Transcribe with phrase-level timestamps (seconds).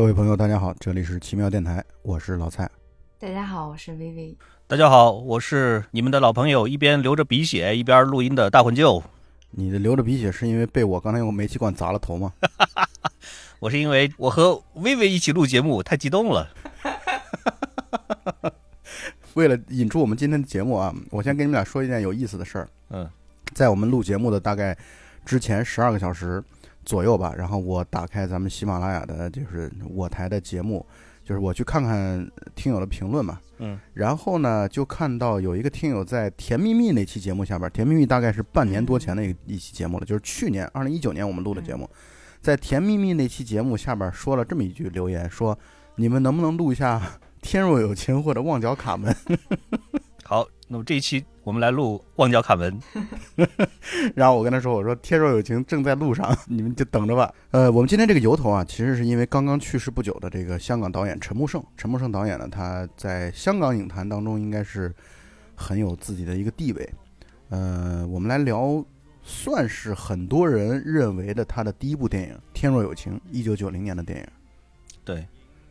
[0.00, 2.66] 各位朋友，大家好，这里是奇妙电台，我是老蔡。
[3.18, 4.34] 大家好，我是 Vivi。
[4.66, 9.02] 大家好，我是你们的老朋友，一边流着鼻血一边录音的大混舅。
[9.50, 12.32] 你的流着鼻血是因为被我刚才用煤气罐砸了头吗？
[13.60, 16.48] 我是因为我和 Vivi 一起录节目太激动了。
[19.34, 22.66] 为了引出我们今天的节目啊，我先跟你们俩说一件有意思的事儿。
[22.88, 23.06] 嗯，
[23.52, 24.74] 在我们录节目的大概
[25.26, 26.42] 之前十二个小时
[26.90, 30.84] 左右吧，然后我打开咱们喜马拉雅的，就是我台的节目，
[31.22, 33.38] 就是我去看看听友的评论嘛。
[33.58, 41.88] 嗯，然后呢，就看到有一个听友在《甜蜜蜜》那期节目下边，《甜蜜蜜》大概是半年多前的一一期节目了，就是去年二零一九年我们录的节目，
[42.40, 45.56] 在《甜蜜蜜》那期节目下边说了这么一句留言，说
[45.94, 46.98] 你们能不能录一下
[47.40, 49.14] 《天若有情》或者《旺角卡门》？
[50.30, 52.80] 好，那么这一期我们来录《旺角卡门》。
[54.14, 61.60] 然后我跟他说：“我说天若有情正在路上， 你们就等着吧。”呃，我们今天这个由头啊，其实是因为刚刚去世不久的这个香港导演陈木胜。
[61.76, 64.94] 陈木胜导演呢，他在香港影坛当中应该是
[65.56, 66.88] 很有自己的一个地位。
[67.48, 68.84] 呃，我们来聊，
[69.24, 74.26] 算是很多人认为的他的第一部电影《天若有情》，一九九零年的电影。
[75.04, 75.26] 对，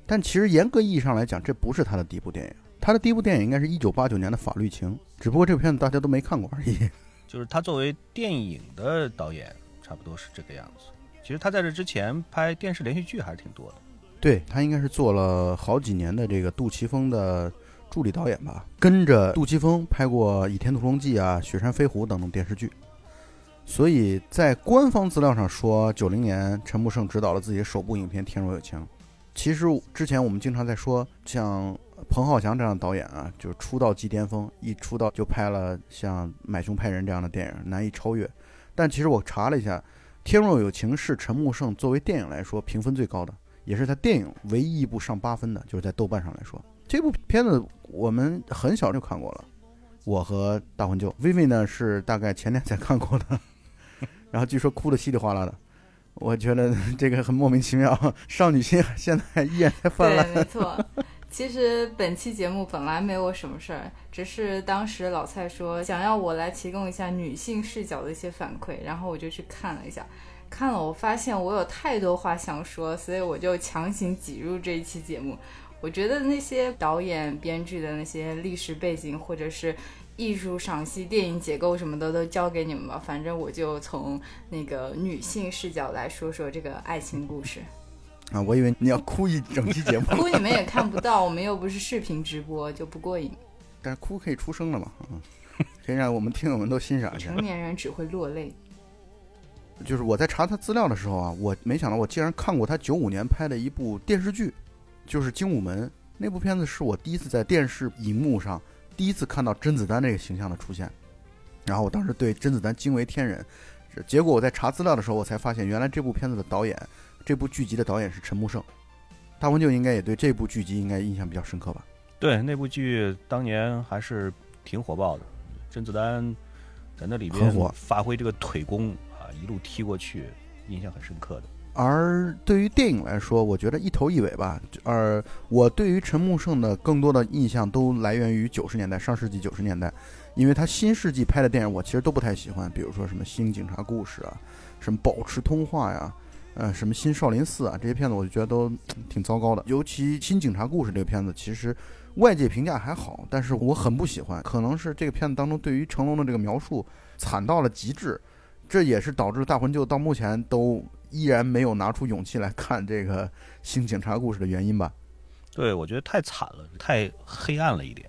[0.06, 2.54] 但其实严格意义上来讲，这不是他的第一部电影。
[2.80, 6.78] 他的第一部电影应该是一九八九年的《法律情》，只不过这部片子大家都没看过而已。
[7.28, 10.86] 就是他作为电影的导演，差不多是这个样子。
[11.22, 13.76] 其实他在这之前拍电视连续剧还是挺多的。
[14.20, 17.52] 对他应该是做了好几年的这个杜琪峰的
[17.90, 22.72] 助理导演吧，跟着杜琪峰拍过《倚天屠龙记》啊、《雪山飞狐》等等电视剧。
[23.64, 28.80] 所以在官方资料上说，九零年陈木胜执导了自己的首部影片《天若有情》。
[29.36, 38.30] 其实之前我们经常在说，像彭浩翔这样的导演啊，就是出道即巅峰，一出道就拍了像《买凶拍人》这样的电影，难以超越。
[38.74, 39.78] 但其实我查了一下，
[40.24, 43.34] 《天若有情》是陈木胜作为电影来说评分最高的，
[43.66, 46.64] 也是他电影唯一一部上八分的，就是在豆瓣上来说。
[46.88, 49.46] 这部片子我们很小就看过了，
[50.06, 53.40] 我和大魂舅薇薇呢是大概前年才看过的，
[54.32, 55.54] 然后据说哭得稀里哗啦的。
[56.16, 60.28] 我觉得这个很莫名其妙，少女心现在依然在泛滥。
[60.30, 60.78] 没错。
[61.30, 70.06] 其实本期节目本来没有什么事儿，只是当时老蔡说想要我来提供一下女性视角的一些反馈，然后我就去看了一下。
[70.50, 75.38] 看了，我发现我有太多话想说，所以我就强行挤入这一期节目。
[75.80, 79.76] 我觉得那些导演、编剧的那些历史背景，或者是
[80.18, 82.98] 艺术赏析、电影结构什么的，都交给你们吧。
[82.98, 84.20] 反正我就从
[84.50, 87.62] 那个女性视角来说说这个爱情故事。
[88.32, 93.32] 啊，我以为你要哭一整期节目， 哭你们也看不到，我们又不是视频直播，就不过瘾。
[93.82, 94.92] 但是哭可以出声了嘛？
[95.12, 95.20] 嗯，
[95.86, 97.32] 可以让我们听友们都欣赏一下。
[97.32, 98.54] 成年人只会落泪。
[99.86, 104.54] 就是我在查他资料的时候啊，我没想到我竟然看过他九五年拍的一部电视剧，
[105.06, 108.62] 就是《精武门》那部片子，是我第一次在电视荧幕上
[108.98, 110.92] 第一次看到甄子丹这个形象的出现，
[111.66, 113.44] 然后我当时对甄子丹惊为天人。
[114.06, 116.78] 结果我在查资料的时候，我才发现原来这部片子的导演，
[117.26, 118.64] 这部剧集的导演是陈木胜。
[119.40, 121.86] 大文就应该也对这部剧集应该印象比较深刻吧？
[122.20, 124.34] 对，那部剧当年还是
[124.66, 125.24] 挺火爆的，
[125.70, 126.36] 甄子丹
[126.98, 130.26] 在那里边很火发挥这个腿功啊，一路踢过去，
[130.68, 131.44] 印象很深刻的。
[131.74, 134.62] 而对于电影来说，我觉得一头一尾吧。
[134.84, 139.94] 而我对于陈木胜的更多的印象都来源于九十年代，上世纪九十年代，
[140.36, 144.36] 因为他新世纪拍的电影我其实都不太喜欢，比如说什么《新警察故事》啊，
[144.82, 146.14] 什么《保持通话》呀，
[146.60, 148.70] 呃，什么《新少林寺》啊，这些片子我就觉得都
[149.08, 149.64] 挺糟糕的。
[149.66, 151.76] 尤其《新警察故事》这个片子，其实
[152.16, 156.86] 外界评价还好，但是我很不喜欢，可能是这个片子当中对于成龙的这个描述
[157.18, 158.20] 惨到了极致，
[158.68, 160.86] 这也是导致大魂舅到目前都。
[161.12, 163.28] 依然没有拿出勇气来看这个
[163.64, 164.94] 《新警察故事》的原因吧？
[165.52, 168.08] 对，我觉得太惨了，太黑暗了一点。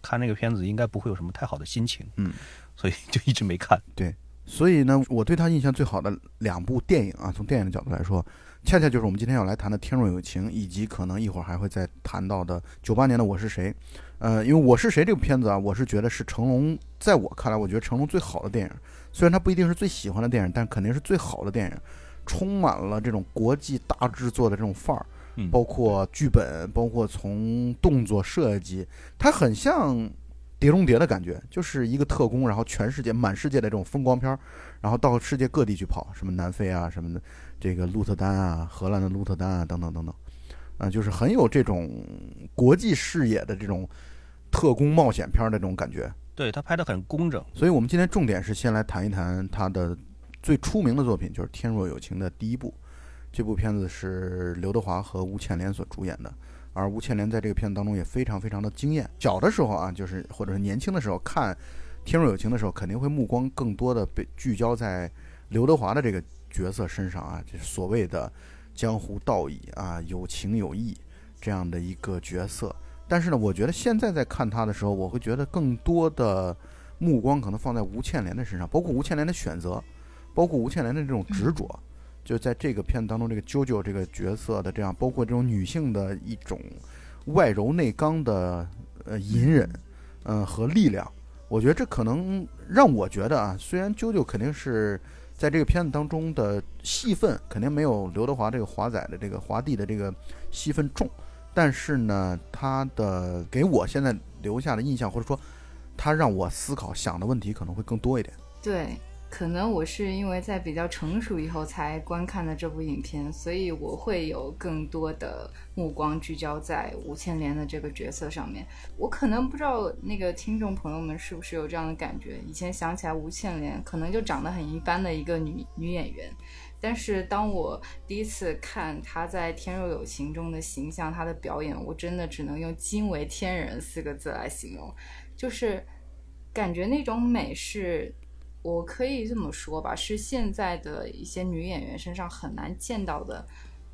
[0.00, 2.32] 看那个片子应该不会有什么太好的心情，嗯，
[2.76, 3.76] 所以就一直没看。
[3.96, 8.24] 对，所以呢，我对他印象最好的两部电影啊，从电影的角度来说，
[8.64, 13.70] 恰恰就是我们今天要来谈的《天若有情》，以及可能一会儿还会再谈到的九八年的《我是谁》。
[14.18, 18.72] 呃，因为《我是谁》这部片子啊，我是觉得是成龙，在我看来，我觉得成龙最好的电影。
[19.12, 21.76] 虽然他不一定是最喜欢的电影，但肯定是最好的电影。
[22.24, 25.04] 充满了这种国际大制作的这种范儿，
[25.50, 28.86] 包括剧本，包括从动作设计，
[29.18, 29.96] 它很像
[30.62, 34.38] 《碟中谍》的感觉，就是一个特工，然后全世界、满世界的这种风光片儿，
[34.80, 37.20] 然后到世界各地去跑，什么南非啊，什么的，
[37.58, 40.14] 这个鹿特丹啊，荷兰的鹿特丹啊，等等等等，
[40.78, 41.90] 啊，就是很有这种
[42.54, 43.88] 国际视野的这种
[44.52, 46.08] 特工冒险片的这种感觉。
[46.36, 49.98] 对他拍的很工整，所以我们今天重点是先来谈一谈他的。
[50.42, 52.74] 最出名的作品就是《天若有情》的第一部，
[53.30, 56.34] 这部片子是刘德华和吴倩莲所主演的，
[56.72, 59.08] 而吴倩莲在这个片子当中也非常非常的惊艳。
[59.18, 61.54] 小的时候啊，就是或者是年轻的时候看
[62.04, 65.10] 《天若有情》的时候，肯定会目光更多的被聚焦在
[65.48, 68.32] 刘德华的这个角色身上啊，就是所谓的
[68.74, 70.96] 江湖道义啊，有情有义
[71.40, 72.74] 这样的一个角色。
[73.06, 76.56] 但是呢，我觉得现在在看他的时候，我会觉得更多的
[76.98, 79.82] 目光可能放在吴倩莲的身上，包括吴倩莲的选择，
[80.34, 81.68] 包括吴倩莲的这种执着。
[82.24, 86.60] 就在这个片子当中，这个啾啾这个角色的这样，包括这种女性的一种
[87.26, 88.66] 外柔内刚的
[89.04, 89.68] 呃隐忍，
[90.24, 91.10] 嗯和力量，
[91.48, 95.00] 我觉得这可能让我觉得啊，虽然啾啾肯定是
[95.36, 100.14] 在这个片子当中的戏份肯定没有刘德华这个华仔的这个华帝的这个
[100.50, 101.08] 戏份重，
[101.52, 105.38] 但是呢，他的给我现在留下的印象，或者说
[105.96, 108.32] 他让我思考想的问题可能会更多一点。
[108.62, 108.96] 对，
[109.32, 118.66] 可能我是因为在比较成熟以后才观看的这部影片，所以我会有更多的目光聚焦在吴倩莲的这个角色上面。
[118.98, 126.30] 我可能不知道那个听众朋友们是不是有这样的感觉，以前想起来吴倩莲可能就长得很一般的一个女女演员，
[126.78, 134.94] 但是当我第一次看她在《天若有情》中的形象，她的表演，我真的只能用惊为天人四个字来形容，
[135.34, 135.82] 就是
[136.52, 138.14] 感觉那种美是。
[138.62, 143.44] 我可以这么说吧，是现在的一些女演员身上很难见到的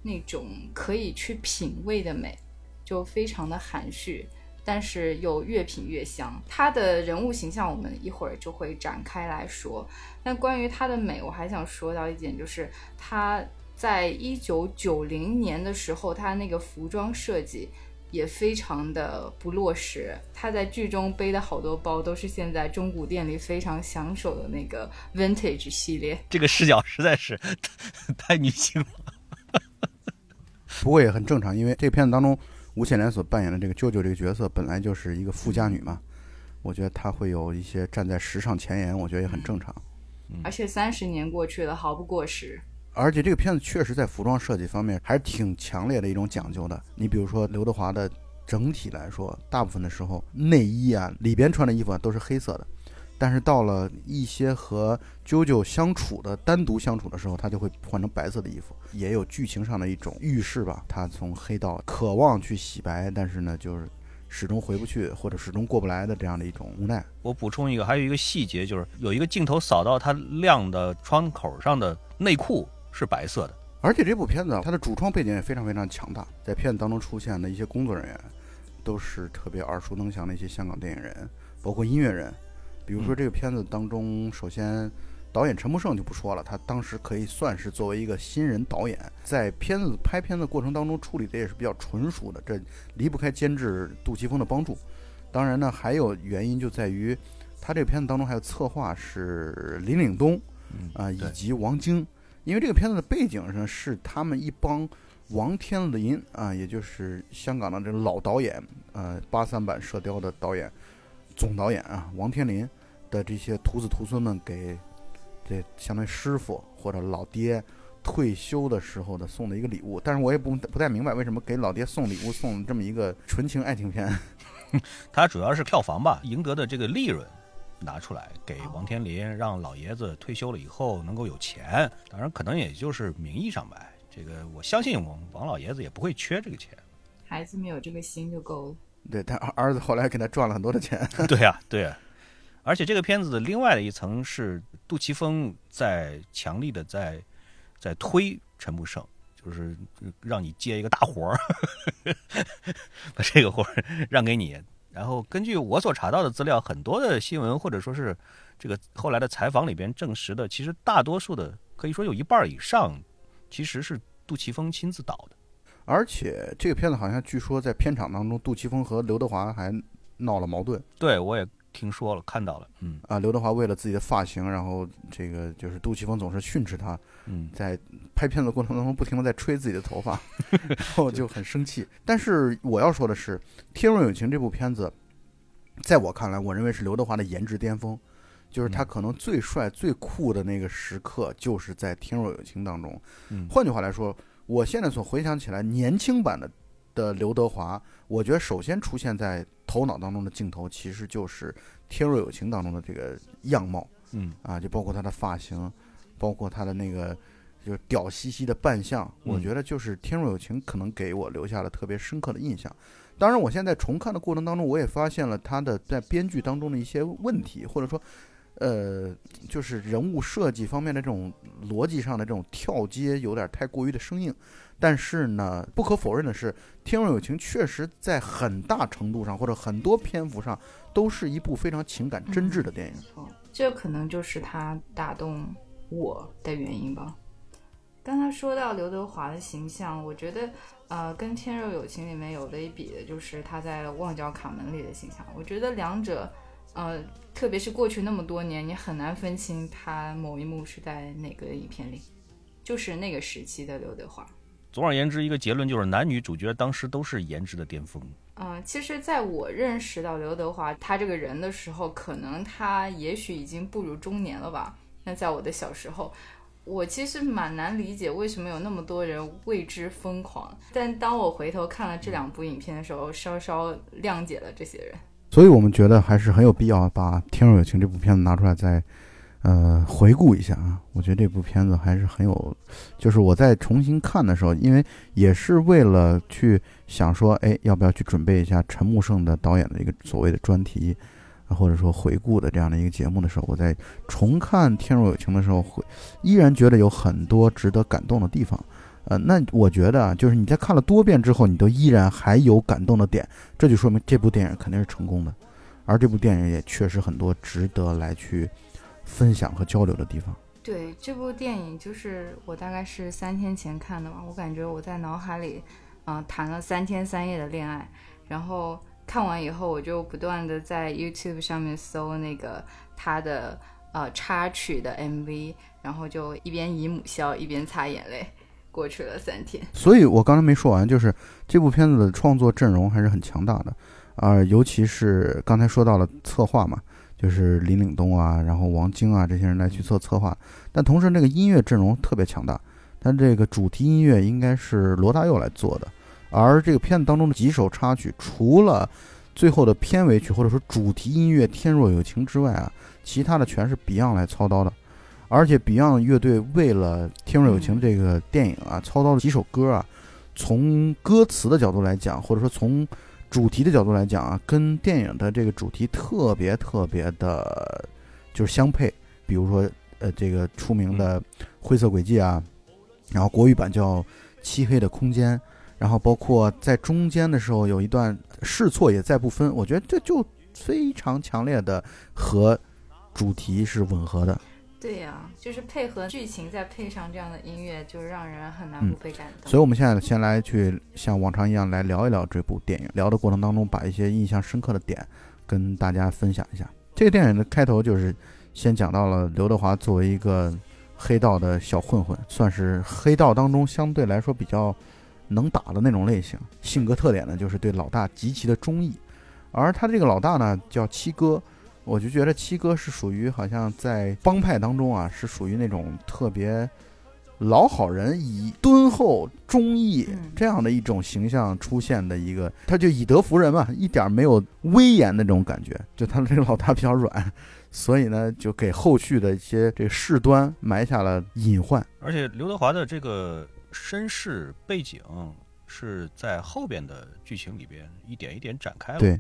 [0.03, 2.39] 那种可以去品味的美，
[2.85, 4.29] 就非常的含蓄，
[4.65, 6.39] 但是又越品越香。
[6.47, 9.89] 她的人物形象我们一会儿就会展开来说。
[10.23, 13.43] 但关于她的美，我还想说到一点，就是她
[13.75, 17.71] 在一九九零年的时候，她那个服装设计。
[18.11, 20.17] 也非常的不落实。
[20.33, 26.19] 他在剧中背的好多包都是现在中古店里非常抢手的那个 vintage 系列。
[26.31, 27.39] 这个视角实在是
[28.17, 28.89] 太女性了。
[30.83, 32.39] 不过也很正常，因为这个片子当中，
[32.75, 36.01] 吴倩莲所扮演的这个舅舅这个角色本来就是一个富家女嘛，
[36.63, 39.75] 我觉得她会有一些站在时尚前沿，我觉得也很正常。
[40.45, 42.61] 而且三十年过去了，毫不过时。
[42.99, 46.83] 而且这个片子确实在服装设计方面还是挺强烈的一种讲究的。
[46.97, 48.11] 你比如说刘德华的
[48.45, 52.67] 整体来说，大部分的时候内衣啊里边穿的衣服啊都是黑色的，
[53.17, 60.85] 但是到了一些和啾啾相处的单独相处的时候，他就会换成白色的衣服，也有剧情上的一种预示吧。
[60.89, 63.89] 他从黑道渴望去洗白，但是呢就是
[64.27, 67.05] 始终回不去或者始终过不来的这样的一种无奈。
[67.23, 72.69] 我补充一个，还有一个细节就是有一个镜头扫到他亮的窗口上的内裤。
[72.99, 78.21] 是白色的，而且这部片子它的主创背景也非常非常强大，在片子当中出现的一些工作人员，
[78.83, 81.29] 都是特别耳熟能详的一些香港电影人，
[81.63, 82.35] 包括音乐人。
[82.85, 84.91] 比如说这个片子当中，首先
[85.33, 92.61] 导演陈木胜就不说了，他当时可以算是作为一个新人导演，在片子拍片子过程当中处理的也是比较纯熟的，这
[92.95, 94.77] 离不开监制杜琪峰的帮助。
[95.31, 97.17] 当然呢，还有原因就在于
[97.61, 100.41] 他这个片子当中还有策划是林岭东，
[100.95, 102.05] 啊，以及王晶。
[102.49, 104.89] 因为这个片子的背景上是他们一帮
[105.33, 108.59] 王天林啊，也就是香港的这老导演，
[108.93, 110.73] 呃，八三版《射雕》的导演，
[111.37, 112.67] 总导演啊，王天林
[113.11, 114.79] 的这些徒子徒孙们给
[115.47, 117.63] 这相当于师傅或者老爹
[118.03, 120.01] 退休的时候的送的一个礼物。
[120.01, 124.11] 但是我也不不太明白为什么给老爹送礼物送这么一个纯情爱情片。
[125.13, 127.27] 它主要是票房吧，赢得的这个利润。
[127.81, 131.91] 拿出来给王天林，让老爷子退休了以后能够有钱。
[132.09, 133.93] 当然，可能也就是名义上呗。
[134.11, 136.77] 这个我相信王王老爷子也不会缺这个钱。
[137.25, 138.77] 孩子们有这个心就够了。
[139.11, 141.09] 对他儿子后来给他赚了很多的钱。
[141.29, 141.97] 对呀，对呀。
[142.65, 147.23] 而且这个片子的另外的一层是杜琪峰在强力的在
[147.79, 149.07] 在推陈木胜，
[149.43, 149.75] 就是
[150.21, 151.39] 让你接一个大活儿，
[153.15, 154.61] 把这个活儿让给你。
[154.99, 158.17] 然后根据我所查到的资料，很多的新闻或者说是
[158.59, 163.01] 这个后来的采访里边证实的，其实大多数的可以说有一半以上，
[163.49, 165.37] 其实是杜琪峰亲自导的。
[165.85, 169.73] 而且这个片子好像据说在片场当中，杜琪峰和刘德华还
[170.17, 170.83] 闹了矛盾。
[170.99, 171.47] 对，我也。
[171.79, 177.79] 听说了，看到了，嗯啊，刘德华为了自己的发型，然后这个就是杜琪峰总是训斥他，嗯，在
[178.17, 180.21] 拍片子过程当中不停的在吹自己的头发，
[180.51, 181.87] 然后就很生气。
[182.05, 183.39] 但是我要说的是，
[183.73, 184.93] 《天若有情》这部片子，
[185.83, 187.97] 在我看来，我认为是刘德华的颜值巅峰，
[188.51, 193.01] 就是他可能最帅、最酷的那个时刻，就是在《天若有情》当中。
[193.29, 194.17] 嗯，换句话来说，
[194.47, 196.51] 我现在所回想起来，年轻版的。
[196.99, 201.53] 的刘德华，我觉得首先出现在头脑当中的镜头，其实就是
[201.89, 205.73] 《天若有情》当中的这个样貌，嗯啊，就包括他的发型，
[206.19, 207.17] 包括他的那个
[207.65, 212.75] 就是屌兮兮的扮相，我嗯觉得就是《天若有情》可能给我留下了特别深刻的印象。
[213.17, 218.01] 当然，我现在重看的过程当中，我也发现了他的在编剧当中的一些问题，或者说，
[218.55, 219.15] 呃，
[219.49, 221.33] 就是人物设计方面的这种
[221.69, 224.35] 逻辑上的这种跳接有点太过于的生硬。
[224.81, 226.53] 但是呢，不可否认的是，
[226.85, 230.59] 《天若有情》确实在很大程度上或者很多篇幅上
[230.95, 233.27] 都是一部非常情感真挚的电影。
[233.53, 235.45] 这可能就是他打动
[235.89, 237.17] 我的原因吧。
[238.05, 240.49] 刚才说到刘德华的形象，我觉得
[240.87, 245.27] 呃，跟《天若有情》里面有的一比的就是他在《旺角卡门》里的形象。
[245.35, 246.33] 我觉得两者，
[246.73, 247.03] 呃，
[247.35, 252.01] 特别是过去那么多年，你很难分清他某一幕是在哪个影片里，
[252.63, 254.25] 就是那个时期的刘德华。
[254.73, 258.03] 总而言之，一个结论就是男女主角当时都是颜值的巅峰。
[258.41, 264.77] 嗯，其实在我认识到刘德华他这个人的时候，可能他也许已经步入中年了吧。
[265.05, 266.13] 那在我的小时候，
[266.65, 270.57] 我其实蛮难理解为什么有那么多人为之疯狂。
[270.73, 274.95] 但当我回头看了这两部影片的时候，稍稍谅解了这些人。
[275.31, 278.83] 所以我们觉得还是很有必要把《天若有情》这部片子拿出来再，
[279.49, 280.79] 呃，回顾一下啊。
[280.93, 282.57] 我觉得这部片子还是很有，
[282.99, 290.95] 就是我在重新看的时候，因为也是为了去想说，哎，要不要去准备一下陈木胜的导演的一个所谓的专题，
[291.47, 293.75] 啊或者说回顾的这样的一个节目的时候，我在
[294.07, 295.83] 重看《天若有情》的时候，会
[296.21, 298.63] 依然觉得有很多值得感动的地方。
[299.05, 303.27] 呃，那我觉得啊，就是你在看了多遍之后，你都依然还有感动的点，
[303.57, 305.35] 这就说明这部电影肯定是成功的，
[305.87, 308.51] 而这部电影也确实很多值得来去
[309.09, 310.35] 分享和交流的地方。
[310.63, 315.63] 对这部电影，就是我大概是三天前看的嘛，我感觉我在脑海里，
[316.05, 317.91] 啊、谈了三天三夜的恋爱，
[318.29, 322.63] 然后看完以后，我就不断的在 YouTube 上面搜那个
[322.95, 323.59] 他的
[323.93, 328.27] 呃插曲的 MV，然后就一边姨母笑一边擦眼泪，
[328.71, 329.65] 过去了三天。
[329.73, 331.15] 所以我刚才没说完，就是
[331.47, 333.75] 这部片子的创作阵容还是很强大的，
[334.17, 336.79] 啊、尤其是刚才说到了策划嘛，
[337.21, 340.37] 就是林岭东啊，然后王晶啊这些人来去做策划，
[340.71, 342.59] 但同时那个音乐阵容特别强大，
[343.01, 345.89] 但这个主题音乐应该是罗大佑来做的，
[346.31, 348.89] 而这个片子当中的几首插曲，除了
[349.35, 352.73] 最后的片尾曲或者说主题音乐《天若有情》之外啊，
[353.03, 354.73] 其他的全是 Beyond 来操刀的。
[355.29, 359.85] 而且 Beyond 乐队为了《天若有情》这个电影啊，操刀了几首歌啊，
[360.35, 362.89] 从歌词的角度来讲，或者说从
[363.31, 367.85] 主题的角度来讲啊，跟电影的这个主题特别特别的，
[368.33, 368.93] 就是相配。
[369.27, 371.21] 比如说，呃，这个出名的
[371.61, 372.43] 《灰色轨迹》啊，
[373.13, 373.97] 然后国语版叫
[374.43, 375.37] 《漆黑的空间》，
[375.77, 382.59] 然后包括在中间的时候有一段试错也再不分，我觉得这就非常强烈的和
[383.13, 384.41] 主题是吻合的。
[384.81, 389.51] 对呀、就是配合剧情，再配上这样的音乐，就让人很难嗯不被感动。
[389.51, 392.89] 所以，我们现在先来去像往常一样来聊一聊这部电影。
[392.95, 395.05] 聊的过程当中，把一些印象深刻的点
[395.49, 396.65] 跟大家分享一下。
[396.95, 398.15] 这个电影的开头就是
[398.55, 400.57] 先讲到了刘德华作为一个
[400.97, 404.73] 黑道的小混混，算是黑道当中相对来说比较
[405.27, 406.39] 能打的那种类型。
[406.63, 408.97] 性格特点呢，就是对老大极其的忠义。
[409.51, 411.43] 而他这个老大呢，叫七哥。
[411.89, 416.69] 我就觉得七哥是属于好像在帮派当中啊，是属于那种特别
[417.39, 425.75] 老好人，以敦厚忠义嗯这样的一种形象出现的一个，他就以德服人嘛，一点没有威严的这种感觉。
[425.97, 427.33] 就他们这个老大比较软，
[427.71, 431.85] 所以呢，就给后续的一些这个事端埋下了隐患。
[432.01, 435.01] 而且刘德华的这个身世背景
[435.67, 438.99] 是在后边的剧情里边一点一点展开了。
[438.99, 439.19] 对，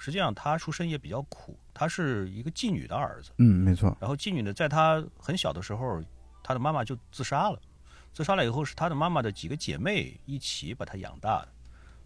[0.00, 3.32] 实际上他出身也比较苦，他是一个妓女的儿子。
[3.36, 6.02] 嗯，没错，然后妓女呢，在他很小的时候，
[6.42, 7.60] 他的妈妈就自杀了。
[8.14, 11.48] 自杀了以后，是他的妈妈的几个姐妹一起把他养大的，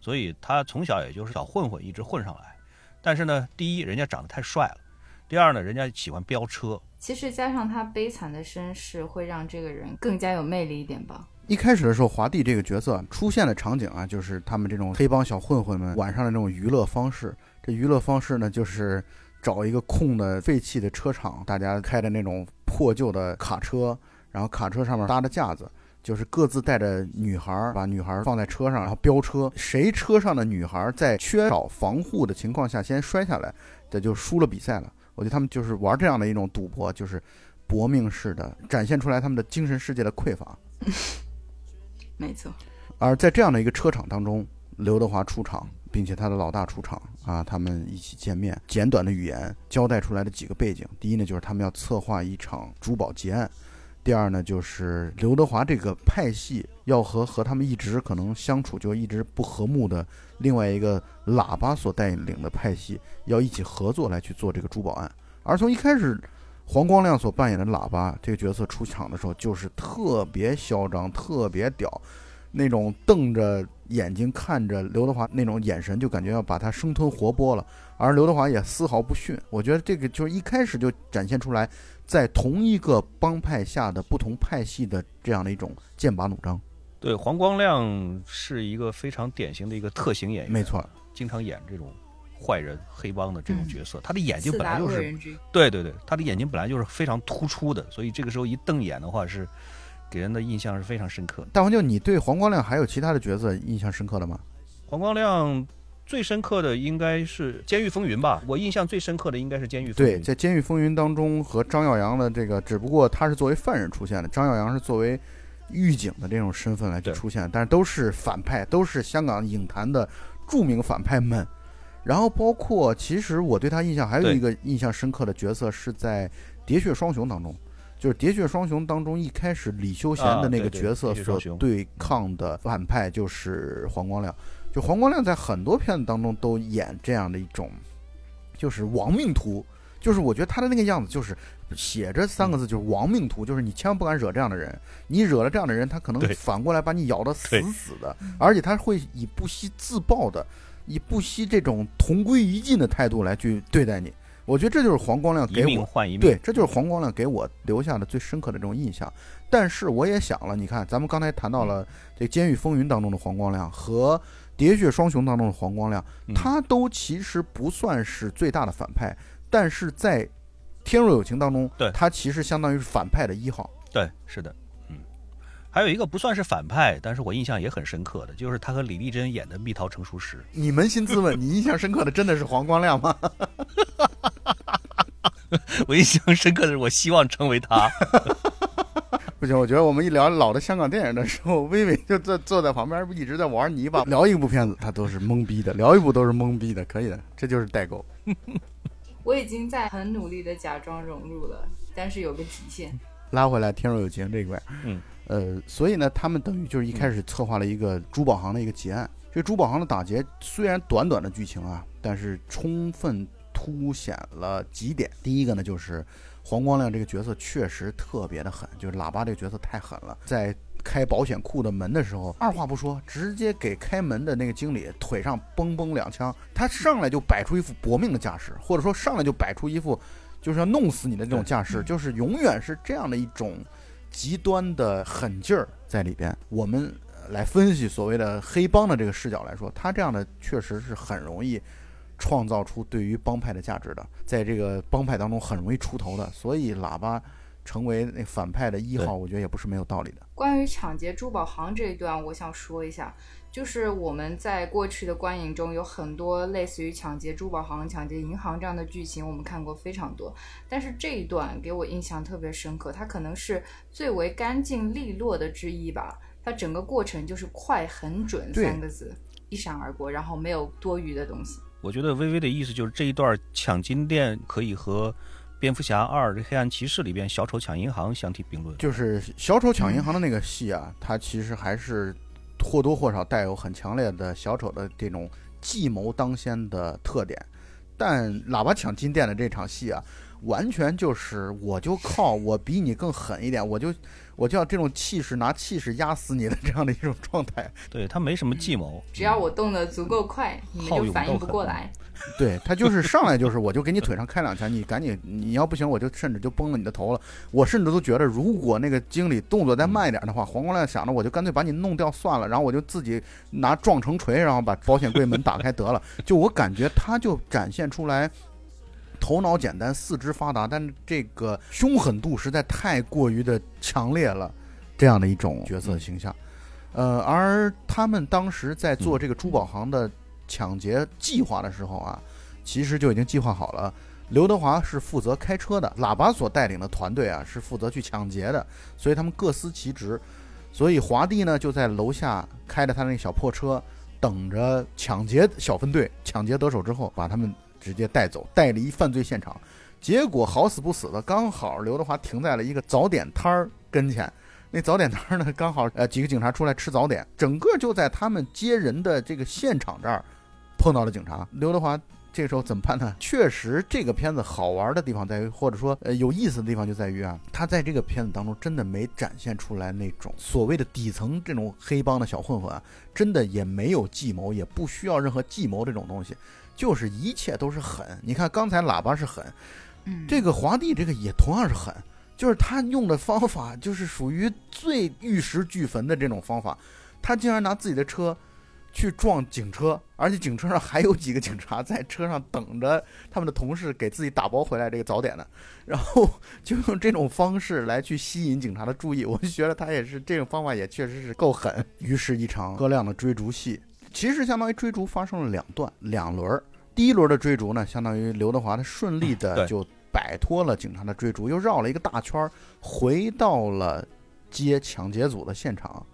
[0.01, 2.57] 所以他从小也就是小混混，一直混上来。
[3.01, 4.81] 但是呢，第一，人家长得太帅了；
[5.29, 6.81] 第二呢，人家喜欢飙车。
[6.99, 11.29] 其实加上他悲惨的身世，会让这个人更加有魅力一点吧。
[11.47, 17.37] 一开始的时候，华帝这个角色出现的场景啊，就是他们这种黑帮小混混们晚上的这种娱乐方式。
[17.67, 19.03] 这娱乐方式呢，就是
[19.41, 23.99] 找一个空的废弃的车场，大家开着那种破旧的卡车，
[24.31, 25.67] 然后卡车上面搭着架子，
[26.03, 29.51] 就是各自带着女孩儿，把女孩儿放在车上，然后飙车。
[29.57, 33.55] 谁车上的女孩儿在缺少防护的情况下先摔下来，
[33.89, 34.93] 这就输了比赛了。
[35.15, 37.23] 我觉得他们就是玩这样的一种赌博，就是
[37.67, 40.59] 搏命式的展现出来他们的精神世界的匮乏。
[42.19, 42.53] 没错，
[42.99, 50.85] 而在这样的一个车场当中，刘德华出场，并且他的老大出场啊，他们一起见面，简短的语言交代出来的几个背景。
[50.99, 53.47] 第一呢，就是他们要策划一场珠宝劫案；
[54.03, 60.05] 第二呢，就是刘德华这个派系要和和他们一直可能相处就一直不和睦的
[60.39, 65.09] 另外一个喇叭所带领的派系要一起合作来去做这个珠宝案。
[65.45, 66.21] 而从一开始，
[66.67, 71.89] 黄光亮所扮演的喇叭这个角色出场的时候，就是特别嚣张、特别屌，
[72.51, 77.65] 那种瞪着眼睛看着刘德华那种眼神，就感觉要把他生吞活剥了。
[77.97, 81.69] 而刘德华也丝毫不逊，我觉得这个就是一开始就展现出来，
[82.05, 86.61] 在同一个帮派下的不同派系的这样的一种剑拔弩张。
[86.99, 90.85] 对，黄光亮是一个非常典型的一个特型演员，没错，
[91.15, 91.93] 经常演这种
[92.41, 94.01] 坏人、黑帮的这种角色。
[94.03, 95.15] 他的眼睛本来就是，
[95.53, 99.47] 对对对，他的眼睛本来就是非常突出的，所以这个时候一瞪眼的话，是
[100.15, 101.49] 给人的印象是非常深刻的。
[101.53, 104.39] 大黄舅，你对黄光亮还有其他的角色印象深刻的吗？
[104.87, 105.67] 黄光亮
[106.07, 110.21] 最深刻的应该是《监狱风云》吧，我印象最深刻的应该是《监狱风云对，》。
[110.23, 115.19] 在《监狱风云》当中和张耀扬的这个，只不过他是作为犯人出现的，张耀扬是作为
[115.71, 120.09] 狱警的这种身份来去出现，但是都是反派，都是香港影坛的
[120.49, 121.45] 著名反派们。
[122.05, 126.31] 然后包括，其实我对他印象还有一个印象深刻的角色是在
[126.71, 127.57] 《喋血双雄》当中，
[128.05, 134.35] 就是《喋血双雄》当中一开始李修贤的那个角色所对抗的反派就是黄光亮。
[134.71, 137.71] 就黄光亮在很多片子当中都演这样的一种，
[138.59, 139.65] 就是亡命徒，
[140.01, 141.35] 就是我觉得他的那个样子就是
[141.75, 150.47] 写着三个字，就是亡命徒，就是你千万不敢惹这样的人，你惹了这样的人，他可能反过来把你咬得死死的，而且他会以不惜自爆的，
[150.85, 154.13] 以不惜这种同归于尽的态度来去对待你。
[154.45, 155.89] 我觉得这就是黄光亮给我
[156.21, 159.11] 对，这就是黄光亮给我留下的最深刻的这种印象。
[159.49, 161.87] 但是我也想了，你看，咱们刚才谈到了
[162.19, 164.21] 这《监狱风云》当中的黄光亮和
[164.61, 169.17] 《喋血双雄》当中的黄光亮，嗯他都其实不算是最大的反派，
[169.49, 170.25] 但是在
[170.85, 173.71] 《天若有情》当中，对他其实相当于是反派的一号。
[173.93, 174.57] 对，是的，嗯，
[175.75, 180.37] 还有一个不算是反派，但是我印象也很深刻的，就是他和李丽珍演的《蜜桃成熟时》。
[180.53, 183.13] 你扪心自问，你印象深刻的真的是黄光亮吗？
[185.89, 187.91] 我印象深刻的是，我希望成为他。
[189.41, 194.05] 不行，我觉得我们一聊老的香港电影的时候，薇薇就坐坐在旁边，一直在玩泥巴。
[194.05, 198.07] 聊一部片子，他都是懵逼的；聊一部都是懵逼的，可以的，这就是代沟。
[199.25, 202.97] 我已经在很努力的假装融入了，但是有个极限。
[203.31, 209.09] 拉回来，天若有情这一块，嗯，呃，所以呢，他们等于就是一开始策划了一个珠宝行的一个劫案。
[209.33, 215.11] 这珠宝行的打劫虽然短短的剧情啊，但是充分凸显了几点。
[215.23, 216.05] 第一个呢，就是
[216.43, 220.55] 黄光亮这个角色确实特别的狠，就是喇叭这个角色太狠了，在。
[220.85, 226.31] 开保险库的门的时候，二话不说，直接给开门的那个经理腿上嘣嘣两枪。
[226.55, 229.99] 他上来就摆出一副搏命的架势，或者说上来就摆出一副
[230.43, 233.57] 就是要弄死你的这种架势，就是永远是这样的一种
[234.15, 236.35] 极端的狠劲儿在里边。
[236.49, 236.95] 我们
[237.31, 241.61] 来分析所谓的黑帮的这个视角来说，他这样的确实是很容易
[242.17, 246.25] 创造出对于帮派的价值的，在这个帮派当中很容易出头的。
[246.31, 247.21] 所以喇叭
[247.65, 250.19] 成为那反派的一号，我觉得也不是没有道理的。
[250.35, 253.15] 关于抢劫珠宝行这一段，我想说一下，
[253.55, 260.35] 就是我们在过去的观影中有很多类似于抢劫珠宝行、抢劫银行这样的剧情，我们看过非常多。
[260.69, 263.63] 但是这一段给我印象特别深刻，它可能是
[263.93, 266.19] 最为干净利落的之一吧。
[266.43, 269.15] 它整个过程就是快、很准三个字，
[269.51, 271.61] 一闪而过，然后没有多余的东西。
[271.81, 275.13] 我觉得微微的意思就是这一段抢金店可以和
[275.61, 278.77] 《蝙蝠侠二：黑暗骑士》里边小丑抢银行相提并论。
[278.79, 282.13] 就是小丑抢银行的那个戏啊，它其实还是
[282.65, 287.39] 或多或少带有很强烈的小丑的这种计谋当先的特点。
[287.97, 290.03] 但喇叭抢金店的这场戏啊，
[290.43, 293.95] 完全就是我就靠我比你更狠一点，我就
[294.37, 297.71] 我就要这种气势拿气势压死你的这样的一种状态。
[297.91, 301.91] 对他没什么计谋，只要我动得足够快，你们就反应不过来。
[302.39, 307.21] 对他就是上来就是我就给你腿上开两枪，你赶紧你要不行我就甚至就崩了你的头了。
[307.51, 313.21] 我甚至都觉得，如果那个经理动作再慢一点的话，黄光亮想着我就干脆把你弄掉算了，然后我就自己
[313.51, 316.01] 拿撞成锤，然后把保险柜门打开得了。
[316.25, 318.31] 就我感觉他就展现出来。
[319.25, 324.53] 头脑简单，四肢发达，但这个凶狠度实在太过于的强烈了，
[324.99, 326.37] 这样的一种角色形象。
[326.93, 330.11] 呃，而他们当时在做这个珠宝行的
[330.47, 332.21] 抢劫计划的时候啊，
[332.65, 333.95] 其实就已经计划好了。
[334.29, 340.21] 刘德华是负责开车的，喇叭所带领的团队啊是负责去抢劫的，所以他们各司其职。
[340.71, 343.83] 所以华帝呢就在楼下开着他那小破车，
[344.21, 349.55] 等着抢劫小分队抢劫得手之后，把他们直接带走，带离犯罪现场。
[350.01, 354.33] 结果好死不死的，刚好刘德华停在了一个早点摊儿跟前。
[354.71, 360.25] 那早点摊儿呢，刚好呃几个警察出来吃早点，整个就在他们接人的这个现场这儿
[360.79, 361.47] 碰到了警察。
[361.53, 361.99] 刘德华
[362.33, 363.15] 这个时候怎么办呢？
[363.21, 372.83] 确实，这个片子好玩的地方在于，或者说呃有意思的地方就在于啊，他在这个片子当中真的没展现出来那种所谓的底层这种黑帮的小混混啊，
[373.15, 376.37] 真的也没有计谋，也不需要任何计谋这种东西，
[376.75, 378.07] 就是一切都是狠。
[378.23, 379.45] 你看刚才喇叭是狠，
[380.05, 381.95] 嗯，这个皇帝这个也同样是狠，
[382.37, 386.77] 就是他用的方法就是属于最玉石俱焚的这种方法，
[387.23, 388.37] 他竟然拿自己的车
[388.93, 395.45] 去撞警车，而且警车上还有几个警察在车上等着他们的同事给自己打包回来这个早点呢，
[395.85, 396.31] 然后
[396.63, 401.85] 就用这种方式来去吸引警察的注意，我就觉得他也是这种方法也确实是够狠。
[401.99, 403.83] 于是，一场车辆的追逐戏，
[404.15, 406.63] 其实相当于追逐发生了两段两轮儿。
[406.95, 412.51] 第一轮的追逐呢，相当于刘德华他顺利的就摆脱了警察的追逐，又绕了一个大圈儿，
[412.81, 414.07] 回到了
[414.49, 416.07] 接抢劫组的现场。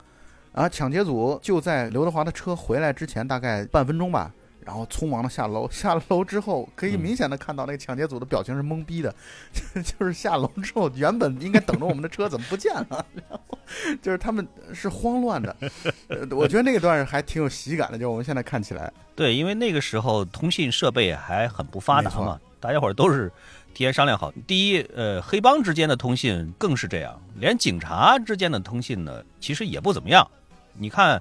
[0.52, 4.32] 啊，抢劫组就在刘德华的车回来之前大概半分钟吧，
[4.70, 5.68] 然后匆忙的下楼。
[5.68, 9.12] 下了楼之后，可以嗯明显的看到那个抢劫组的表情是懵逼的，
[9.74, 13.04] 就是下楼之后，原本应该等着我们的车怎么不见了？
[13.14, 13.59] 然后
[14.00, 15.56] 就是他们是慌乱的。
[16.06, 18.92] 呃，我觉得那个段还挺有喜感的，就我们现在看起来。
[19.16, 23.28] 对，因为那个时候通信设备还很不发达嘛，大家伙儿都是
[23.74, 24.33] 提前商量好。
[24.46, 30.30] 第一，呃，黑帮之间的通信更是这样，连警察之间的通信呢，其实也不怎么样。
[30.74, 31.20] 你看，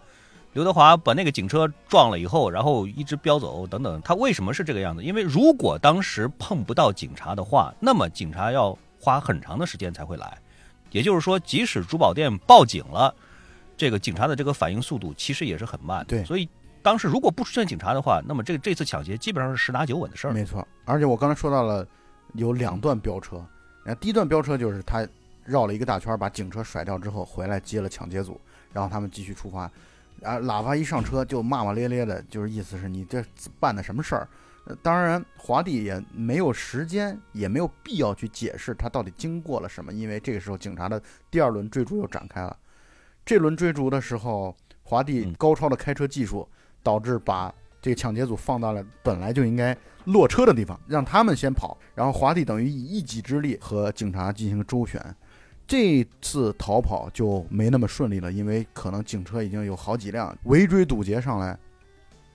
[0.54, 5.04] 刘德华把那个警车撞了以后，然后一直飙走等等，他为什么是这个样子？
[5.04, 10.38] 因为如果当时碰不到警察的话，那么警察要花很长的时间才会来。
[10.92, 13.14] 也就是说，即使珠宝店报警了，
[13.78, 16.06] 这个警察的这个反应速度其实也是很慢的。
[16.06, 16.50] 对所以
[16.82, 20.34] 当时如果不出现警察的话，那么这个这次抢劫基本上是十拿九稳的事儿。
[20.34, 21.88] 没错，而且我刚才说到了
[22.34, 23.38] 有两段飙车，
[23.84, 25.08] 然后第一段飙车就是他
[25.46, 28.42] 绕了一个大圈，把警车甩掉之后回来接了抢劫组，
[28.74, 29.70] 然后他们继续出发。
[30.24, 33.24] 啊，喇叭一上车就骂骂咧咧的，就是意思是你这
[33.60, 34.28] 办的什么事儿？
[34.66, 41.02] 呃当然，华帝也没有时间，也没有必要去解释他到底经过了什么，因为这个时候警察的
[41.32, 42.56] 第二轮追逐又展开了。
[43.26, 46.48] 这轮追逐的时候，华帝嗯高超的开车技术
[46.84, 55.04] 导致把这个抢劫组放到了本来就应该落车的地方，让他们先跑，然后华帝等于以一己之力和警察进行周旋。
[55.70, 61.56] 这次逃跑就没那么顺利了，因为可能警车已经有好几辆围追堵截上来，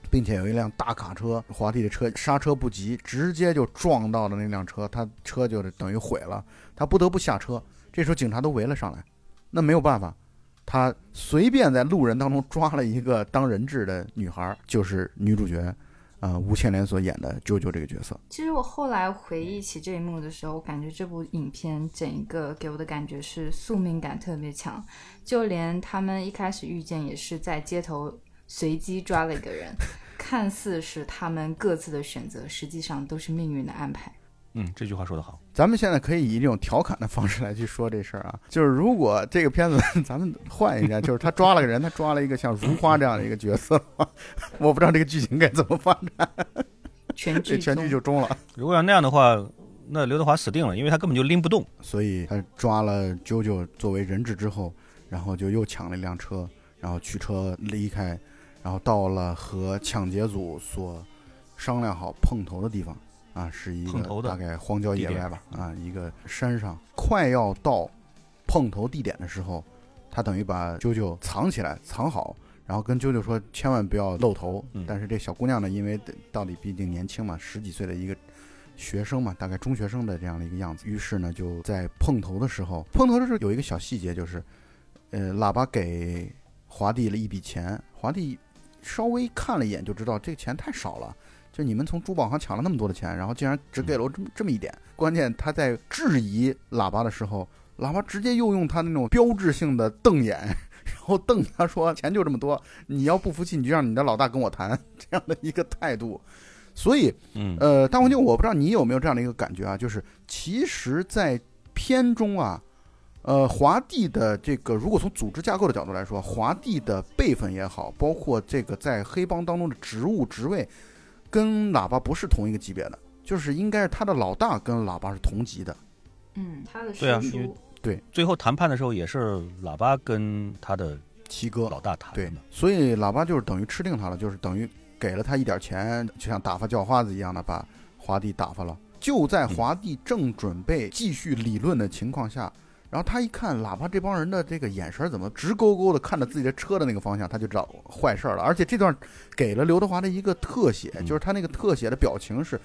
[0.09, 6.41] 并且有一辆大卡车，华帝的车刹车不及，直接就撞到了那辆车，他车就等于毁了，
[6.73, 7.61] 他不得不下车。
[7.91, 9.03] 这时候警察都围了上来，
[9.51, 10.15] 那没有办法，
[10.65, 15.75] 他随便在路人当中抓了一个当人质的女孩，就是女主角，
[16.21, 18.19] 呃，吴倩莲所演的舅舅这个角色。
[18.29, 24.83] 其实我后来回忆起这一幕的时候，我感觉这部影片整一个给我的感觉是宿命感特别强，
[25.23, 29.73] 就连他们一开始遇见也是在街头随机抓了一个人，
[30.17, 34.11] 看似是他们各自的选择，实际上都是命运的安排。
[34.57, 35.39] 嗯，这句话说得好。
[35.53, 43.79] 咱们现在可以以这种调侃的方式来去说这事儿啊， 就是如果这个片子 咱们换一下， 就是他抓了个人，他抓了一个像如花这样的一个角色，
[44.57, 46.29] 我不知道这个剧情该怎么发展，
[47.13, 48.37] 全剧全剧就中了。
[48.55, 49.45] 如果要那样的话，
[49.87, 51.65] 那刘德华死定了，因为他根本就拎不动。
[51.81, 54.73] 所以他抓了啾啾作为人质之后，
[55.09, 58.17] 然后就又抢了一辆车，然后驱车离开，
[58.63, 61.05] 然后到了和抢劫组所
[61.57, 62.97] 商量好碰头的地方
[63.35, 67.87] 啊，是一个大概荒郊野外吧啊，一个山上，快要到
[68.47, 69.63] 碰头地点的时候，
[70.09, 72.35] 他等于把啾啾藏起来，藏好。
[72.65, 75.99] 然后跟啾啾说千万不要露头，嗯但是这小姑娘呢，因为
[76.31, 78.15] 到底毕竟年轻嘛，十几岁的一个
[78.75, 80.87] 学生嘛，大概中学生的这样的一个样子。
[80.87, 84.43] 于是呢，就在碰头的时候，碰头的时候有一个小细节，就是，
[85.11, 86.33] 呃，喇叭给
[86.65, 88.35] 华帝了一笔钱，华帝
[88.81, 91.15] 稍微看了一眼就知道这个钱太少了，
[91.55, 94.77] 就你们从珠宝行抢了那么多的钱，然后竟然只给了我这么这么一点。
[94.97, 100.37] 关键他在质疑喇叭的时候，喇叭直接又用他那种标志性的瞪眼。
[100.85, 106.21] 然后瞪他说：“钱就这么多，你要不服气，你就让你的老大跟我谈。”这样的一个态度，
[106.75, 111.41] 所以嗯，呃，大黄牛，我不知道你有没有这样的一个感觉啊，就是其实，在
[111.73, 112.61] 片中啊，
[113.23, 120.67] 呃，华帝的这个，如果从组织架构的角度来说，华帝的辈分也好，包括这个在黑帮当中的职务职位，
[121.35, 125.75] 跟喇叭不是同一个级别的，就是应该是他的老大跟喇叭是同级的。
[126.35, 137.67] 嗯，他的对啊因为叔叔最后谈判的时候也是喇叭跟他的七哥老大谈的对。，所以喇叭就是等于吃定他了，就是等于给了他一点钱，就像打发叫花子一样的把
[137.97, 138.77] 华帝打发了。
[138.97, 142.51] 就在华帝正准备继续理论的情况下，
[142.95, 148.41] 然后他一看喇叭这帮人的这个眼神怎么直勾勾的看着自己的车的那个方向，他就知道坏事儿了。
[148.43, 148.95] 而且这段
[149.35, 152.57] 给了刘德华的一个特写，嗯就是他那个特写的表情是，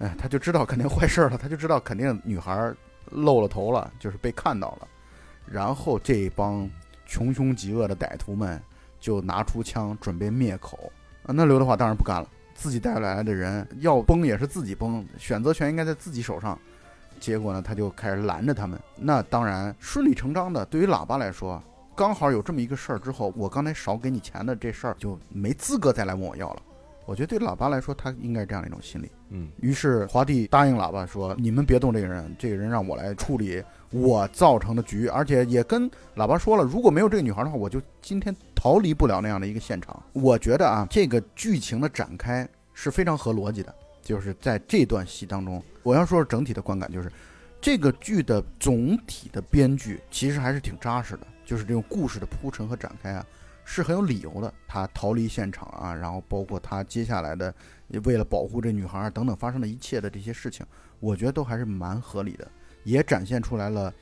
[0.00, 2.76] 哎，他就知道肯定坏事儿了，他就知道肯定女孩儿
[3.10, 4.88] 露了头了，就是被看到了。
[5.46, 6.68] 然后这帮
[7.06, 8.60] 穷凶极恶的歹徒们
[8.98, 10.90] 就拿出枪准备灭口，
[11.22, 16.58] 啊，那刘德华当然不干了，自己带来的人要崩也是自己崩，选择权应该在自己手上。
[17.22, 18.78] 结果呢，他就开始拦着他们。
[18.96, 21.62] 那当然顺理成章的，对于喇叭来说，
[21.94, 26.62] 刚好有这么一个事儿之后，我刚才少给你钱的这事儿就没资格再来问我要了。
[27.04, 29.10] 我觉得对喇叭来说，他应该是这样的一种心理。
[29.30, 47.10] 嗯，于是华帝答应喇叭说：“你们别动这个人，这个人让我来处理我造成的局，而且也跟喇叭说了，如果没有这个女孩的话，我就今天逃离不了那样的一个现场。”我觉得啊，这个剧情的展开是非常合逻辑的，就是在这段戏当中，我要说说整体的观感，就是
[47.60, 53.26] 这个剧的总体的编剧其实还是挺扎实的，就是这种故事的铺陈和展开啊。
[53.64, 57.54] 是很有理由的，他逃离现场啊，然后包括他接下来的
[58.02, 60.66] 为了保护这女孩儿等等发生的一切的这些事情，
[60.98, 62.50] 我觉得都还是蛮合理的，
[62.82, 63.94] 也展现出来了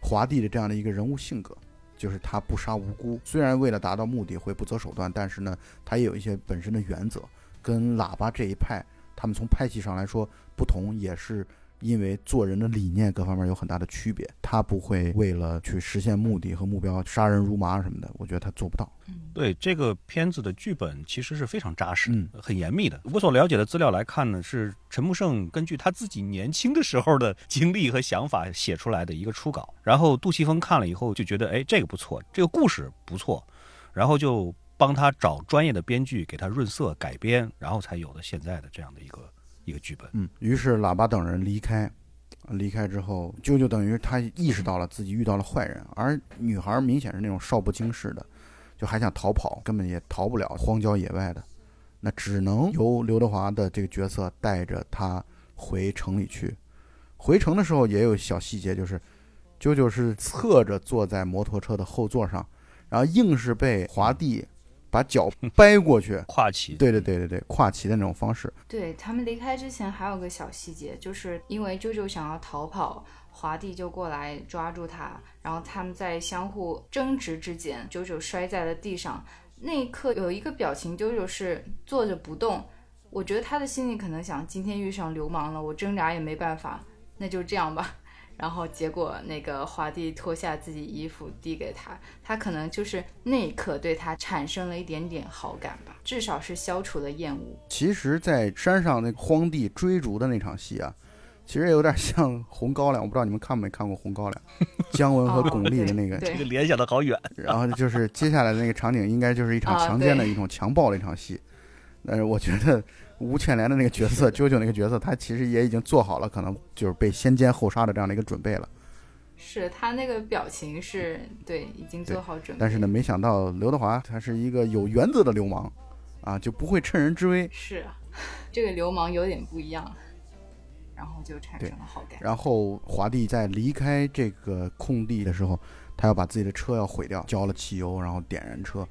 [0.00, 1.56] 华帝的这样的一个人物性格，
[1.96, 7.20] 就是他不杀无辜，虽然为了达到目的会不择手段，但是呢，他也有一些本身的原则，
[7.60, 8.80] 跟喇叭这一派
[9.24, 11.46] 他们从派系上来说不同，也是
[11.80, 18.86] 因为做人的理念各方面有很大的区别，他不会为了去实现目的和目标杀人如麻什么的，我觉得他做不到。
[19.08, 23.00] 嗯，对这个片子的剧本其实是非常扎实，嗯很严密的。
[23.04, 29.72] 我所了解的资料来看呢，是陈木胜根据他自己年轻的时候的经历和想法写出来的一个初稿。
[29.82, 33.42] 然后杜琪峰看了以后就觉得，哎，这个不错，这个故事不错，
[33.94, 39.32] 然后就帮他找专业的编剧给他润色改编，然后才有了现在的这样的一个
[39.64, 40.06] 一个剧本。
[40.12, 41.90] 嗯，于是喇叭等人离开，
[42.50, 48.26] 离开之后，舅舅等于他意识到了自己遇到了坏人，而女孩明显是那种少不经事的，
[48.76, 51.42] 就还想逃跑，根本也逃不了荒郊野外的，
[52.00, 56.54] 那只能由刘德华的这个角色带着他回城里去。
[57.16, 59.00] 回城的时候也有小细节，就是
[59.58, 62.46] 舅舅是侧着坐在摩托车的后座上，
[62.90, 64.46] 然后硬是被华帝
[64.94, 66.22] 把脚掰过去。
[66.28, 79.24] 跨骑，对对对对对，跨骑的那种方式，对他们离开之前还有个小细节，就是因为啾啾想要逃跑，华帝就过来抓住他，然后他们在相互争执之间，啾啾摔在了地上。
[79.56, 82.64] 那一刻有一个表情，啾啾是坐着不动。
[83.10, 86.84] 我觉得他的心里可能想，今天遇上流氓了，我挣扎也没办法，
[87.16, 87.96] 那就这样吧。
[88.36, 97.40] 然后结果那个华帝脱下自己衣服递给他，他可能就是那一刻对他产生了一点点好感吧，至少是消除了厌恶。
[97.68, 100.92] 其实，在山上那荒地追逐的那场戏啊，
[101.46, 104.42] 其实有点像《红高粱》，我不知道你们看没看过《红高粱
[104.90, 106.18] 》，姜文和巩俐的那个。
[106.18, 107.18] 对这个联想的好远。
[107.36, 111.40] 然后就是接下来的那个场景，应该就是一场啊强奸的对一种强暴的一场戏。
[112.06, 112.82] 但是我觉得
[113.24, 118.68] 吴倩莲的那个角色， 啾啾那个角色，他其实也已经做好了可能就是被先奸后杀的这样的一个准备了。
[119.36, 122.60] 是他那个表情是对，已经做好准备。
[122.60, 125.70] 但是呢，，没想到刘德华他是一个有原则的流氓，
[126.20, 127.48] 啊，就不会趁人之危。
[127.50, 127.98] 是啊，
[128.52, 129.90] 这个流氓有点不一样，
[130.94, 132.18] 然后就产生了好感。
[132.20, 135.58] 然后华帝在离开这个空地的时候，
[135.96, 138.86] 他要把自己的车要毁掉，浇了汽油，然后点燃车。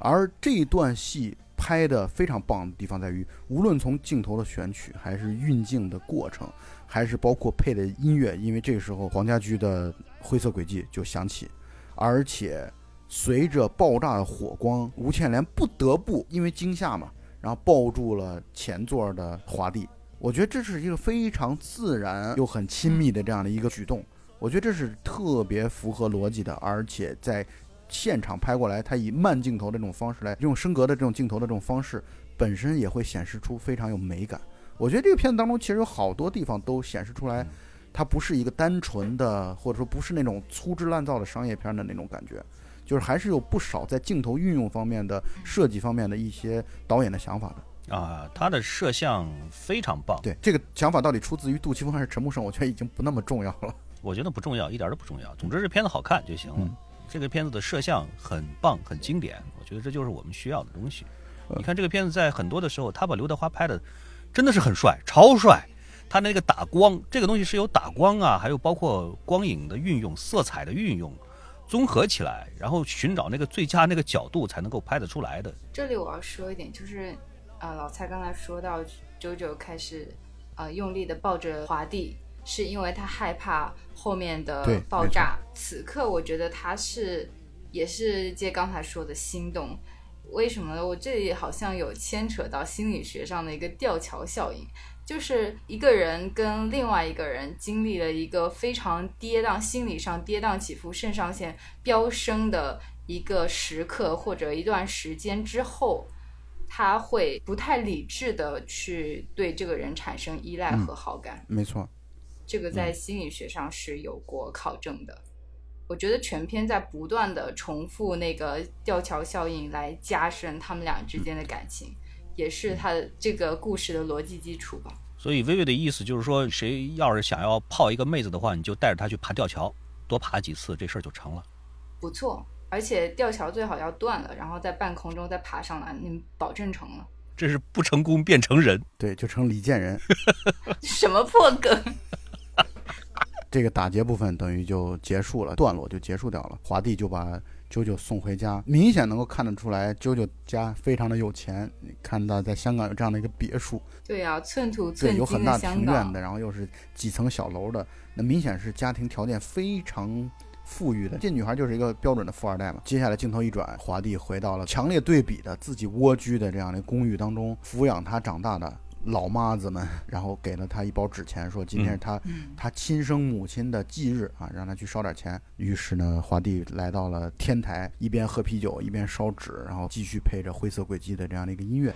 [0.00, 6.48] 而这段戏拍的非常棒的地方在于，无论从镜头的选取，还是运镜的过程，
[6.86, 11.50] 还是包括配的音乐，因为这个时候黄家驹的《灰色轨迹》就响起，
[11.94, 12.70] 而且
[13.08, 19.88] 随着爆炸的火光，吴倩莲不得不因为惊吓嘛，然后抱住了前座的华帝。
[20.18, 24.02] 我觉得这是一个非常自然又很亲密的这样的一个举动，
[24.38, 27.46] 我觉得这是特别符合逻辑的，而且在
[27.88, 32.02] 现场拍过来，它以慢镜头的这种方式来用升格的这种镜头的这种方式，
[32.36, 34.40] 本身也会显示出非常有美感。
[34.76, 37.46] 我觉得这个片子当中其实有好多地方都显示出来，
[37.92, 42.42] 它不是一个单纯的，或者说不是那种粗制滥造的商业片的那种感觉，
[42.84, 47.94] 就是还是有不少在镜头运用方面的设计方面的一些导演的想法的。
[47.94, 53.74] 啊，他的摄像非常棒，对这个想法到底出自于杜琪峰还是陈木胜，我觉得已经不那么重要了。
[54.00, 55.34] 我觉得不重要，一点都不重要。
[55.36, 56.56] 总之，这片子好看就行了。
[56.58, 56.74] 嗯
[57.14, 61.06] 这个片子的摄像很棒，很经典，我觉得这就是我们需要的东西。
[61.48, 63.80] 呃你看这个片子在很多的时候，他把刘德华拍的
[64.32, 65.64] 真的是很帅，超帅。
[66.08, 71.16] 他那个打光，这个东西是有打光啊，还有包括光影的运用、色彩的运用，
[71.68, 75.54] 综合起来，然后寻找那个最佳那个角度才能够拍得出来的。
[75.72, 77.14] 这里我要说一点，就是
[77.60, 78.80] 呃，老蔡刚才说到
[79.20, 80.08] 九九开始
[80.56, 85.38] 呃用力的抱着华帝，是因为他害怕后面的爆炸。
[85.54, 87.30] 此刻我觉得他是
[87.70, 89.78] 也是借刚才说的心动。
[90.30, 90.84] 为什么呢？
[90.84, 94.66] 我这里好像有牵扯到心理学上的一个吊桥效应，
[95.04, 106.08] 就是一个人跟另外一个人经历了一个非常跌宕、心理上跌宕起伏、肾上腺飙升的一个时刻或者一段时间之后，
[106.66, 111.44] 他会不太理智的去对这个人产生依赖和好感。
[111.46, 111.86] 没错，
[112.46, 115.16] 这个在心理学上是有过考证的。
[115.86, 121.94] 我觉得全篇在不断的重复那个吊桥效应来加深他们俩之间的感情，
[122.36, 124.90] 也是他的这个故事的逻辑基础吧。
[125.18, 129.72] 所以薇薇的意思就是说，谁要是想要泡一个妹子的话，你就带着她去爬吊桥，
[130.08, 131.42] 多爬几次，这事儿就成了。
[132.00, 137.06] 不错，而且吊桥最好要断了，然后在半空中再爬上来，你保证成了。
[137.36, 139.98] 这是不成功变成人，对，就成李建仁。
[140.82, 141.84] 什么破梗？
[143.54, 146.58] 这个打劫部分等于就结束了，段落就结束掉了。
[146.64, 147.40] 华帝就把
[147.70, 151.70] 啾啾送回家，明显能够看得出来，啾啾家非常的有钱。
[151.78, 160.28] 你看到在香港有这样的一个别墅，对呀、寸土对，寸有很大的庭院的，，然后又是几层小楼的，那明显是家庭条件非常
[160.64, 161.16] 富裕的。
[161.18, 162.80] 这女孩就是一个标准的富二代嘛。
[162.84, 175.40] 接下来镜头一转，华帝回到了强烈对比的自己蜗居的这样的公寓当中，抚养他长大的老妈子们，然后给了他一包纸钱，说今天是他、嗯，他亲生母亲的忌日啊，让他去烧点钱。
[175.56, 181.94] 于是呢，华帝来到了天台，一边喝啤酒，一边烧纸，然后继续配着灰色轨迹的这样的一个音乐。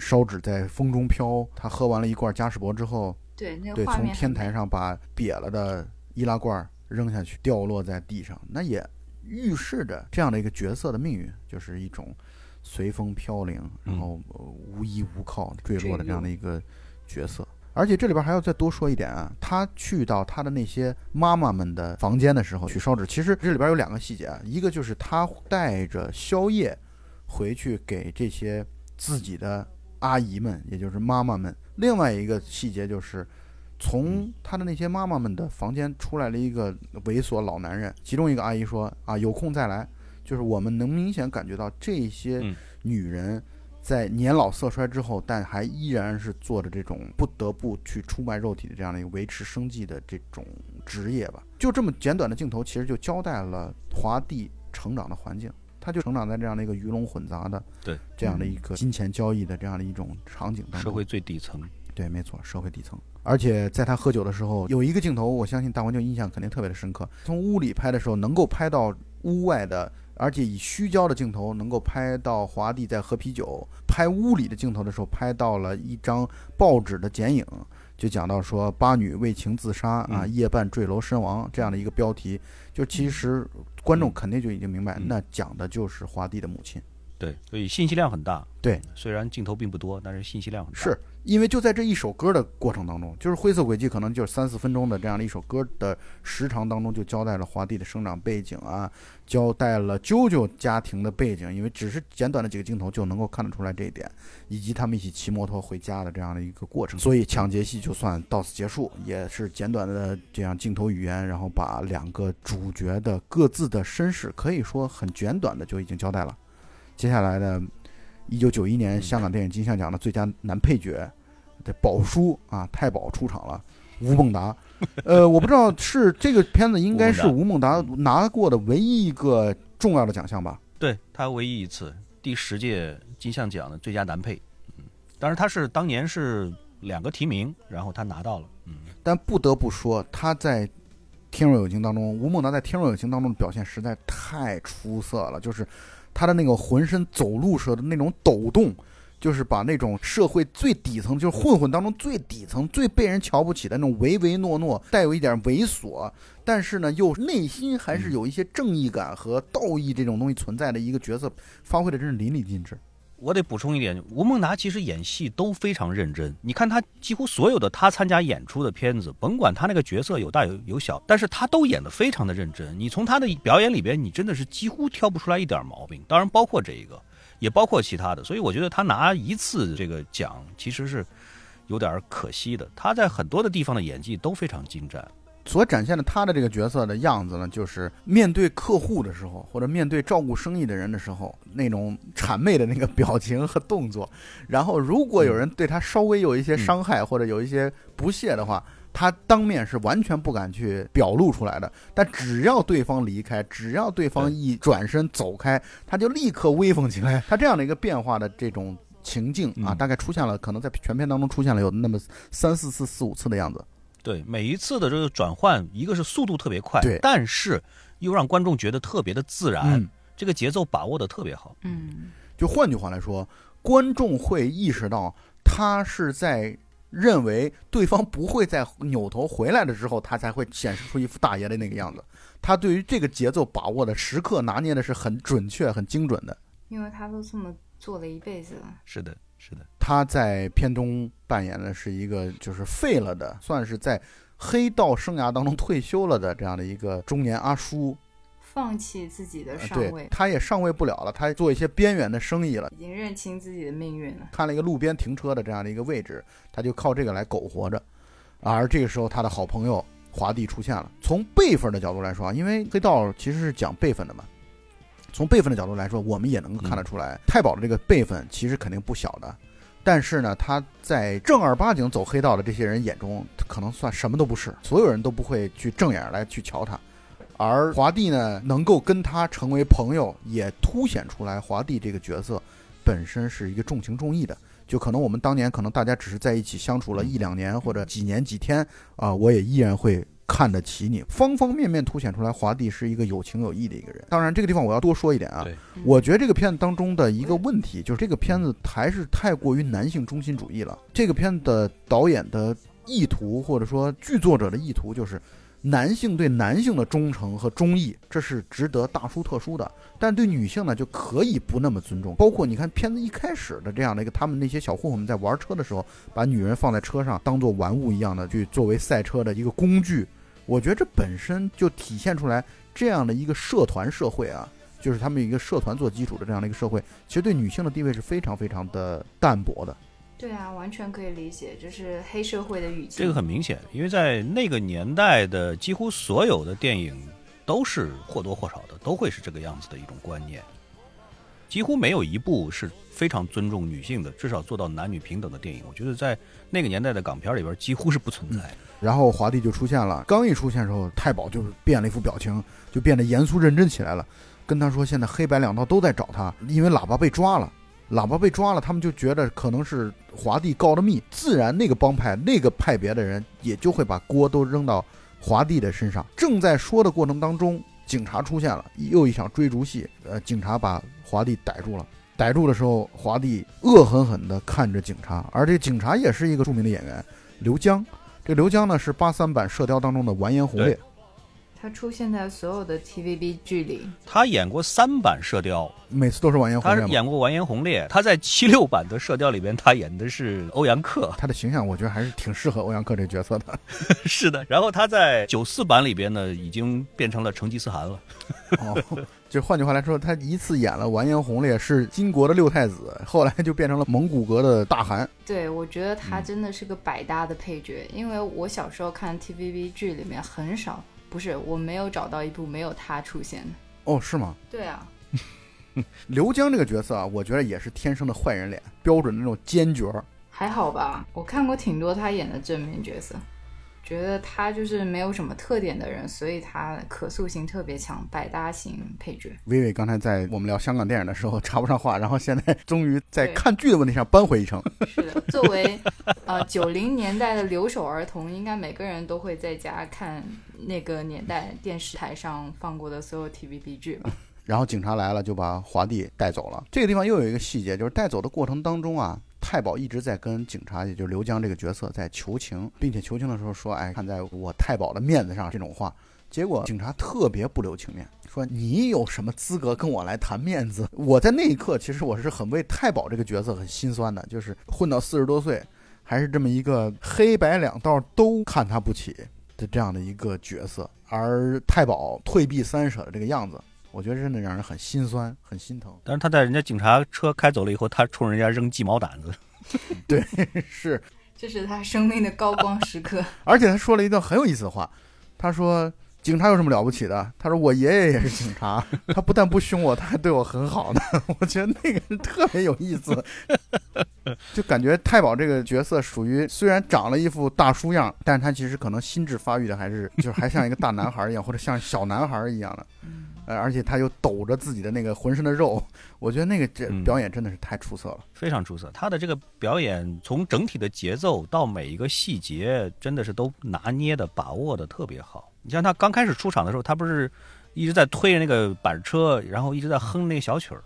[0.00, 8.84] 烧纸在风中飘，他喝完了一罐嘉士伯之后，对，从天台上把瘪了的易拉罐扔下去，掉落在地上，那也
[9.22, 12.14] 预示着这样的一个角色的命运，就是一种
[12.62, 16.62] 随风飘零，然嗯后呃无依无靠坠落的这样的一个
[17.06, 17.46] 角色。
[17.76, 26.78] 而且这里边还要再多说一点啊，他去到他的那些妈妈们的房间的时候去烧纸，其实这里边有两个细节啊，一个就是他带着宵夜
[27.26, 28.64] 回去给这些
[28.96, 29.66] 自己的
[30.04, 33.26] 阿姨们，也就是妈妈们；另外一个细节就是，
[33.78, 36.70] 从他的那些妈妈们的房间出来了一个
[37.06, 39.88] 猥琐老男人，其中一个阿姨说：“啊，有空再来。”
[40.22, 43.42] 就是我们能明显感觉到这些嗯女人
[43.80, 50.46] 在年老色衰之后，但还依然是做着这种不得不去出卖肉体的这样的一个维持生计的这种
[50.84, 51.42] 职业吧。
[51.58, 55.50] 就这么简短的镜头，其实就交代了华帝成长的环境。
[55.84, 60.90] 他就成长在这样的一个鱼龙混杂的，对这样的一个金钱交易的这样的一种场景当中。
[60.90, 61.60] 社会最底层。
[61.94, 62.98] 对，没错，社会底层。
[63.22, 67.08] 而且在他喝酒的时候，有一个镜头，我相信大环境印象肯定特别的深刻。
[67.24, 73.66] 从屋里拍的时候，能够拍到屋外的，而且以虚焦的镜头能够拍到华帝在喝啤酒。
[73.86, 77.46] 拍屋里的镜头的时候，拍到了一张报纸的剪影，
[77.96, 82.40] 就讲到说八女为情自杀啊，嗯夜半坠楼身亡这样的一个标题。
[82.72, 83.46] 就其实
[83.84, 86.80] 观众肯定就已经明白，嗯那讲的就是华帝的母亲。
[87.16, 88.44] 对，所以信息量很大。
[88.60, 90.80] 对，虽然镜头并不多，但是信息量很大。
[90.80, 98.90] 是因为就在这一首歌的过程当中，就是《灰色轨迹》可能就是三四分钟的这样的一首歌的时长当中，就交代了华帝的生长背景啊，
[99.26, 104.10] 交代了啾啾家庭的背景，因为只是简短的几个镜头就能够看得出来这一点，
[104.48, 107.00] 以及他们一起骑摩托回家的这样的一个过程。
[107.00, 116.36] 所以抢劫戏就算到此结束，也是简短的这样镜头语言，然后把两个主角的各自的身世可以说很简短的就已经交代了。
[116.96, 117.60] 接下来呢，
[118.28, 121.10] 一九九一年香港电影金像奖的最佳男配角
[121.62, 123.62] 的宝叔啊，太保出场了，
[124.00, 124.54] 吴孟达。
[125.04, 130.58] 呃，我不知道是这个片子应该是 吴孟达拿过的唯一一个重要的奖项吧？
[130.78, 134.40] 对他唯一一次第十届金像奖的最佳男配。
[134.76, 134.84] 嗯，
[135.18, 138.48] 当然他是当年是两个提名，然后他拿到了。
[138.66, 140.66] 嗯，但不得不说他在
[141.30, 145.66] 《天若有情》当中，吴孟达在《天若有情》当中的表现实在太出色了，就是。
[146.14, 148.72] 他的那个浑身走路时的那种抖动，
[149.20, 156.10] 就是把那种社会最底层，就是混混当中最底层、最被人瞧不起的那种唯唯诺诺，带有一点猥琐，
[156.44, 161.30] 但是呢，又内心还是有一些正义感和道义这种东西存在的一个角色，
[161.62, 162.78] 发挥的真是淋漓尽致。
[163.24, 166.36] 我得补充一点，吴孟达其实演戏都非常认真。
[166.42, 172.78] 你看他几乎所有的他参加演出的片子，甭管他那个角色有大有有小，但是他都演得非常的认真。
[172.78, 176.04] 你从他的表演里边，你真的是几乎挑不出来一点毛病。
[176.06, 177.00] 当然，包括这一个，
[177.38, 178.22] 也包括其他的。
[178.22, 181.02] 所以我觉得他拿一次这个奖，其实是
[181.68, 182.68] 有点可惜的。
[182.76, 185.02] 他在很多的地方的演技都非常精湛。
[185.46, 194.08] 所展现的他的这个角色的样子呢，就是面对客户的时候，或者面对照顾生意的人的时候，那种谄媚的那个 表情和动作。
[194.48, 201.70] 然后，如果有人对他稍微有一些伤害或者有一些不屑的话，他当面是完全不敢去表露出来的。
[201.92, 207.22] 但只要对方离开，只要对方一转身走开，他就立刻威风起来。
[207.28, 211.98] 他这样的一个变化的这种情境啊，大概出现了，可能在全片当中出现了有那么
[212.30, 213.62] 三四次、四五次的样子。
[214.04, 217.60] 对每一次的这个转换，一个是速度特别快，对，但是
[218.00, 221.56] 又让观众觉得特别的自然，这个节奏把握的特别好。
[221.62, 223.26] 嗯，就换句话来说，
[223.62, 226.56] 观众会意识到他是在
[226.90, 232.04] 认为对方不会再扭头回来的时候，他才会显示出一副大爷的那个样子。
[232.42, 236.36] 他对于这个节奏把握的时刻拿捏的是很准确、很精准的。
[236.68, 238.68] 因为他都这么做了一辈子了。
[238.84, 239.16] 是的。
[239.46, 244.00] 是的，他在片中扮演的是一个就是废了的，算是在
[244.38, 247.94] 黑道生涯当中退休了的这样的一个中年阿叔，
[248.40, 254.26] 放弃自己的上位，他也上位不了了，他做一些边缘的生意了，已经认清自己的命运了。
[254.32, 257.82] 看了一个路边停车的这样的一个位置，他就靠这个来苟活着。
[258.40, 260.90] 而这个时候，他的好朋友华帝出现了。
[261.02, 264.24] 从辈分的角度来说啊，因为黑道其实是讲辈分的嘛。
[265.14, 269.32] 从辈分的角度来说，我们也能够看得出来，太保的这个辈分其实肯定不小的。
[269.84, 276.76] 但是呢，他在正儿八经走黑道的这些人眼中，可能算什么都不是，所有人都不会去正眼来去瞧他。
[277.36, 282.42] 而华帝呢，能够跟他成为朋友，也凸显出来华帝这个角色
[282.82, 284.36] 本身是一个重情重义的。
[284.66, 290.04] 就可能我们当年可能大家只是在一起相处了一两年或者几年几天啊，我也依然会。
[290.26, 294.04] 看得起你，方方面面凸显出来，华帝是一个有情有义的一个人。
[294.08, 295.46] 当然，这个地方我要多说一点啊，
[295.84, 300.78] 我觉得这个片子当中的一个问题就是，这个片子还是太过于男性中心主义了。
[300.92, 302.56] 这个片子的导演的
[302.86, 305.20] 意图，或者说剧作者的意图，就是
[305.60, 309.70] 男性对男性的忠诚和忠义，这是值得大书特书的。
[309.98, 312.14] 但对女性呢，就可以不那么尊重。
[312.16, 320.06] 包括你看片子一开始的这样的一个，他们那些小混混们在玩车的时候，把女人放在车上当做玩物一样的去作为赛车的一个工具。
[320.46, 324.48] 我觉得这本身就体现出来这样的一个社团社会啊，
[324.80, 329.76] 就是他们一个社团做基础的这样的一个社会，其实对女性的地位是非常非常的淡薄的。
[330.16, 332.90] 对啊，完全可以理解，就是黑社会的语境。
[332.98, 336.96] 这个很明显，因为在那个年代的几乎所有的电影
[337.44, 340.40] 都是或多或少的都会是这个样子的一种观念，
[341.48, 345.62] 几乎没有一部是非常尊重女性的，至少做到男女平等的电影。
[345.68, 346.16] 我觉得在
[346.48, 348.54] 那个年代的港片里边几乎是不存在。
[348.84, 354.06] 然后华帝就出现了，刚一出现的时候，太保就变了一副表情，就变得严肃认真起来了，
[354.44, 357.50] 跟他说：“现在黑白两道都在找他，因为喇叭被抓了，
[357.92, 364.84] 喇叭被抓了，他们就觉得可能是华帝告的密，自然那个帮派那个派别的人也就会把锅都扔到
[365.18, 371.86] 华帝的身上。”正在说的过程当中，警察出现了，又一场追逐戏，呃，警察把华帝逮住了，
[372.18, 377.02] 逮住的时候，华帝恶狠狠地看着警察，而这警察也是一个著名的演员
[377.38, 377.82] 刘江。
[378.26, 380.78] 这刘江呢是八三版《射雕》当中的完颜洪烈，
[381.60, 386.90] 他出现在所有的 TVB 剧里，他演过三版《射雕》，每次都是完颜洪他烈他。
[386.90, 387.86] 演过完颜洪烈。
[387.90, 391.12] 他在七六版的《射雕》里边，他演的是欧阳克。
[391.18, 393.58] 他的形象，我觉得还是挺适合欧阳克这个角色的。
[394.06, 398.00] 是的，然后他在九四版里边呢，已经变成了成吉思汗了。
[398.58, 399.04] 哦，
[399.34, 405.10] 就换句话来说，他一次演了完颜洪烈是金国的六太子，后来就变成了蒙古国的大汗。
[405.26, 413.48] 对我觉得他真的是个百搭的配角，因为我小时候看 TVB 剧里面很少，不是我没有找到一部没有他出现的。
[413.92, 414.36] 哦，是吗？
[414.48, 414.86] 对啊，
[416.06, 419.92] 刘江这个角色啊，我觉得也是天生的坏人脸，标准的那种奸角。
[420.30, 423.16] 还好吧，我看过挺多他演的正面角色，
[423.84, 429.30] 觉得他就是没有什么特点的人，所以他可塑性特别强，百搭型配角。
[429.44, 434.62] 薇薇刚才在我们聊香港电影的时候插不上话，然后现在 终于在看剧的问题上扳回一城。
[434.88, 435.78] 是的，作为
[436.24, 440.24] 呃九零年代的留守儿童，应该每个人都会在家看
[440.66, 444.10] 那个年代电视台上放过的所有 TVB 剧吧。
[444.44, 446.62] 然后警察来了，就把华帝带走了。
[446.70, 455.94] 这个地方又有一个细节，就是带走的过程当中啊，太保一直在跟警察，也就是刘江这个角色在求情，并且求情的时候说：“哎，看在我太保的面子上。”这种话，
[456.30, 465.62] 结果警察特别不留情面，说：“你有什么资格跟我来谈面子？”我在那一刻，其实我是很为太保这个角色很心酸的，就是混到四十多岁，
[466.02, 469.14] 还是这么一个黑白两道都看他不起
[469.58, 473.60] 的这样的一个角色，而太保退避三舍的这个样子。
[473.94, 475.96] 我觉得真的让人很心酸，很心疼。
[476.02, 479.32] 但是他在人家警察车开走了以后，他冲人家扔鸡毛掸子。
[480.08, 480.22] 对
[480.68, 481.00] 是，
[481.36, 483.24] 这是他生命的高光时刻。
[483.44, 484.90] 而且他说了一段很有意思的话，
[485.38, 485.90] 他说
[486.20, 488.84] ：“警察有什么了不起的？”他说：“我爷爷也是警察，
[489.14, 491.00] 他不但不凶我，他还对我很好呢。
[491.40, 493.24] ”我觉得那个人特别有意思，
[494.52, 502.86] 就感觉太保这个角色属于虽然长了一副大叔样，但是他其实可能心智发育的还是就是还像一个大男孩一样，或者像小男孩一样的。
[503.46, 505.82] 呃，而且他又抖着自己的那个浑身的肉，
[506.18, 508.20] 我觉得那个这嗯表演真的是太出色了。
[508.32, 508.90] 非常出色。
[508.92, 515.52] 他的这个表演，从整体的节奏到每一个细节，真的是都拿捏的、把握的特别好。
[515.62, 517.30] 你像他刚开始出场的时候，他不是
[517.74, 520.82] 一直在推着那个板车，然后一直在哼那个小曲儿。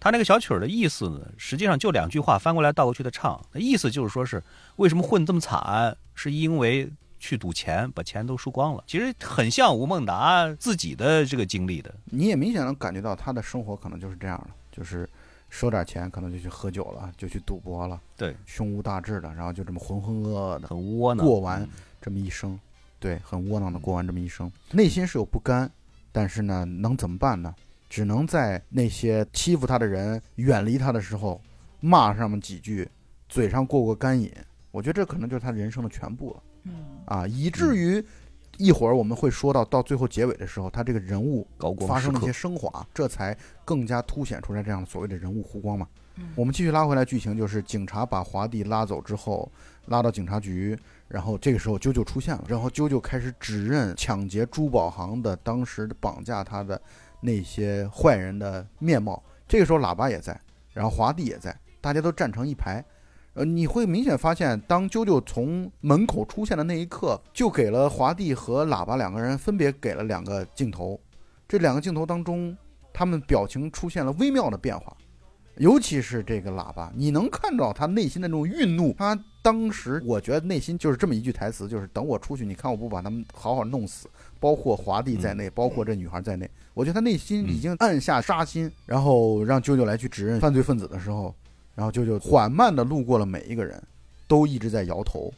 [0.00, 3.40] 他那个小曲儿的意思呢，实际上就两句话，翻过来倒过去的唱。
[3.52, 4.42] 那意思就是说是
[4.76, 6.90] 为什么混这么惨，是因为
[7.22, 8.82] 去赌钱，把钱都输光了。
[8.84, 11.94] 其实很像吴孟达自己的这个经历的。
[12.06, 15.08] 你也明显能感觉到他的生活可能就是这样的，就是
[15.48, 21.24] 收点钱，可能就去喝酒了，就去赌博了，对，胸无大志的，然后就这么浑浑噩噩的很窝囊。
[21.24, 21.66] 过完
[22.00, 22.58] 这么一生，
[22.98, 25.70] 对，很窝囊的过完这么一生，内心是有不甘，
[26.10, 27.54] 但是呢，能怎么办呢？
[27.88, 31.40] 只能在那些欺负他的人远离他的时候，
[31.78, 32.88] 骂上么几句，
[33.28, 34.32] 嘴上过过干瘾。
[34.72, 36.42] 我觉得这可能就是他人生的全部了。
[36.64, 36.72] 嗯，
[37.06, 38.04] 啊，以至于
[38.58, 41.46] 一会儿我们会说到到最后结尾的时候，他这个人物
[41.86, 45.86] 发生了一些升华，这才更加凸显出来这样所谓的人物弧光嘛。
[46.16, 49.50] 嗯我们继续拉回来剧情，就是警察把华帝拉走之后，
[49.86, 56.78] 拉到警察局，然后这个时候啾啾出现了，然后啾啾开始指认抢劫珠宝行的当时绑架他的
[57.22, 59.22] 那些坏人的面貌。
[59.48, 60.38] 这个时候喇叭也在，
[60.74, 62.84] 然后华帝也在，大家都站成一排。
[63.34, 71.00] 呃，你会明显发现，当啾啾从门口出现的那一刻，就给了华帝和喇叭两个人分别给了两个镜头。
[71.48, 72.56] 这两个镜头当中，
[72.92, 74.94] 他们表情出现了微妙的变化，
[75.56, 78.94] 尤其是这个喇叭，你能看到他内心的那种愠怒。
[78.98, 84.08] 他当时我觉得内心就是这么一句台词，就是等我出去，你看我不把他们好好弄死，
[84.38, 86.48] 包括华帝在内，包括这女孩在内。
[86.74, 91.34] 我觉得他内心已经暗下杀心，然后让啾啾来去指认犯罪分子的时候，
[91.74, 93.82] 然后舅舅缓慢的路过了每一个人，
[94.26, 95.32] 都一直在摇头。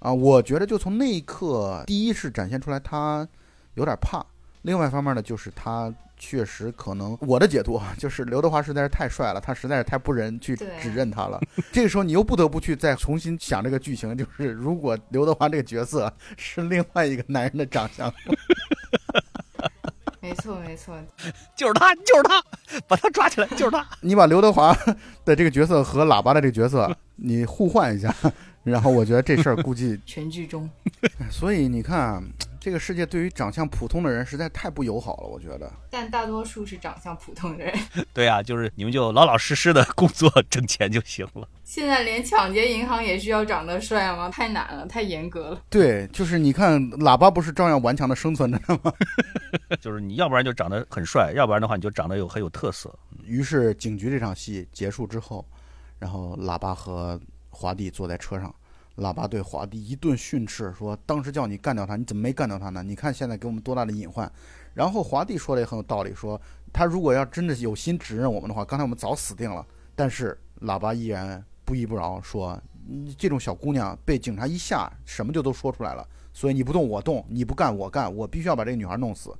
[0.00, 3.26] 啊，我觉得就从那一刻，第一是展现出来他
[3.74, 4.24] 有点怕，
[4.62, 11.40] 另外一方面呢，就是他确实可能我的解读啊，就是刘德华实在是太帅了，他实在是太不忍去指认他了。
[11.70, 18.12] 这个时候你又不得不去再重新想这个剧情，就是如果刘德华这个角色是另外一个男人的长相，
[20.22, 20.96] 没错没错，
[21.56, 23.84] 就是他，就是他，把他抓起来，就是他。
[24.00, 24.72] 你把刘德华
[25.24, 28.14] 的这个角色和喇叭的这个角色 你互换一下，
[28.62, 30.70] 然后我觉得这事儿估计全剧终。
[31.30, 32.22] 所以你看啊，
[32.62, 35.68] 这个世界对于长相普通的人实在太不友好了，我觉得。
[35.90, 37.76] 但大多数是长相普通的人。
[38.14, 41.48] 对啊，就是你们就老老实实的工作挣钱就行了。
[41.64, 44.28] 现在连抢劫银行也需要长得帅吗？
[44.30, 45.60] 太难了，太严格了。
[45.68, 48.92] 对，就是你看，喇叭不是照样顽强的生存着呢吗？
[49.82, 52.96] 就是你要不然就长得很帅，要不然的话你就长得有很有特色。
[53.24, 55.44] 于是警局这场戏结束之后，
[55.98, 58.54] 然后喇叭和华帝坐在车上，
[58.96, 62.82] 喇叭对华帝一顿训斥，说当时叫你干掉他，你怎么没干掉他呢？
[62.82, 64.30] 你看现在给我们多大的隐患。
[64.74, 66.40] 然后华帝说的也很有道理，说
[66.72, 69.66] 他如果要真的有心指认我们的话，刚才我们早死定了。
[69.94, 72.60] 但是喇叭依然不依不饶，说
[73.16, 76.06] 这种小姑娘被警察一吓，什么就都说出来了。
[76.32, 79.34] 所以你不动我动，你不干我干，我必须要把这个女孩弄死。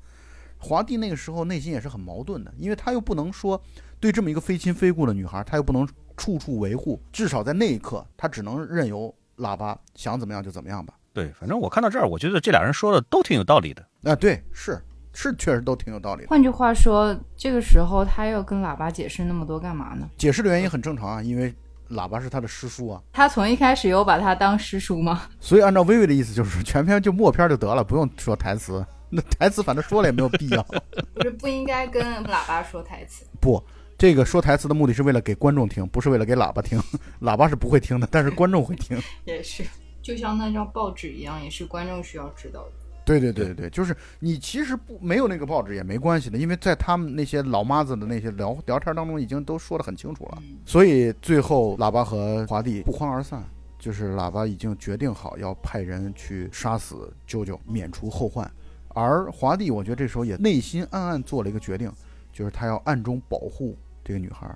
[0.59, 3.61] 华帝那个时候内心也是很矛盾的，因为他又不能说
[3.99, 9.13] 对这么一个非亲非故的女孩，他又不能处处维护，至少在那一刻，他只能任由
[9.43, 10.95] 喇叭想怎么样就怎么样吧。
[11.13, 13.85] 对，反正我看到这儿，我觉得这俩人说的都挺有道理的。
[14.05, 14.81] 啊，对，是
[15.13, 16.29] 是，确实都挺有道理的。
[16.29, 20.09] 换句话说，这个时候他要跟喇叭解释那么多干嘛呢？
[20.17, 21.55] 解释的原因很正常啊，因为
[21.91, 25.23] 喇叭是他的师叔啊，他从一开始有把他当师叔吗？
[25.39, 28.83] 所以按照薇薇的意思就是全篇就默片就得了，不用说台词。
[29.11, 30.63] 那台词反正说了也没有必要。
[31.13, 33.27] 不是不应该跟喇叭说台词？
[33.39, 33.63] 不，
[34.03, 36.77] 这个说台词的目的是为了给观众听，不是为了给喇叭听。
[37.23, 39.01] 喇叭是不会听的，但是观众会听。
[39.25, 39.65] 也是，
[40.03, 42.73] 就像那张报纸一样，也是观众需要知道的。
[43.05, 50.43] 对对对对对，就是你其实不没有那个报纸也没关系的，因为在他们那些老妈子的那些聊聊天当中已经都说得很清楚了。
[50.67, 53.41] 所以最后喇叭和华帝不欢而散，
[53.79, 58.51] 就是喇叭已经决定好要派人去杀死舅舅，免除后患。
[58.89, 61.89] 而华帝，我觉得这时候也内心暗暗做了一个决定，
[62.33, 64.55] 就是他要暗中保护这个女孩。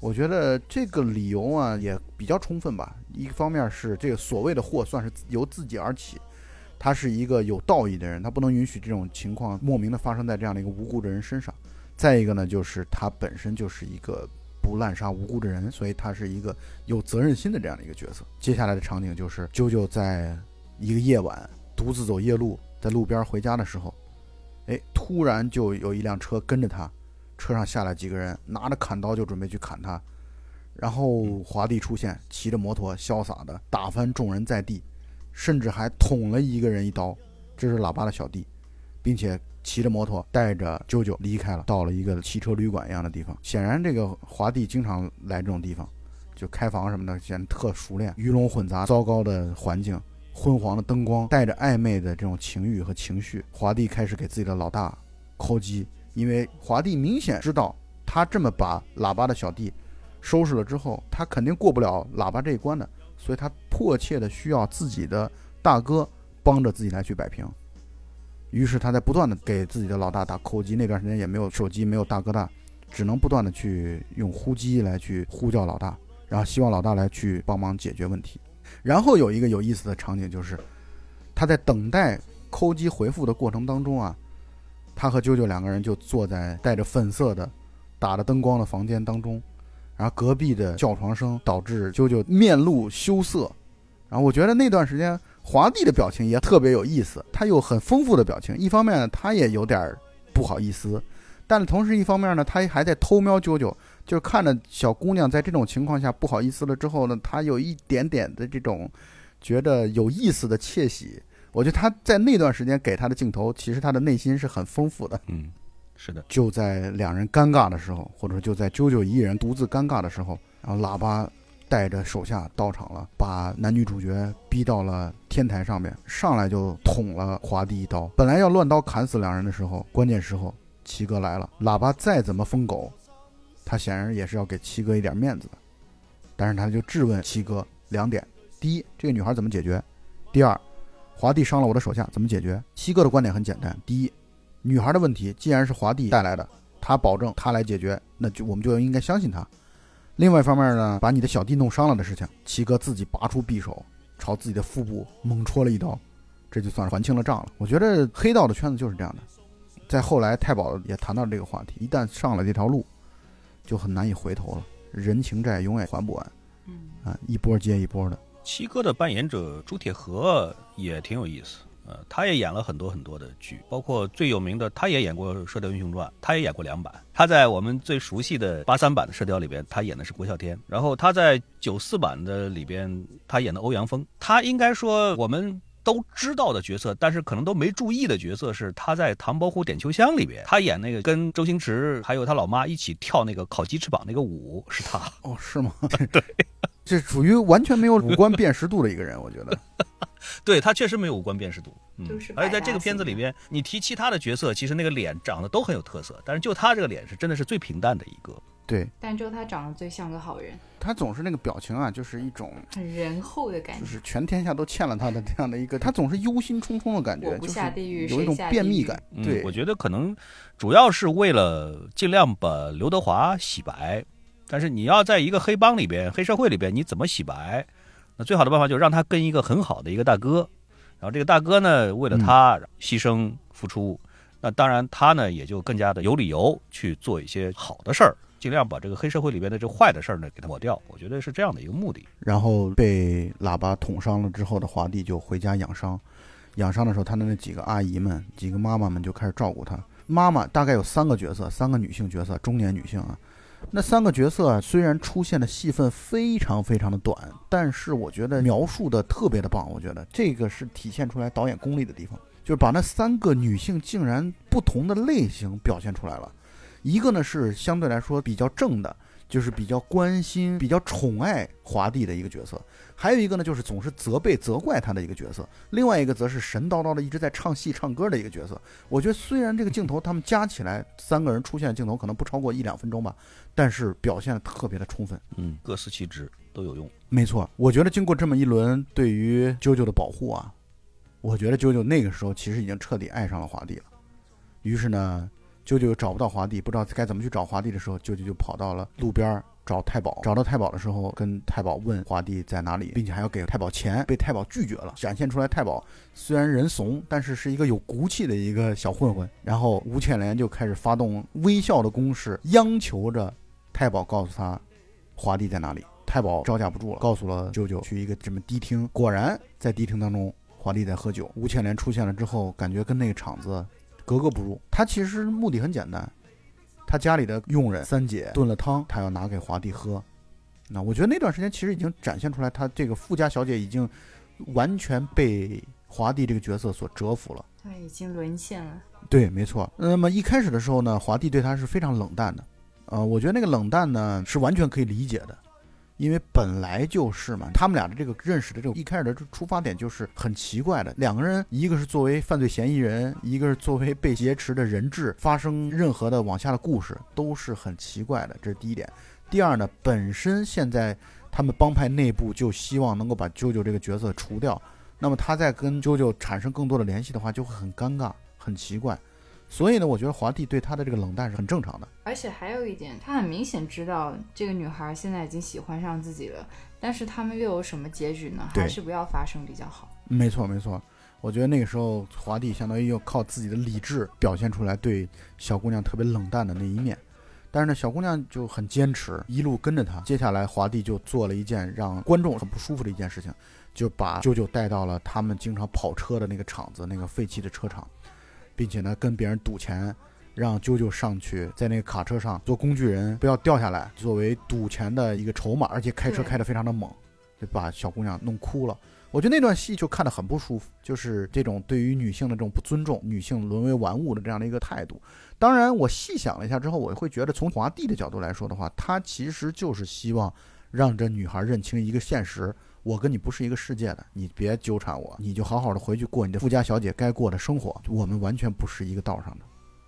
[0.00, 2.96] 我觉得这个理由啊也比较充分吧。
[3.12, 6.20] 一方面是这个所谓的祸算是由自己而起，
[6.78, 11.52] 他是一个有道义的人，他不能允许这种情况莫名的发生在这样的一个无辜的人身上。
[11.96, 14.28] 再一个呢，就是他本身就是一个
[14.62, 16.54] 不滥杀无辜的人，所以他是一个
[16.86, 18.24] 有责任心的这样的一个角色。
[18.38, 20.38] 接下来的场景就是啾啾在
[20.78, 22.58] 一个夜晚独自走夜路。
[22.80, 23.92] 在路边回家的时候，
[24.66, 26.88] 哎，突然就有一辆车跟着他，
[27.38, 29.98] 车上下来几个人，拿着砍刀就准备去砍他。
[30.74, 34.82] 然后华帝出现，骑着摩托潇洒的打翻众人在地，
[35.32, 37.16] 甚至还捅了一个人一刀。
[37.56, 38.46] 这是喇叭的小弟，
[39.02, 43.36] 并且骑着摩托带着舅舅离开了，到了一个汽车旅馆一样的地方。
[43.42, 45.88] 显然，这个华帝经常来这种地方，
[46.34, 48.12] 就开房什么的，显得特熟练。
[48.16, 50.00] 鱼龙混杂，糟糕的环境。
[50.32, 54.96] 昏黄的灯光，带着暧昧的这种情欲和情绪，华帝开始给自己的老大
[55.36, 55.84] 抠机，
[56.18, 57.72] 因为华帝明显知道
[58.04, 59.72] 他这么把喇叭的小弟
[60.20, 65.30] 收拾了之后，他肯定过不了喇叭这一关的，所以他迫切的需要自己的
[65.62, 66.08] 大哥
[66.42, 67.48] 帮着自己来去摆平。
[68.50, 72.50] 于是他在不断的给自己的老大打扣机，那段时间也没有手机，没有大哥大，
[72.90, 75.96] 只能不断的去用呼机来去呼叫老大，
[76.26, 78.40] 然后希望老大来去帮忙解决问题。
[78.82, 80.58] 然后有一个有意思的场景，就是
[81.32, 84.16] 他在等待扣机回复的过程当中啊，
[85.00, 87.48] 他和啾啾两个人就坐在带着粉色的、
[88.00, 89.40] 打着灯光的房间当中，
[89.96, 93.48] 然后隔壁的叫床声导致啾啾面露羞涩。
[94.08, 98.58] 然后我觉得那段时间华帝的表情也特别有意思，他有很丰富的表情。
[98.58, 99.94] 一方面他也有点
[100.32, 101.00] 不好意思，
[101.46, 103.72] 但同时一方面呢，他还在偷瞄啾啾。
[104.04, 108.90] 就看着小姑娘在这种情况下不好意思了之后呢，他有一点点的这种
[109.40, 111.22] 觉得有意思的窃喜。
[111.52, 115.20] 我觉得他在那段时间给他的镜头，其实他的内心是很丰富的。
[115.26, 115.50] 嗯，
[115.96, 116.24] 是的。
[116.28, 121.30] 就在两人尴尬的时候，或者就在啾啾一人独自尴尬的时候，然后喇叭
[121.68, 128.06] 带着手下到场了，把男女主角逼到了天台上面，上来就捅了华帝一刀。
[128.16, 132.92] 本来要乱刀砍死两人的时候，关键时候七哥来了，喇叭再怎么疯狗。
[133.64, 135.58] 他显然也是要给七哥一点面子的，
[136.36, 138.26] 但是他就质问七哥两点：
[138.58, 139.78] 第一，这个女孩怎么解决；
[140.32, 140.58] 第二，
[141.18, 142.62] 华帝伤了我的手下怎么解决？
[142.76, 144.12] 七哥的观点很简单：第一，
[144.62, 146.48] 女孩的问题既然是华帝带来的，
[146.80, 149.44] 他保证他来解决，那就我们就应该相信他。
[150.14, 153.84] 另外一方面呢，把你的小弟弄伤了的事情，七哥自己拔出匕首，
[154.16, 155.98] 朝自己的腹部猛戳了一刀，
[156.50, 157.48] 这就算是还清了账了。
[157.58, 159.22] 我觉得黑道的圈子就是这样的。
[159.88, 162.86] 在后来，太保也谈到这个话题，一旦上了这条路。
[163.64, 166.32] 就很难以回头了，人情债永远还不完，
[166.64, 168.18] 嗯啊，一波接一波的。
[168.48, 176.90] 七哥的扮演者朱铁河也挺有意思，呃，他也演了很多很多的剧，包括最有名的，他也演过《射雕英雄传》，他也演过两版。
[177.12, 184.04] 他在我们最熟悉的八三版的《射雕》里边，他演的是郭啸天；然后他在九四版的里边，他演的欧阳锋。
[184.18, 185.60] 他应该说我们。
[185.88, 195.34] 都知道的角色，但是可能都没注意的角色是他在《唐伯虎点秋香》里边，他演那个跟周星驰还有他老妈一起跳那个烤鸡翅膀那个舞，是他哦？
[195.40, 195.72] 是吗？
[196.12, 196.22] 对，
[196.84, 199.58] 这属于完全没有五官辨识度的一个人，我觉得。
[200.44, 208.36] 对他确实没有五官辨识度，嗯，而且在这个片子里边，你提其他的角色，其实那个脸长得都很有特色，但是就他这个脸是真的是最平淡的一个。
[208.68, 213.80] 对但就他长得最像个好人，他总是那个表情啊，就是一种很仁厚的感觉。
[213.80, 219.02] 就是全天下都欠了他的这样的一个，他总是忧心忡忡的感觉，不就是下地狱，有一种便秘感。
[219.12, 220.14] 嗯对，我觉得可能
[220.58, 224.04] 主要是为了尽量把刘德华洗白，
[224.46, 227.66] 但是你要在一个黑帮里边、黑社会里边，你怎么洗白？
[228.18, 230.46] 那最好的办法就是让他跟一个很好的一个大哥，
[231.00, 233.98] 然后这个大哥呢，为了他牺牲付出，
[234.42, 240.80] 那当然他呢也就更加的有理由去做一些好的事儿，尽量把这个黑社会里边的这坏的事儿呢给它抹掉。
[240.86, 242.06] 我觉得是这样的一个目的。
[242.20, 245.98] 然后被喇叭捅伤了之后的华帝就回家养伤，
[246.56, 249.78] 养伤的时候，他的那几个阿姨们、几个妈妈们就开始照顾他。
[250.06, 253.18] 妈妈大概有三个角色，三个女性角色，中年女性啊。
[253.72, 257.16] 那三个角色啊，虽然出现的戏份非常非常的短，
[257.48, 259.68] 但是我觉得描述的特别的棒。
[259.68, 266.32] 我觉得这个是体现出来导演功力的地方，就是把那三个女性竟然不同的类型表现出来了。
[266.82, 268.96] 一个呢是相对来说比较正的，
[269.28, 272.56] 就是比较关心、比较宠爱华帝的一个角色；
[272.94, 278.60] 还有一个呢就是总是责备、责怪他的一个角色；另外一个则是神叨叨的一直在唱戏、唱歌的一个角色。
[278.88, 283.14] 我觉得虽然这个镜头他们加起来三个人出现的镜头可能不超过一两分钟吧，
[283.54, 285.20] 但是表现的特别的充分。
[285.36, 286.88] 嗯，各司其职都有用。
[287.08, 290.52] 没错，我觉得经过这么一轮对于啾啾的保护啊，
[291.20, 293.84] 我觉得啾啾那个时候其实已经彻底爱上了华帝了。
[294.62, 295.30] 于是呢，
[295.68, 300.18] 舅舅找不到华帝，不知道该怎么去找华帝的时候，舅舅就跑到了路边找太保。
[300.22, 309.28] 找到太保的时候，跟太保问华帝在哪里，并且还要给太保钱，被太保拒绝了，展现出来太保虽然人怂，但是是一个有骨气的一个小混混。
[309.42, 313.30] 然后吴倩莲就开始发动微笑的攻势，央求着
[313.70, 314.58] 太保告诉他
[315.14, 315.84] 华帝在哪里。
[316.06, 318.88] 太保招架不住了，告诉了舅舅去一个什么迪厅。
[318.90, 321.30] 果然在迪厅当中，华帝在喝酒。
[321.34, 323.62] 吴倩莲出现了之后，感觉跟那个场子
[324.08, 324.58] 格格不入。
[324.70, 326.10] 他其实目的很简单，
[326.86, 330.02] 他家里的佣人三姐炖了汤，他要拿给华帝喝。
[330.70, 333.88] 那我觉得那段时间其实已经展现出来，他这个富家小姐已经
[334.54, 337.44] 完全被华帝这个角色所折服了。
[337.62, 338.82] 他已经沦陷了。
[339.10, 339.70] 对，没错。
[339.76, 342.44] 那么一开始的时候呢，华帝对他是非常冷淡的，
[342.86, 345.36] 呃，我觉得那个冷淡呢是完全可以理解的，
[345.98, 358.90] 因为本来就是嘛，他们俩的这个认识的这种一开始的出发点就是很奇怪的，两个人一个是作为犯罪嫌疑人，一个是作为被劫持的人质，发生任何的往下的故事都是很奇怪的，这是第一点。
[359.28, 360.96] 第二呢，本身现在
[361.30, 364.60] 他们帮派内部就希望能够把啾啾这个角色除掉，
[364.98, 368.10] 那么他在跟啾啾产生更多的联系的话，就会很尴尬。
[368.40, 368.98] 很奇怪，
[369.48, 371.88] 所以呢，我觉得华帝对他的这个冷淡是很正常的。
[372.04, 376.46] 而且还有一点，他很明显知道这个女孩现在已经喜欢上自己了，
[376.78, 378.48] 但是他们又有什么结局呢？
[378.54, 379.88] 还是不要发生比较好。
[380.04, 380.80] 没错，没错。
[381.20, 386.96] 我觉得那个时候华帝相当于又靠自己的理智表现出来对小姑娘特别冷淡的那一面，
[387.50, 390.00] 但是呢，小姑娘就很坚持，一路跟着他。
[390.02, 393.34] 接下来华帝就做了一件让观众很不舒服的一件事情，
[393.74, 397.84] 就把舅舅带到了他们经常跑车的那个厂子，那个废弃的车场。
[398.58, 399.94] 并且呢，跟别人赌钱，
[400.34, 406.90] 让啾啾上去，在那个卡车上做工具人，不要掉下来，作为赌钱的一个筹码，而且开车开得非常的猛，
[407.40, 408.76] 就把小姑娘弄哭了。
[409.12, 415.00] 我觉得那段戏就看得很不舒服，就是这种对于女性的这种不尊重，女性沦为玩物的这样的一个态度。
[415.38, 420.34] 当然，我细想了一下之后，我会觉得从华帝的角度来说的话，他其实就是希望
[420.72, 422.52] 让这女孩认清一个现实。
[422.82, 427.80] 我跟你不是一个世界的，你别纠缠我，你就好好的回去过你的富家小姐该过的生活。
[427.88, 429.44] 我们完全不是一个道上的。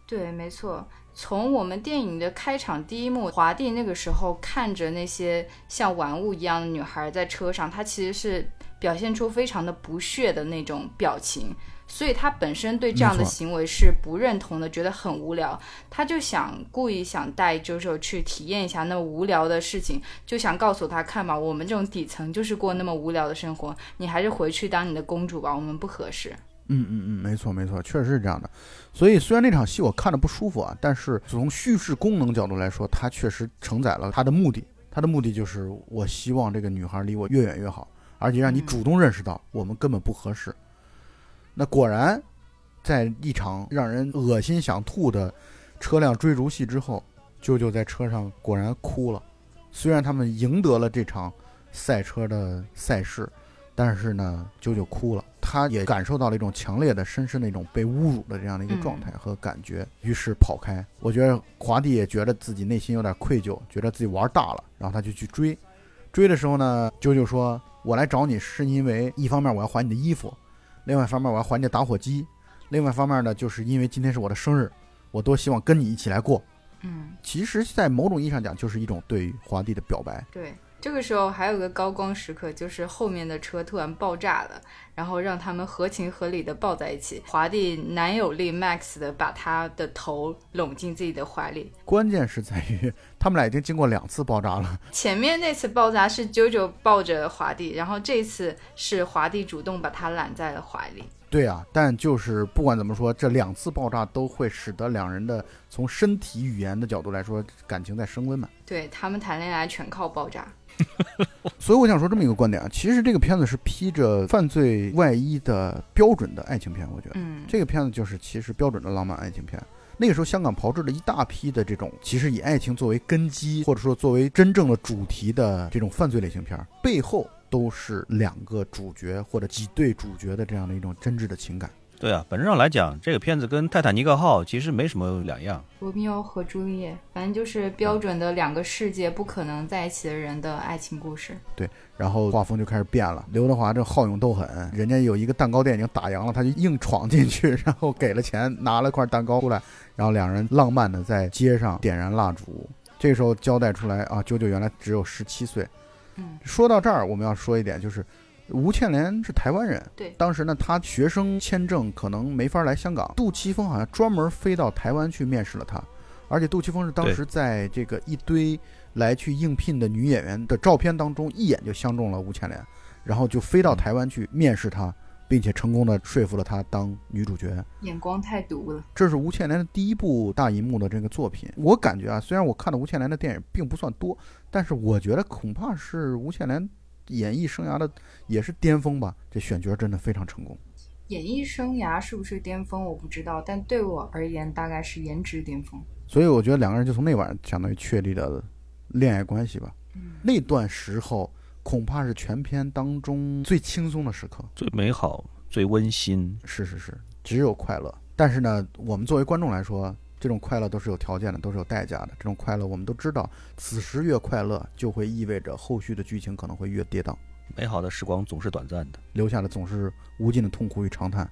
[0.06, 0.86] 对，没错。
[1.14, 11.54] 从我们电影的开场第一幕，华帝那个时候看着那些像玩物一样的女孩在车上，他其实是表现出非常的不屑的那种表情，
[11.92, 15.60] 所以他本身对这样的行为是不认同的，觉得很无聊。
[15.90, 26.32] 他就想故意想带 JoJo 去体验一下那么无聊的事情，就想告诉他看吧，我们这种底层就是过那么无聊的生活，你还是回去当你的公主吧，我们不合适。
[26.68, 28.48] 嗯嗯嗯，没错没错，确实是这样的。
[28.94, 34.64] 所以虽然那场戏我看着不舒服啊，但是从叙事功能角度来说，它确实承载了它的目的。
[34.92, 37.88] 它的目的就是我希望这个女孩离我越远越好，
[38.18, 40.54] 而且让你嗯主动认识到我们根本不合适。
[41.60, 42.18] 那果然，
[42.82, 45.30] 在一场让人恶心想吐的
[45.78, 47.04] 车辆追逐戏之后，
[47.38, 49.22] 舅舅在车上果然哭了。
[49.70, 51.30] 虽然他们赢得了这场
[51.70, 53.28] 赛车的赛事，
[53.74, 60.82] 但是呢，舅舅哭了，他也感受到了一种强烈的、深深的一种被侮辱的这样的一个状态和感觉，于是跑开。
[61.00, 65.58] 我觉得华帝也觉得自己内心有点愧疚，觉得自己玩大了，然后他就去追。
[66.10, 70.32] 追的时候呢，啾啾说：“我来找你是因为一方面我要还你的衣服，
[70.90, 72.26] 另外一方面我要还你的打火机，
[72.70, 74.68] 另外一方面呢，就是因为今天是我的生日，
[75.12, 76.42] 我多希望跟你一起来过。”
[76.82, 80.26] 嗯，其实，在某种意义上讲，就是一种对于华帝的表白。
[80.32, 80.52] 对。
[80.80, 84.60] 这个时候还有个高光时刻，就是后面的车突然爆炸了，
[84.94, 87.22] 然后让他们合情合理的抱在一起。
[87.26, 91.70] 华帝男友力 Max 的把他的头拢进自己的怀里。
[91.84, 94.80] 关键是在于他们俩已经经过两次爆炸了。
[94.90, 101.04] 前面那次爆炸是 JoJo 抱着华帝，然后这次是华帝主动把他揽在了怀里。
[101.28, 108.48] 对啊，但就是不管怎么说，这两次爆炸都会使得两人的从身体语言的角度来说，感情在升温嘛。
[108.66, 110.48] 对他们谈恋爱全靠爆炸。
[111.58, 119.60] 所以我想说这么一个观点啊，其实这个片子是披着犯罪外衣的标准的爱情片，我觉得，嗯，这个片子就是其实标准的浪漫爱情片。
[119.96, 131.70] 那个时候香港炮制了一大批的这种，其实以爱情作为根基，或者说作为真正的主题的这种犯罪类型片，背后都是两个主角或者几对主角的这样的一种真挚的情感。
[132.00, 135.62] 对啊，本质上来讲，这个片子跟《泰坦尼克号》其实没什么两样。
[135.80, 141.36] 罗密欧和朱丽叶，反正就是标准的两个世界不可能在一起的人的爱情故事。
[141.54, 143.22] 对，然后画风就开始变了。
[143.32, 149.60] 刘德华这好勇斗狠，人家有一个蛋糕店已经打烊了，他就硬闯进去， 然后给了钱，拿了块蛋糕出来，
[149.94, 152.66] 然后两人浪漫的在街上点燃蜡烛。
[152.98, 155.68] 这时候交代出来啊，九九原来只有十七岁。
[156.16, 158.02] 嗯，说到这儿，我们要说一点就是。
[158.52, 165.82] 吴倩莲是台湾人，对，当时呢，她学生签证可能没法来香港，杜琪峰好像专门飞到台湾去面试了她，
[166.28, 168.58] 而且杜琪峰是当时在这个一堆
[168.94, 172.60] 来去应聘的女演员的照片当中，一眼就相中了吴倩莲，
[173.04, 174.92] 然后就飞到台湾去面试她，
[175.28, 178.82] 并且成功的说服了她当女主角，眼光太毒了。
[178.94, 184.18] 这是吴倩莲的第一部大银幕的这个作品，我感觉啊，虽然我看的吴倩莲的电影并不算多，
[184.50, 186.68] 但是我觉得恐怕是吴倩莲。
[187.10, 187.90] 演艺生涯的
[188.26, 190.58] 也是巅峰吧，这选角真的非常成功。
[191.08, 195.80] 演艺生涯是不是巅峰我不知道，但对我而言大概是颜值巅峰。
[196.06, 198.42] 所以我觉得两个人就从那晚相当于确立了
[198.88, 199.74] 恋爱关系吧。
[199.94, 201.32] 嗯，那段时候
[201.62, 206.38] 恐怕是全片当中最轻松的时刻，最美好、最温馨。
[206.44, 207.92] 是是是，只有快乐。
[208.14, 209.94] 但是呢，我们作为观众来说。
[210.20, 212.10] 这种快乐都是有条件的，都是有代价的。
[212.18, 217.16] 这种快乐我们都知道，此时越快乐，就会意味着后续的剧情可能会越跌宕。
[217.56, 221.28] 美好的时光总是短暂的，留下的总是无尽的痛苦与长叹。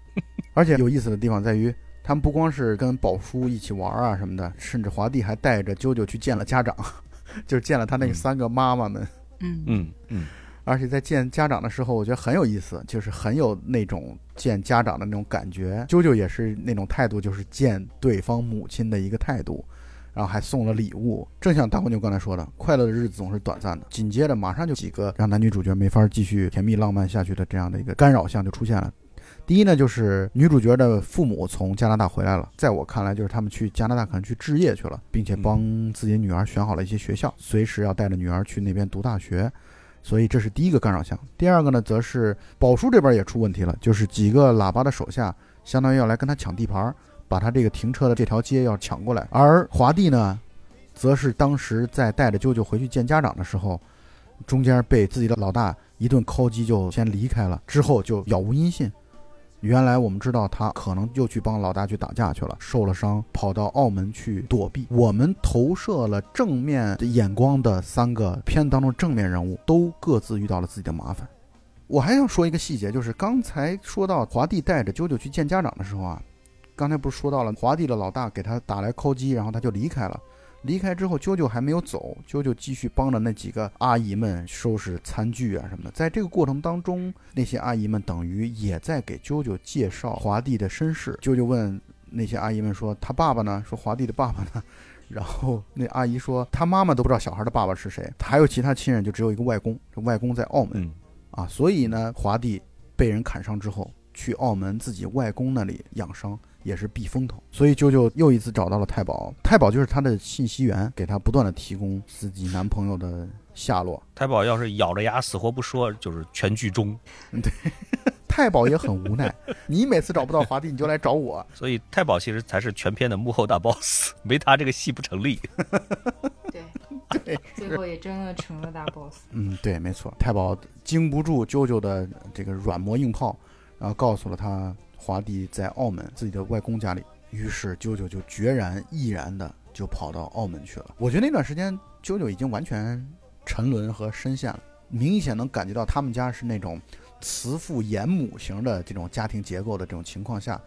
[0.54, 1.72] 而且有意思的地方在于，
[2.02, 6.74] 他们不光是跟宝叔一起玩啊什么的，甚至华帝还带着啾啾去见了家长，
[7.46, 9.06] 就是见了他那三个妈妈们。
[9.40, 10.26] 嗯嗯嗯。
[10.68, 15.84] 而且在见家长的时候，我觉得很有意思，就是很有那种见家长的那种感觉。
[15.88, 19.64] 啾啾也是那种态度，就是见对方母亲的一个态度，
[20.12, 21.26] 然后还送了礼物。
[21.40, 23.86] 正像大黄牛刚才说的，快乐的日子总是短暂的。
[23.88, 28.92] 紧接着，马上就几个让男女主角没法继续甜蜜浪漫下去的这样的一个干扰项就出现了。
[29.46, 39.50] 第一呢，就是女主角的父母从加拿大回来了，在我看来，就是他们去加拿大可能去置业去了，并且帮自己女儿选好了一些学校，随时要带着女儿去那边读大学。
[40.08, 41.18] 所以这是第一个干扰项。
[41.36, 45.34] 第二个呢，则是宝叔这边也出问题了，就是几个喇叭的手下，
[45.64, 46.94] 相当于要来跟他抢地盘，
[47.28, 49.28] 把他这个停车的这条街要抢过来。
[49.30, 50.40] 而华帝呢，
[50.94, 53.78] 则是当时在带着舅舅回去见家长的时候，
[54.46, 58.90] 中间被自己的老大一顿敲击，就先离开了，之后就杳无音信。
[59.60, 64.86] 原来我们知道他可能又去帮老大去打架去了，受了伤，跑到澳门去躲避。
[64.88, 71.26] 我们投射了正面的眼光的三个片子当中正面人物，都各自遇到了自己的麻烦。
[71.88, 76.22] 我还想说一个细节，就是刚才说到华帝带着啾啾去见家长的时候啊，
[76.76, 80.20] 刚才不是说到了华帝的老大给他打来扣击，然后他就离开了。
[80.62, 85.90] 离开之后，啾啾还没有走，啾啾继续帮着那几个阿姨们收拾餐具啊什么的。
[85.92, 91.18] 在这个过程当中，那些阿姨们等于也在给啾啾介绍华帝的身世。
[91.22, 91.80] 啾啾问
[92.10, 94.62] 那些阿姨们说：“他爸爸呢？”说：“华帝的爸爸呢？”
[95.08, 100.90] 然后那阿姨说：“他妈妈都不知道小孩的爸爸是谁，还有其他亲人就只有一个外公，这外公在澳门
[101.30, 101.46] 啊。
[101.46, 102.60] 所以呢，华帝
[102.96, 106.38] 被人砍伤之后，去澳门自己外公那里养伤。”
[106.68, 109.32] 也是避风头，所以舅舅又一次找到了太保。
[109.42, 114.02] 太保就是他的信息源，给他不断的提供自己男朋友的下落。
[114.14, 116.94] 太保要是咬着牙死活不说，就是全剧终。
[117.30, 117.50] 对，
[118.28, 119.34] 太保也很无奈。
[119.66, 121.44] 你每次找不到华帝，你就来找我。
[121.54, 125.40] 所以太保其实才是全片的幕后大 boss， 没他这个戏不成立。
[126.52, 126.62] 对
[127.24, 129.20] 对，最后也真的成了大 boss。
[129.30, 130.14] 嗯，对，没错。
[130.18, 130.54] 太保
[130.84, 133.34] 经不住舅舅的这个软磨硬泡，
[133.78, 134.76] 然后告诉了他。
[134.98, 140.94] 华帝在澳门自己的外公家里，于是啾啾就决然毅然的就跑到澳门去了。
[140.98, 141.72] 我觉得那段时间
[142.02, 143.02] 啾啾已经完全
[143.46, 146.80] 沉沦和深陷了，明显能感觉到他们家是那种
[147.20, 150.60] 慈父严母型的这种家庭结构的这种情况下，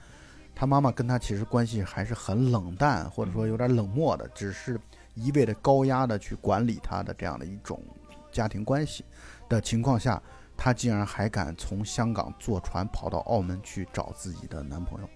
[0.56, 4.80] 他妈妈跟他其实关系还是很冷淡，或者说有点冷漠的，只是
[5.14, 7.82] 一味的高压的去管理他的这样的一种
[8.32, 9.04] 家庭关系
[9.50, 10.22] 的情况下，
[10.64, 15.10] 他竟然还敢从香港坐船跑到澳门去找自己的男朋友，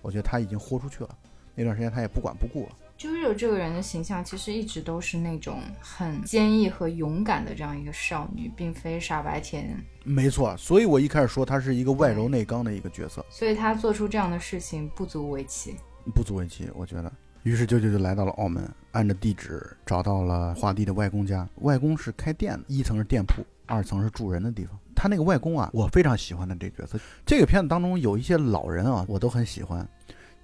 [0.00, 1.10] 我觉得她已经豁出去了。
[1.56, 2.72] 那段时间她也不管不顾了。
[2.96, 9.76] JoJo 这个人的形象其实一直都是那种很坚毅和勇敢的这样一个少女，并非傻白甜。
[10.04, 15.74] 没错，所以我一开始说她是一个外柔内刚的一个角色，所以她做出这样的事情不足为奇。
[16.14, 17.12] 不足为奇，我觉得。
[17.42, 21.48] 于是舅舅就来到了澳门，按着地址找到了华帝的外公家。
[21.56, 24.78] 外公是开店的，一层是店铺，二层是住人的地方。
[24.94, 26.98] 他那个外公啊，我非常喜欢的这角色。
[27.24, 29.86] 这个片子当中有一些老人啊，我都很喜欢。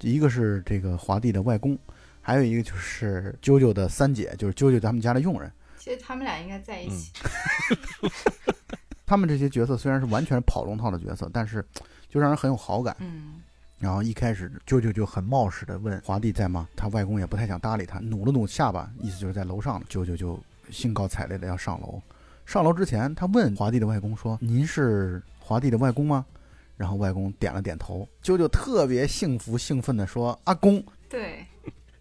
[0.01, 1.79] 一个是这个华帝的外公。
[2.25, 5.51] 还有一个就是啾啾的三姐，就是啾啾他们家的佣人。
[5.77, 7.11] 其实他们俩应该在一起。
[9.05, 11.65] 他们这些角色虽然是完全跑龙套的角色，但是
[12.09, 12.97] 就让人很有好感。
[13.01, 13.43] 嗯。
[13.81, 16.69] 然后一开始啾啾就很冒失的问华帝在吗？
[16.77, 19.83] 他外公也不太想搭理他，努了努下巴，意思就是在楼上。
[19.89, 20.39] 啾啾就
[20.71, 22.01] 兴高采烈的要上楼。
[22.53, 26.23] 上楼之前，他问华帝的外公说：“您是华帝的外公吗？”
[26.77, 28.07] 然后外公点了点头。
[28.23, 31.47] 啾啾特别幸福兴奋地说：“阿公。”对。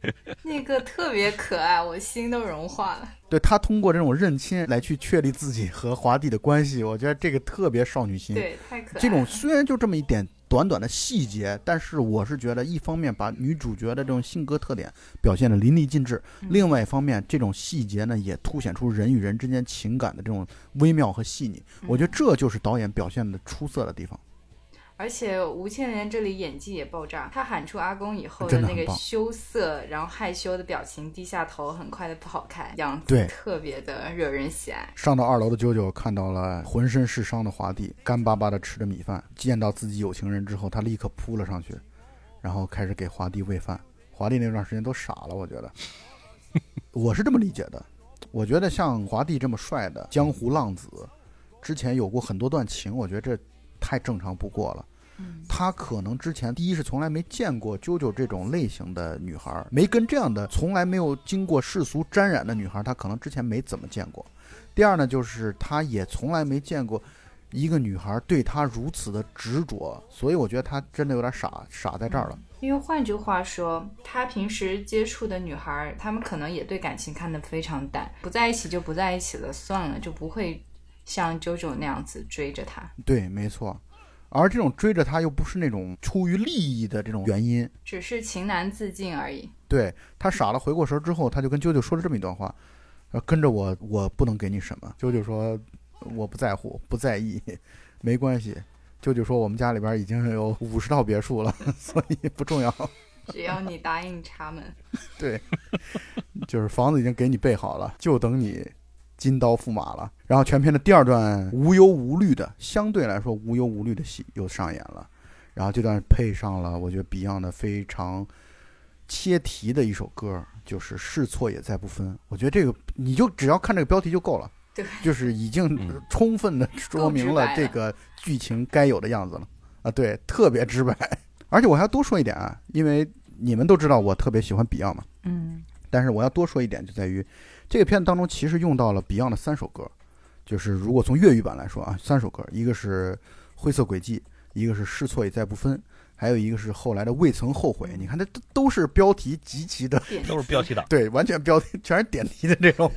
[0.44, 3.08] 那个特别可爱，我心都融化了。
[3.30, 8.36] 对他通过这种认亲来去确立自己和华帝的关系，我觉得这个特别少女心。
[8.36, 9.00] 对，太可爱。
[9.00, 14.92] 这种虽然就这么一点短短的细节，但是我是觉得，一方面把女主角的这种性格特点
[15.22, 16.18] 表现的淋漓尽致；，
[16.50, 21.64] 另外一方面，这种细节呢，也凸显出人与人之间情感的这种微妙和细腻。
[21.88, 24.20] 我觉得这就是导演表现的出色的地方。
[25.02, 34.88] 而且吴倩莲这里演技也爆炸，她喊出阿公以后的那个羞涩，然后害羞的表情，低下头，很快的跑开，样子特别的惹人喜爱。
[34.96, 41.76] 上到二楼的啾啾看到了浑身是伤的华帝，干巴巴的吃着米饭，见到自己有情人之后，他立刻扑了上去，
[42.40, 43.82] 然后开始给华帝喂饭。
[44.12, 45.72] 华帝那段时间都傻了，我觉得，
[46.94, 47.84] 我是这么理解的，
[48.30, 50.88] 我觉得像华帝这么帅的江湖浪子，
[51.60, 53.36] 之前有过很多段情，我觉得这
[53.80, 54.86] 太正常不过了。
[55.48, 64.26] 他可能之前第一是从来没见过啾啾这种类型的女孩，没跟这样的从来没有经过世俗沾染的女孩，他可能之前没怎么见过。
[64.74, 67.02] 第二呢，就是他也从来没见过
[67.52, 72.40] 一个女孩对他如此的执着，所以我觉得他真的有点傻，傻在这儿了。
[72.62, 80.64] 因为换句话说，他平时接触的女孩，他们可能也对感情看得非常淡，不在一起就不在一起了，算了，就不会
[81.04, 82.90] 像啾啾那样子追着他。
[83.04, 83.78] 对，没错。
[84.34, 89.50] 而这种追着他又不是那种出于利益的这种原因，只是情难自禁而已。
[89.68, 92.56] 对他傻了，回过神之后，他就跟啾啾说了这么一段话：，
[93.26, 94.96] 跟着我，我不能给你什么。
[94.98, 95.60] 啾啾说
[96.16, 97.42] ：“我不在乎，不在意，
[98.02, 98.56] 没关系。”
[99.02, 102.74] 舅舅说：“我们家里边已经有五十套别墅了， 所以不重要。
[103.34, 104.64] 只要你答应插门。
[105.18, 105.40] 对，
[106.48, 108.66] 就是房子已经给你备好了，就等你。”
[109.22, 115.08] 金刀驸马了，然后全片的第二段无忧无虑的，相对来说无忧无虑的戏又上演了，
[115.54, 118.26] 然后这段配上了我觉得 Beyond 的非常
[119.08, 122.18] 切题的一首歌，就是是错也再不分。
[122.30, 129.48] 我觉得这个你就只要看这个标题就够了，对， 就是已经充分的说明了这个剧情该有的样子了
[129.84, 130.98] 啊，对，特别直白。
[131.50, 133.08] 而且我还要多说一点啊，因为
[133.38, 137.24] 你们都知道我特别喜欢 Beyond 嘛，嗯，但是我要多说一点就在于。
[137.72, 139.90] 这个片子当中其实用到了 Beyond 的三首歌，
[140.46, 143.14] 就是如果从粤语版来说啊，三首歌，一个是
[143.56, 144.20] 《灰色轨迹》，
[144.52, 145.78] 一个是《试错也再不分》，
[146.18, 147.88] 还有一个是后来的《未曾后悔》。
[147.98, 149.98] 你看，这都都是标题极其的，
[150.28, 152.92] 都是标题党，对，完全标题全是点题的这种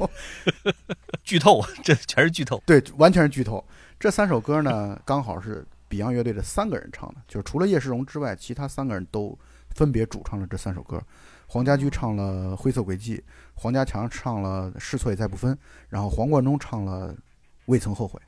[1.23, 3.65] 剧透，这全是剧透，对，完全是剧透。
[4.01, 9.39] 这三首歌呢，刚好是 Beyond 乐队的三个人唱的，就是除了叶世荣之外，其他三个人都
[9.71, 11.01] 分别主唱了这三首歌。
[11.47, 13.19] 黄家驹唱了《灰色轨迹》，
[13.55, 15.55] 黄家强唱了《是错也再不分》，
[15.89, 17.13] 然后黄贯中唱了
[17.67, 18.21] 《未曾后悔》，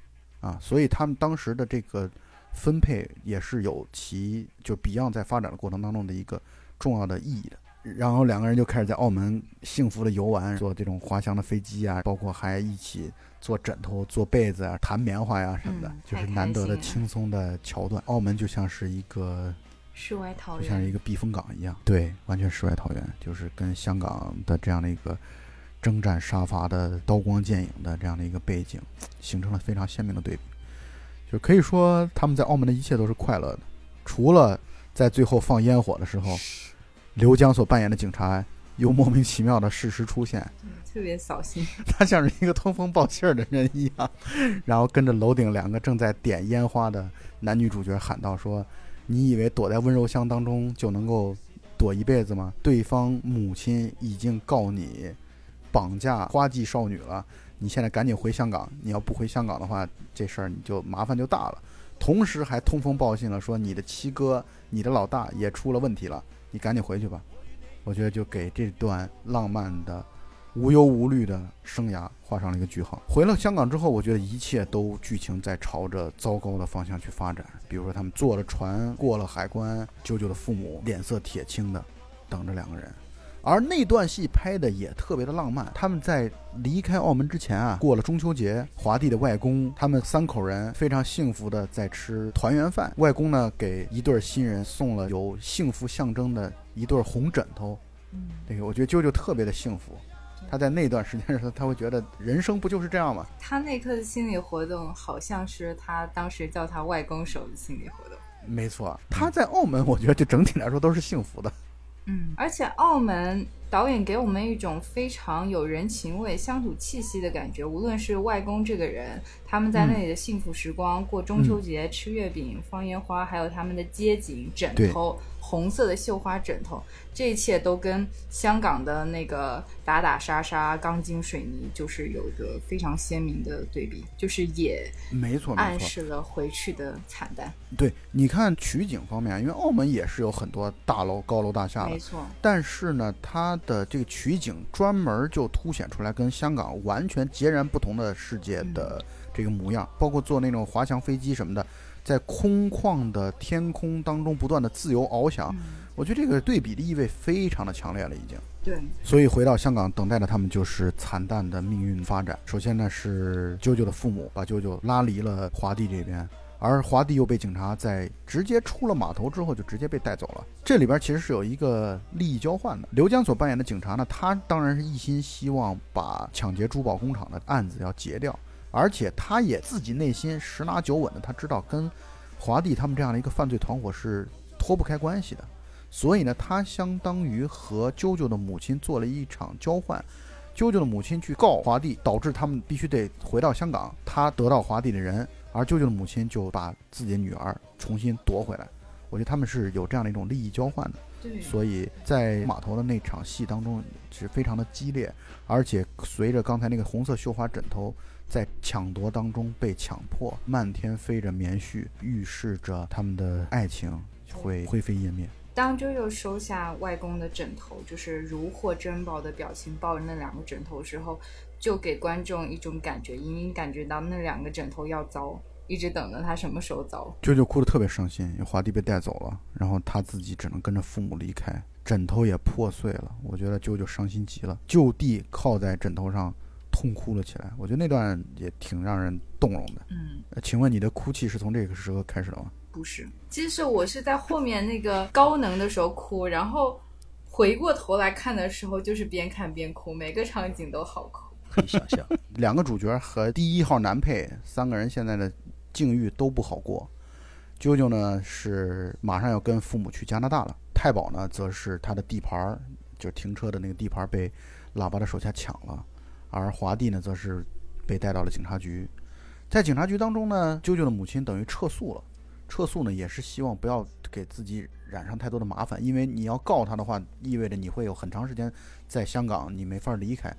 [0.47, 2.11] 啊，所以他们当时的这个
[2.53, 6.41] 分配也是有其就 Beyond 在发展的过程当中的一个
[6.79, 7.59] 重要的意义的。
[7.83, 18.03] 然后两个人就开始在澳门幸福的游玩，坐这种滑翔的飞机啊，包括还一起做枕头、做被子啊、弹棉花呀什么的，就是难得的轻松的桥段。
[18.07, 19.55] 澳门就像是一个。
[19.99, 25.17] 世外桃源，就像一个避风港一样，对，完全世外桃源，就是跟香港的这样的一个
[25.81, 28.79] 征战杀伐的刀光剑影的这样的一个背景，
[29.21, 30.43] 形成了非常鲜明的对比。
[31.33, 33.61] 就可以说他们在澳门的一切都是快乐的，
[34.05, 34.61] 除了
[34.93, 36.37] 在最后放烟火的时候，
[37.15, 38.45] 刘江所扮演的警察
[38.77, 40.41] 又莫名其妙的适时出现，
[40.93, 41.67] 特别扫兴。
[41.87, 44.11] 他像是一个通风报信儿的人一样，
[44.67, 47.09] 然后跟着楼顶两个正在点烟花的
[47.41, 48.65] 男女主角喊道：“说。”
[49.07, 51.37] 你以为躲在温柔乡当中就能够
[51.79, 52.53] 躲一辈子吗？
[52.63, 55.13] 对方母亲已经告你
[55.71, 57.25] 绑架花季少女了，
[57.59, 58.71] 你现在赶紧回香港。
[58.83, 61.63] 你要不回香港的话，这事儿你就麻烦就大了。
[61.99, 67.23] 同时还通风报信了，说你的七哥、你的老大也出了问题了，你赶紧回去吧。
[67.85, 70.05] 我觉得就给这段浪漫的、
[70.57, 73.03] 无忧无虑的生涯画上了一个句号。
[73.07, 77.45] 回了香港之后，我觉得一切都剧情在朝着糟糕的方向去发展。
[77.69, 81.85] 比如说，他们坐了船过了海关，舅舅的父母脸色铁青的
[82.31, 82.91] 等着两个人。
[83.43, 85.71] 而那段戏拍的也特别的浪漫。
[85.75, 86.29] 他们在
[86.65, 92.91] 离开澳门之前啊，过了中秋节，华帝的外公他们三口人非常幸福的在吃团圆饭。
[92.97, 97.79] 外公呢，给一对新人送了有幸福象征的一对红枕头。
[98.13, 99.93] 嗯，这个我觉得舅舅特别的幸福。
[100.51, 103.27] 他在那段时间上，他会觉得人生不就是这样吗？
[103.39, 108.17] 他那刻的心理活动，好像是他当时叫他外公手的心理活动。
[108.47, 111.53] 没错，他在澳门，我觉得就整体来说都是幸福的。
[112.07, 117.65] 嗯，而且澳门导演给我们一种非常有人情味、乡土气息的感觉。
[117.65, 125.19] 无论是外公这个人，他们在那里的幸福时光，过中秋节、吃月饼、放烟花，还有他们的街景、枕头。
[125.39, 126.83] 红色的绣花枕头，
[127.17, 137.51] 这一切都跟香港的那个打打杀杀、钢筋水泥，就是有一个非常鲜明的对比，就是也没错，暗示了回去的惨淡。
[137.75, 142.23] 对，你看取景方面，因为澳门也是有很多大楼、高楼大厦的，没错。
[142.43, 149.03] 但是呢，它的这个取景专门就凸显出来跟香港完全截然不同的世界的
[149.33, 151.67] 这个模样，包括坐那种滑翔飞机什么的。
[152.05, 155.53] 在空旷的天空当中不断的自由翱翔，
[155.97, 158.39] 我觉得这个对比的意味非常的强烈了，已经。
[158.63, 158.79] 对。
[159.03, 162.39] 所以回到香港，等待着他们就是惨淡的命运发展。
[162.45, 166.29] 首先呢，是舅舅的父母把舅舅拉离了华帝这边，
[166.59, 170.45] 而华帝又被警察在直接出了码头之后就直接被带走了。
[170.63, 172.87] 这里边其实是有一个利益交换的。
[172.93, 178.39] 刘江所扮演的警察呢，他当然是一心希望把抢劫珠宝工厂的案子要结掉。
[178.71, 181.91] 而且他也自己内心十拿九稳的，他知道跟
[182.39, 184.29] 华帝他们这样的一个犯罪团伙是
[184.59, 185.43] 脱不开关系的，
[185.91, 190.05] 所以呢，他相当于和啾啾的母亲做了一场交换。
[190.55, 198.67] 啾啾的母亲去告华帝，导致他们必须得回到香港，他得到华帝的人，而啾啾的母亲就把自己的女儿重新夺回来。
[199.11, 200.99] 我觉得他们是有这样的一种利益交换的。
[201.23, 205.13] 对，所以在码头的那场戏当中是非常的激烈，
[205.47, 207.95] 而且随着刚才那个红色绣花枕头。
[208.29, 213.97] 在抢夺当中被抢破，漫天飞着棉絮，预示着他们的爱情
[214.35, 215.29] 会灰飞烟灭。
[215.57, 221.19] 当啾啾收下外公的枕头，就是如获珍宝的表情，抱着那两个枕头时候，
[221.59, 227.11] 就给观众一种感觉，隐隐感觉到那两个枕头要遭，一直等着他什么时候遭。
[227.23, 231.51] 啾啾哭得特别伤心，因为华帝被带走了，然后他自己只能跟着父母离开，
[231.83, 233.17] 枕头也破碎了。
[233.25, 236.35] 我觉得啾啾伤心极了，就地靠在枕头上。
[236.69, 239.81] 痛哭了起来，我觉得那段也挺让人动容的。
[239.89, 242.53] 嗯，请问你的哭泣是从这个时候开始的吗？
[242.77, 246.79] 不是，其实我是在后面那个高能的时候哭，然后
[247.25, 251.35] 回过头来看的时候，就是边看边哭，每个场景都好哭。
[251.49, 255.33] 可以想象，两个主角和第一号男配三个人现在的
[255.73, 256.87] 境遇都不好过。
[257.59, 262.61] 啾啾呢是马上要跟父母去加拿大了，太保呢则是他的地盘，
[262.99, 264.31] 就停车的那个地盘被
[264.75, 265.83] 喇叭的手下抢了。
[266.29, 267.43] 而华帝呢，则是
[267.87, 268.87] 被带到了警察局，
[269.49, 272.05] 在警察局当中呢，啾啾的母亲等于撤诉了。
[272.49, 278.53] 撤诉呢，也是希望不要给自己染上太多的麻烦，因为你要告他的话，意味着你会有很长时间
[278.87, 280.35] 在香港，你没法离开。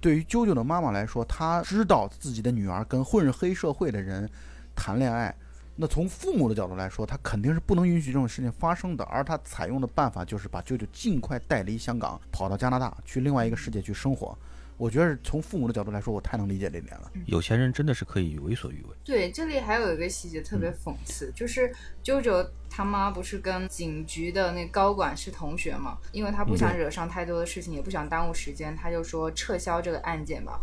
[0.00, 4.28] 对于啾啾的妈妈来说，她知道自己的女儿跟混黑社会的人
[4.74, 5.34] 谈恋爱，
[5.76, 9.04] 那从父母的角度来说，他肯定是不能允许这种事情发生的。
[9.04, 14.36] 而他采用的办法就是把啾啾尽快带离香港，跑到加拿大去另外一个世界去生活。
[14.76, 17.10] 我觉得从父母的角度来说，我太能理解这点了。
[17.26, 18.96] 有钱人真的是可以为所欲为。
[19.04, 21.72] 对，这里还有一个细节特别讽刺，就是
[22.02, 25.96] 啾啾他妈不是跟警局的那高管是同学嘛？
[26.10, 30.60] 因为他不想惹上太多的事情，也不想耽误时间，他就说撤销这个案件吧。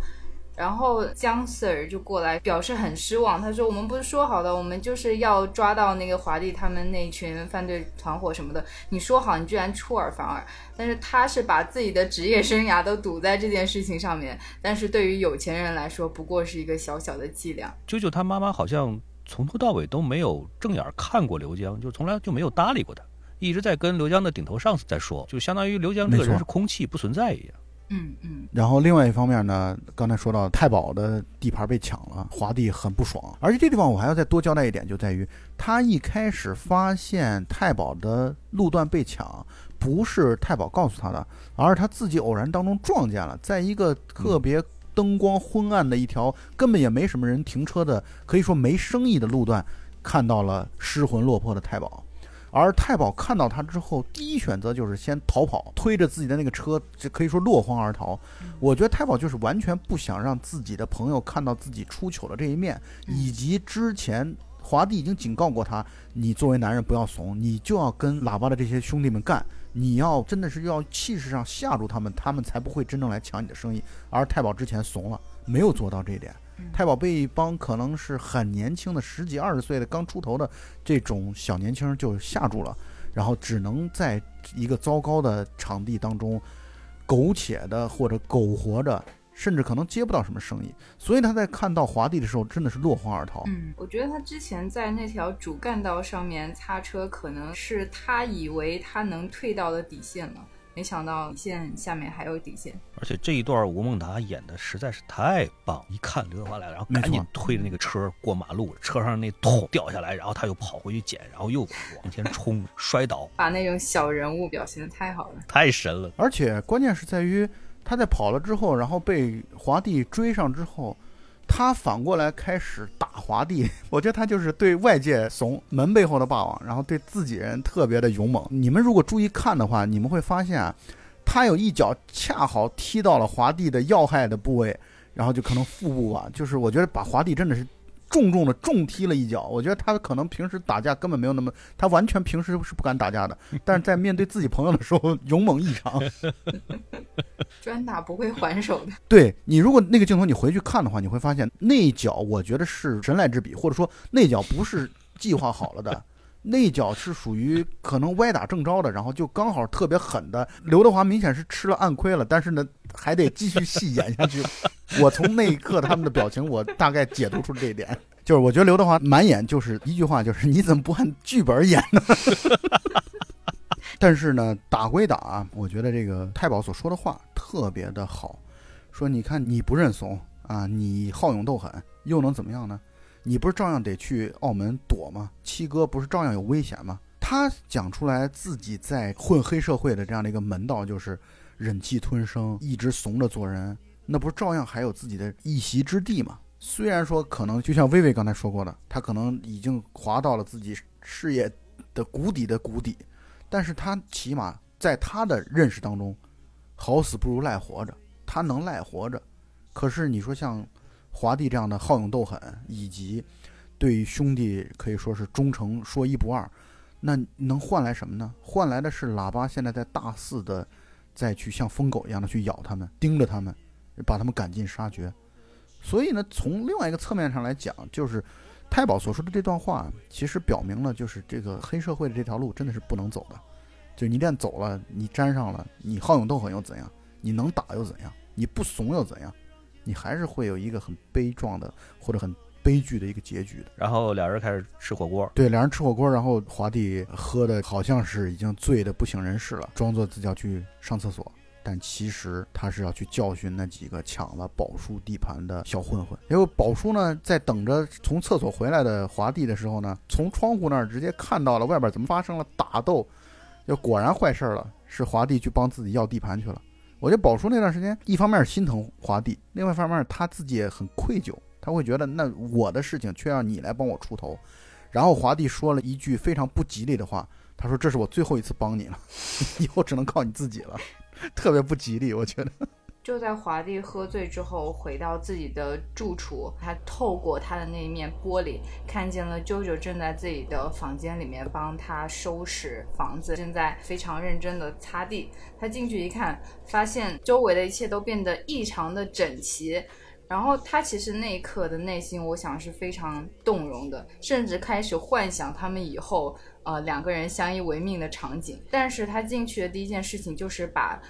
[0.56, 8.64] 然后姜 Sir 就过来表示很失望，他说：“我们不是说好的，我们就是要抓到那个华帝他们那群犯罪团伙什么的。
[8.90, 10.45] 你说好，你居然出尔反尔。
[10.76, 14.38] 但是他是把自己的职业生涯都赌在这件事情上面。
[14.61, 17.73] 但是对于有钱人来说，不过是一个小小的伎俩。
[17.88, 23.02] 舅舅他妈妈好像从头到尾都没有正眼看过刘江，就从来就没有搭理过他，
[23.40, 27.56] 一直在跟刘江的顶头上司在说，就相当于刘江这个人是空气不存在一样。
[27.94, 33.22] 嗯嗯，然后另外一方面呢，刚才说到太保的地盘被抢了，华帝很不爽。
[33.42, 35.28] 而且这地方我还要再多交代一点，就在于
[35.58, 39.46] 他一开始发现太保的路段被抢，
[39.78, 41.28] 不是太保告诉他的，
[41.58, 44.64] 而是他自己偶然当中撞见了，在一个特别
[44.94, 49.66] 灯光昏暗的一条根本也没什么人停车的，可以说没生意的路段，
[50.02, 52.04] 看到了失魂落魄的太保。
[52.52, 58.19] 而太保看到他之后，第一选择就是先逃跑，推着自己的那个车，这可以说落荒而逃。
[58.60, 73.82] 我觉得太保就是完全不想让自己的朋友看到自己出糗的这一面，以及之前华帝已经警告过他，你作为男人不要怂，你就要跟喇叭的这些兄弟们干，你要真的是要气势上吓住他们，他们才不会真正来抢你的生意。
[74.10, 76.36] 而太保之前怂了，没有做到这一点。
[76.74, 80.50] 太保被一帮可能是很年轻的十几二十岁的刚出头的
[80.84, 82.76] 这种小年轻就吓住了，
[83.14, 84.22] 然后只能在
[84.56, 86.42] 一个糟糕的场地当中
[87.06, 90.74] 苟且的或者苟活着，甚至可能接不到什么生意。
[90.98, 93.44] 所以他在看到华帝的时候，真的是落荒而逃。
[93.48, 100.48] 嗯，我觉得他之前在那条主干道上面擦车，可能是他以为他能退到的底线了。
[100.73, 105.85] 没想到底线下面还有底线，而且这一段吴孟达演的实在是太棒！
[105.89, 116.11] 一看刘德华来了，然后赶紧推着那个车过马路，车上那桶掉下来，然后他又跑回去捡，然后又往 前冲，摔倒，把那种小人物表现的太好了，太神了！
[116.15, 117.48] 而且关键是在于
[117.84, 120.95] 他在跑了之后，然后被华帝追上之后。
[121.53, 128.41] 他反过来开始打华帝， 我觉得他就是对外界怂，门背后的霸王，然后对自己人特别的勇猛。
[128.49, 130.73] 你们如果注意看的话，你们会发现，
[131.26, 134.76] 他有一脚恰好踢到了华帝的要害的部位，
[135.14, 137.68] 然后就可能腹部啊，就是我觉得把华帝真的是。
[138.12, 146.00] 重重的重踢了一脚，我觉得他可能平时打架根本没有那么，他完全平时是不敢打架的， 但是在面对自己朋友的时候勇猛异常，
[147.62, 148.92] 专打不会还手的。
[149.08, 156.04] 对你，如果那个镜头你回去看的话，你会发现那一脚我觉得是神来之笔，或者说那脚不是计划好了的。
[156.42, 160.48] 那脚是属于可能歪打正着的，然后就刚好特别狠的。
[160.64, 164.44] 刘德华明显是吃了暗亏了，但是呢，还得继续戏演下去。
[165.00, 167.96] 我从那一刻他们的表情，我大概解读出这一点，
[168.26, 172.02] 就是我觉得刘德华满眼就是一句话，就是你怎么不按剧本演呢？
[174.00, 178.40] 但是呢，打归打，我觉得这个太保所说的话特别的好，
[178.92, 181.72] 说你看你不认怂啊，你好勇斗狠，
[182.06, 182.80] 又能怎么样呢？
[183.23, 185.30] 你不是照样得去澳门躲吗？
[185.43, 186.99] 七哥不是照样有危险吗？
[187.19, 191.19] 他讲出来自己在混黑社会的这样的一个门道，就是
[191.56, 193.77] 忍气吞声，一直怂着做人，
[194.07, 196.39] 那不是照样还有自己的一席之地吗？
[196.57, 201.49] 虽然说可能就像薇薇刚才说过的，他可能已经滑到了自己事业
[201.93, 202.98] 的谷底的谷底，
[203.49, 206.18] 但是他起码在他的认识当中，
[206.76, 207.95] 好死不如赖活着，
[208.26, 209.22] 他能赖活着。
[209.73, 210.65] 可是你说像。
[211.12, 213.24] 华帝这样的好勇斗狠，以及
[213.78, 216.50] 对兄弟可以说是忠诚说一不二，
[217.00, 218.34] 那能换来什么呢？
[218.42, 220.68] 换来的是喇叭现在在大肆的
[221.14, 223.54] 再去像疯狗一样的去咬他们，盯着他们，
[224.06, 225.14] 把他们赶尽杀绝。
[225.82, 228.24] 所以呢，从另外一个侧面上来讲，就是
[228.70, 233.40] 太保所说的这段话，其实表明了就是这个黑社会的这条路真的是不能走的。
[233.96, 236.90] 就你一旦走了，你沾上了，你好勇斗狠又怎样？
[237.20, 238.14] 你能打又怎样？
[238.36, 239.34] 你不怂又怎样？
[239.84, 243.72] 你还是会有一个很悲壮的或者很悲剧的一个结局的。
[243.76, 251.32] 然后俩人开始吃火锅，对，俩人吃火锅，然后华帝喝的好像是已经醉的不省人事了，装作自己要去上厕所，
[251.64, 256.18] 但其实他是要去教训那几个抢了宝叔地盘的小混混。
[256.30, 263.08] 因为宝叔呢，在等着从厕所回来的华帝的时候呢，从窗户那儿直接看到了外边怎么发生了打斗，
[263.68, 266.62] 就果然坏事了，是华帝去帮自己要地盘去了。
[267.02, 274.38] 我觉得宝叔那段时间，一方面是心疼华帝，另外一方面他自己也很愧疚，他会觉得那我的事情却让你来帮我出头。
[274.91, 278.99] 然后华帝说了一句非常不吉利的话，他说：“这是我最后一次帮你了，
[279.57, 280.78] 以后只能靠你自己了。”
[281.34, 282.52] 特别不吉利，我觉得。
[283.03, 295.32] 就在华帝喝醉之后回到自己的住处，他透过他的那一面玻璃看见了舅舅正在自己的房间里面帮他收拾房子，正在非常认真的擦地。
[295.60, 299.84] 他进去一看，发现周围的一切都变得异常的整齐。
[300.28, 308.64] 然后他其实那一刻的内心，我想是非常动容的，甚至开始幻想他们以后呃两个人相依为命的场景。
[308.69, 311.02] 但是他进去的第一件事情就是把。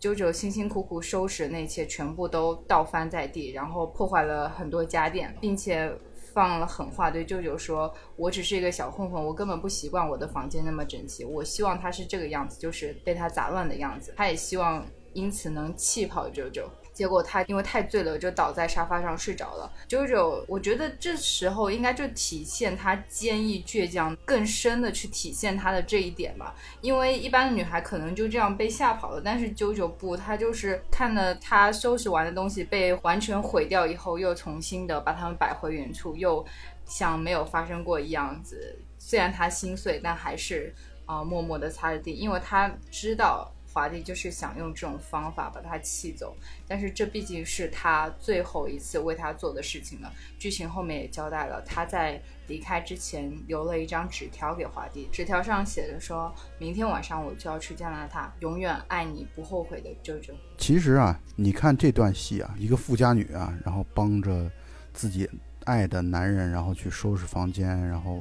[0.00, 5.92] 啾啾辛辛苦苦收拾那些，全部都倒翻在地，然后破坏了很多家电，并且
[6.32, 14.14] 放了狠话对舅舅说：“我只是一个小混混，我根本不习惯我的房间那么整齐，我希望他是这个样子，就是被他杂乱的样子。
[14.16, 16.68] 他也希望。”因此能气跑九九。
[16.98, 19.72] 结果他因为太醉了，就倒在沙发上睡着了。
[19.86, 26.56] 九九，我觉得这时候应该就体现他坚毅倔强，更深的去体现他的这一点吧。
[26.80, 36.44] 因为一般的女孩可能就这样被吓跑了，但是九九不，他就是看了他收拾完的东西被完全毁掉以后，又重新的把它们摆回原处，又
[36.84, 38.76] 像没有发生过一样子。
[38.98, 40.74] 虽然他心碎，但还是
[41.06, 43.54] 啊默默的擦着地，因为他知道。
[43.78, 46.36] 华帝就是想用这种方法把他气走，
[46.66, 50.12] 但是这毕竟是他最后一次为他做的事情了。
[50.36, 64.50] 剧情后面也交代了，他在离开之前留了一张纸条给华帝，纸条上写着说：“明天晚上我就要去加拿大，永远爱你不后悔的舅舅。”其实啊，你看这段戏啊，一个富家女啊，然后帮着
[64.92, 65.30] 自己
[65.66, 68.20] 爱的男人，然后去收拾房间，然后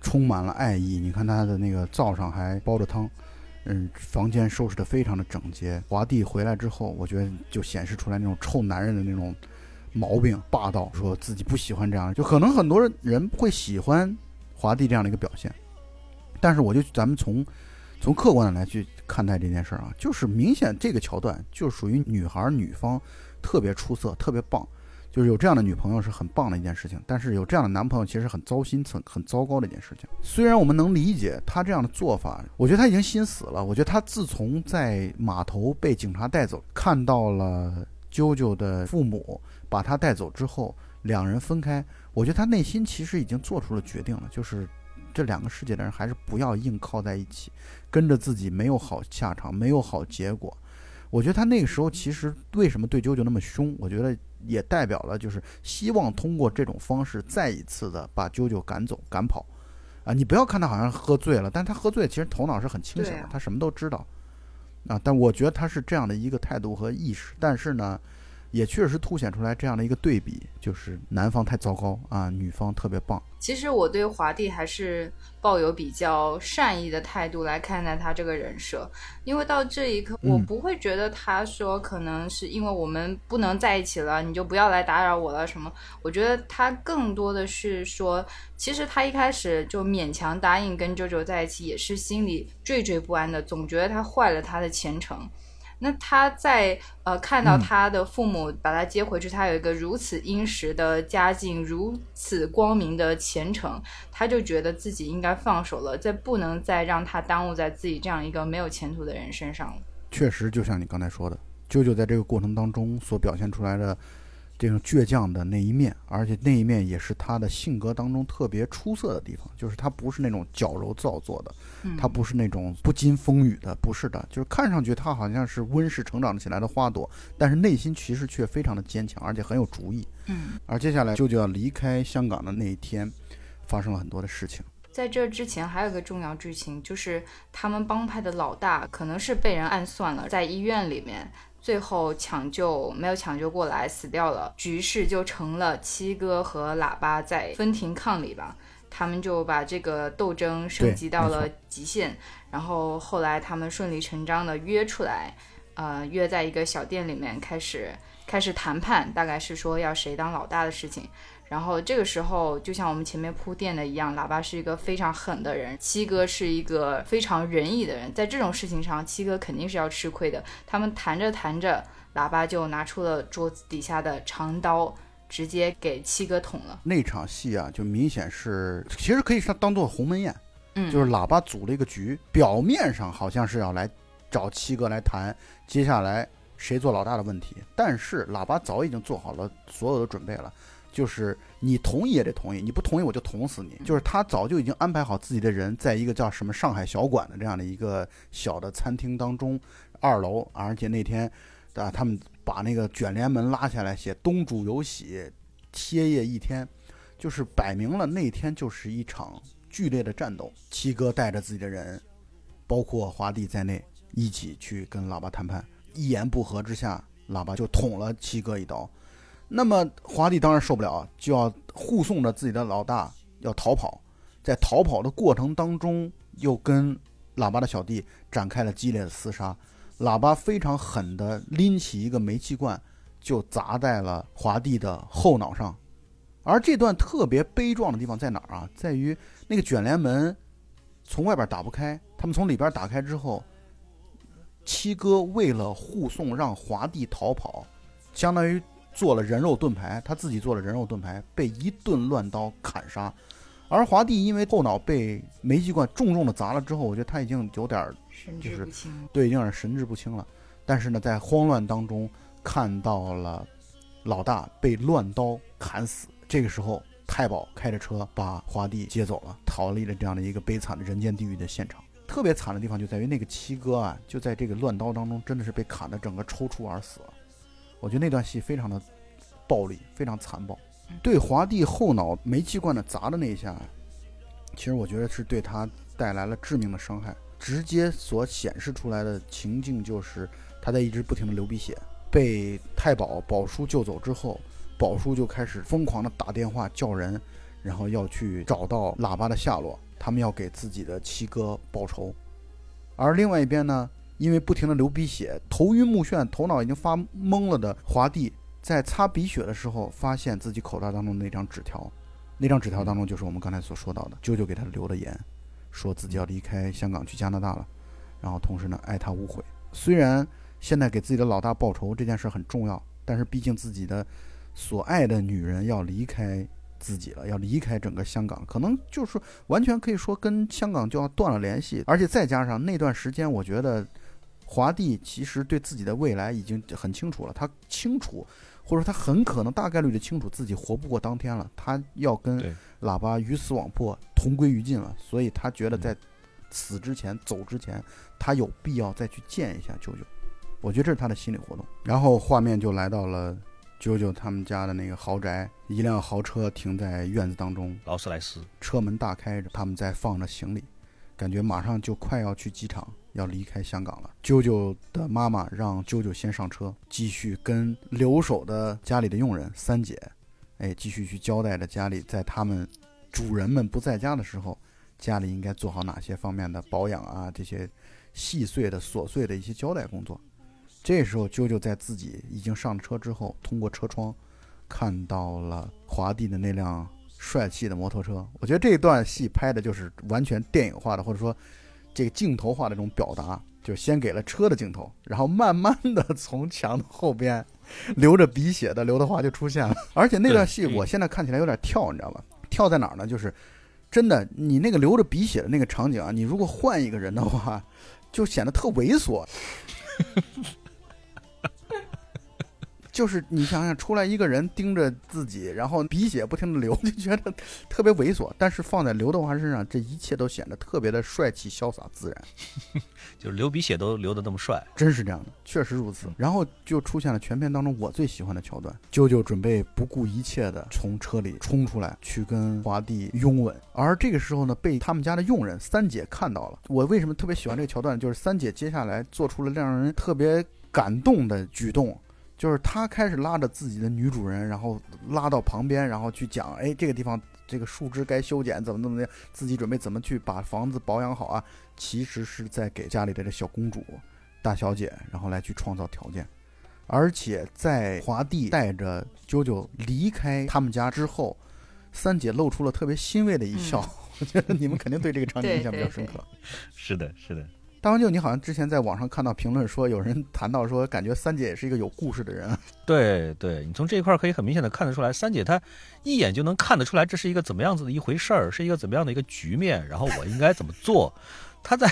[0.00, 0.98] 充满了爱意。
[0.98, 3.10] 你看她的那个灶上还煲着汤。
[3.64, 5.82] 嗯，房间收拾的非常的整洁。
[5.88, 9.34] 华帝回来之后，我觉得就显示出来那种臭男人的那种
[9.92, 14.16] 毛病，霸道，说自己不喜欢这样，就可能很多人会喜欢
[14.54, 15.54] 华帝这样的一个表现。
[16.40, 17.44] 但是，我就咱们从
[18.00, 23.00] 从客观的来去看待这件事儿啊，就是明显这个桥段就属于女孩女方
[23.40, 24.66] 特别出色，特别棒。
[25.14, 30.10] 就是有这样的女朋友是很棒的一件事情，但是有这样的男朋友其实很糟心、很很糟糕的一件事情。
[30.20, 33.64] 虽然我们能理解他这样的做法，我觉得他已经心死了。
[33.64, 44.68] 我觉得他自从在码头被警察带走，看到了啾啾的父母把他带走之后，两人分开，我觉得他内心其实已经做出了决定了，就是
[45.12, 47.52] 这两个世界的人还是不要硬靠在一起，
[47.88, 50.58] 跟着自己没有好下场，没有好结果。
[51.14, 53.76] 我觉得他那个时候其实为什么对啾啾那么凶？
[53.78, 54.16] 我觉得。
[54.46, 59.42] 也代表了，就是希望通过这种方式再一次的把啾啾赶走、赶跑，
[60.04, 64.06] 啊，你不要看他好像喝醉了，但他喝醉其实头脑是很清醒的，他什么都知道，
[64.86, 67.98] 啊，但我觉得他是这样的一个态度和意识，但是呢。
[68.54, 73.20] 也确实凸显出来这样的一个对比，就是男方太糟糕啊，女方特别棒。
[73.40, 78.88] 其实我对华帝还是抱有比较善意的态度来看待他这个人设，
[79.24, 85.70] 因为到这一刻，我不会觉得他说可能是因为我们不能在一起了，你就不要来打扰我了什么。
[86.00, 88.24] 我觉得他更多的是说，
[88.56, 95.28] 其实他一开始就勉强答应跟周周在一起，也是心里惴惴不安的，总觉得他坏了他的前程。
[95.84, 103.78] 那他在呃看到他的父母把他接回去，他有一个如此殷实的家境，如此光明的前程，
[104.10, 109.82] 他就觉得自己应该放手了，再不能再让他耽误在自己这样一个没有前途的人身上了。
[110.10, 111.38] 确实，就像你刚才说的，
[111.68, 113.94] 舅舅在这个过程当中所表现出来的。
[114.66, 121.54] 这种倔强的那一面，而且那一面也是他的性格当中特别出色的地方，就是他不是那种矫揉造作的，
[121.98, 130.08] 他不是那种不经风雨的，不是的，就是看上去他好像是温室成长起来的花朵，但是内心其实却非常的坚强，而且很有主意。
[130.28, 133.12] 嗯，而接下来舅舅要离开香港的那一天，
[133.66, 134.64] 发生了很多的事情。
[134.90, 137.22] 在这之前还有个重要剧情，就是
[137.52, 141.30] 他们帮派的老大可能是被人暗算了，在医院里面。
[141.64, 144.52] 最后抢救没有抢救过来，死掉了。
[144.54, 148.54] 局势就成了七哥和喇叭在分庭抗礼吧。
[148.90, 152.14] 他们就把这个斗争升级到了极限。
[152.50, 155.34] 然后后来他们顺理成章的约出来，
[155.72, 157.90] 呃，约在一个小店里面开始
[158.26, 161.08] 开始谈判，大概是说要谁当老大的事情。
[161.46, 168.12] 然后这个时候，就像我们前面铺垫的一样，喇叭是一个非常狠的人，七哥是一个非常仁义的人。
[168.14, 170.42] 在这种事情上，七哥肯定是要吃亏的。
[170.66, 171.84] 他们谈着谈着，
[172.14, 174.92] 喇叭就拿出了桌子底下的长刀，
[175.28, 176.80] 直接给七哥捅了。
[176.82, 180.34] 那场戏啊，就明显是，其实可以上当做鸿门宴，
[180.74, 183.88] 嗯，就是喇叭组了一个局，表面上好像是要来
[184.30, 186.26] 找七哥来谈接下来
[186.56, 190.52] 谁做老大的问题，但是喇叭早已经做好了所有的准备了。
[190.94, 193.76] 就是你同意也得同意，你不同意我就捅死你。
[193.84, 199.58] 就是他早就已经安排好自己的人，在一个叫什么上海小馆的这样的一个小的餐厅当中，
[199.98, 200.48] 二楼。
[200.52, 201.28] 而且那天，
[201.74, 205.28] 啊，他们把那个卷帘门拉下来，写“东主有喜，
[205.72, 206.66] 歇业一天”，
[207.18, 210.52] 就是摆明了那天就是一场剧烈的战斗。
[210.70, 212.00] 七哥带着自己的人，
[212.68, 215.66] 包括华帝在内，一起去跟喇叭谈判。
[215.92, 218.88] 一言不合之下，喇叭就捅了七哥一刀。
[219.48, 224.00] 那么华帝当然受不了，就要护送着自己的老大要逃跑，
[224.42, 226.98] 在逃跑的过程当中，又跟
[227.36, 229.56] 喇叭的小弟展开了激烈的厮杀。
[229.98, 232.80] 喇叭非常狠地拎起一个煤气罐，
[233.20, 235.74] 就砸在了华帝的后脑上。
[236.42, 238.68] 而这段特别悲壮的地方在哪儿啊？
[238.74, 239.16] 在于
[239.46, 240.36] 那个卷帘门
[241.04, 243.42] 从外边打不开，他们从里边打开之后，
[244.64, 247.64] 七哥为了护送让华帝逃跑，
[248.12, 248.60] 相当于
[248.94, 253.12] 做了人肉盾牌，他自己做了人肉盾牌，被一顿乱刀砍杀。
[253.68, 257.92] 而华帝因为后脑被煤气罐重重的砸了之后，我觉得他已经有点
[258.40, 259.08] 就是志不清。
[259.12, 260.24] 对，已经有点神志不清了。
[260.64, 262.08] 但是呢，在慌乱当中
[262.42, 263.44] 看到了
[264.04, 271.82] 老大被乱刀砍死，这个时候太保开着车把华帝接走了，逃离了这样的一个悲惨的人间地狱的现场。
[272.06, 277.13] 特别惨的地方就在于那个七哥啊，就在这个乱刀当中，真的是被砍得整个抽搐而死了。
[277.80, 278.80] 我觉得那段戏非常的
[279.46, 280.58] 暴力，非常残暴。
[281.02, 283.56] 对华帝后脑煤气罐的砸的那一下，
[284.54, 287.14] 其实我觉得是对他带来了致命的伤害。
[287.38, 290.26] 直接所显示出来的情境就是
[290.62, 291.76] 他在一直不停的流鼻血，
[292.10, 294.40] 被太保宝叔救走之后，
[294.78, 297.20] 宝叔就开始疯狂的打电话叫人，
[297.62, 302.14] 然后要去找到喇叭的下落，他们要给自己的七哥报仇。
[302.96, 308.32] 而另外一边呢，因为不停的流鼻血，头晕目眩，头脑已经发懵了的华帝，
[308.62, 311.90] 在擦鼻血的时候，发现自己口袋当中那张纸条，
[312.38, 315.18] 那张纸条当中就是我们刚才所说到的，舅舅给他留的言，
[315.70, 317.66] 说自己要离开香港去加拿大了，
[318.20, 319.42] 然后同时呢爱他无悔。
[319.72, 320.26] 虽然
[320.60, 324.06] 现在给自己的老大报仇这件事很重要，但是毕竟自己的
[324.54, 326.46] 所爱的女人要离开
[326.78, 333.86] 自己了，要离开整个香港，可能就是完全可以说跟香港就要断了联系，而且再加上那段时间，我觉得
[334.54, 338.24] 华帝其实对自己的未来已经很清楚了，他清楚，
[338.62, 345.96] 或者说他很可能大概率的清楚自己活不过当天了，他要跟喇叭鱼死网破，同归于尽了，所以他觉得在
[346.50, 347.82] 死之前、走之前，
[348.16, 350.04] 他有必要再去见一下舅舅。
[350.60, 351.66] 我觉得这是他的心理活动。
[351.82, 353.36] 然后画面就来到了
[353.80, 360.62] 舅舅他们家的那个豪宅，一辆豪车停在院子当中，劳斯莱斯，车门大开着，他们在放着行李，
[361.16, 364.10] 感觉马上就快要去机场，要离开香港了。
[364.22, 370.00] 啾啾的妈妈让啾啾先上车，继续跟留守的家里的佣人三姐，
[370.58, 372.68] 哎，继续去交代着家里在他们
[373.10, 374.56] 主人们不在家的时候，
[374.98, 377.68] 家里应该做好哪些方面的保养啊，这些
[378.12, 380.20] 细碎的琐碎的一些交代工作。
[380.82, 384.14] 这时候，啾啾在自己已经上车之后，通过车窗
[384.68, 386.86] 看到了华帝的那辆
[387.18, 388.26] 帅气的摩托车。
[388.38, 391.34] 我觉得这段戏拍的就是完全电影化的，或者说
[391.94, 397.44] 这个镜头化的这种表达，就先给了车的镜头，然后慢慢的从墙的后边
[397.96, 399.74] 流着鼻血的刘德华就出现了。
[399.94, 402.22] 而且那段戏我现在看起来有点跳，你知道吧？
[402.50, 403.06] 跳在哪儿呢？
[403.06, 403.32] 就是
[403.90, 407.62] 真的，你那个流着鼻血的那个场景啊，你如果换一个人的话，
[408.12, 409.24] 就显得特猥琐。
[412.94, 417.34] 就是你想想，出来一个人盯着自己，然后鼻血不停的流， 就觉得
[417.68, 418.32] 特别猥琐。
[418.38, 422.24] 但是放在刘德华身上，这一切都显得特别的帅气、潇洒、自然，
[423.18, 426.06] 就是流鼻血都流得那么帅，真是这样的，确实如此。
[426.16, 433.54] 然后就出现了全片当中我最喜欢的桥段，舅舅准备不顾一切的从车里冲出来，去跟华帝拥吻。
[433.72, 436.60] 而这个时候呢，被他们家的佣人三姐看到了。
[436.68, 437.98] 我为什么特别喜欢这个桥段？
[437.98, 441.98] 就是三姐接下来做出了让人特别感动的举动。
[442.44, 451.42] 就是他开始拉着自己的女主人，然后拉到旁边，然后去讲，哎，这个地方这个树枝该修剪，怎么怎么样，自己准备怎么去把房子保养好啊？
[451.74, 453.82] 其实是在给家里的这小公主、
[454.42, 456.28] 大小姐，然后来去创造条件。
[456.86, 461.34] 而且在华帝带着啾啾离开他们家之后，
[461.92, 463.80] 三姐露出了特别欣慰的一笑。
[464.20, 466.22] 我觉得你们肯定对这个场景印象比较深刻。
[466.76, 467.48] 是的，是的，
[467.84, 472.48] 大黄舅，你好像之前在网上看到评论说，有人谈到说，感觉三姐也是一个有故事的人。
[472.86, 475.60] 对对，你从这一块儿可以很明显的看得出来，三姐她
[476.02, 481.12] 一眼就能看得出来这是一个怎么样子的一回事儿，是一个怎么样的一个局面，然后我应该怎么做。
[481.62, 481.86] 她在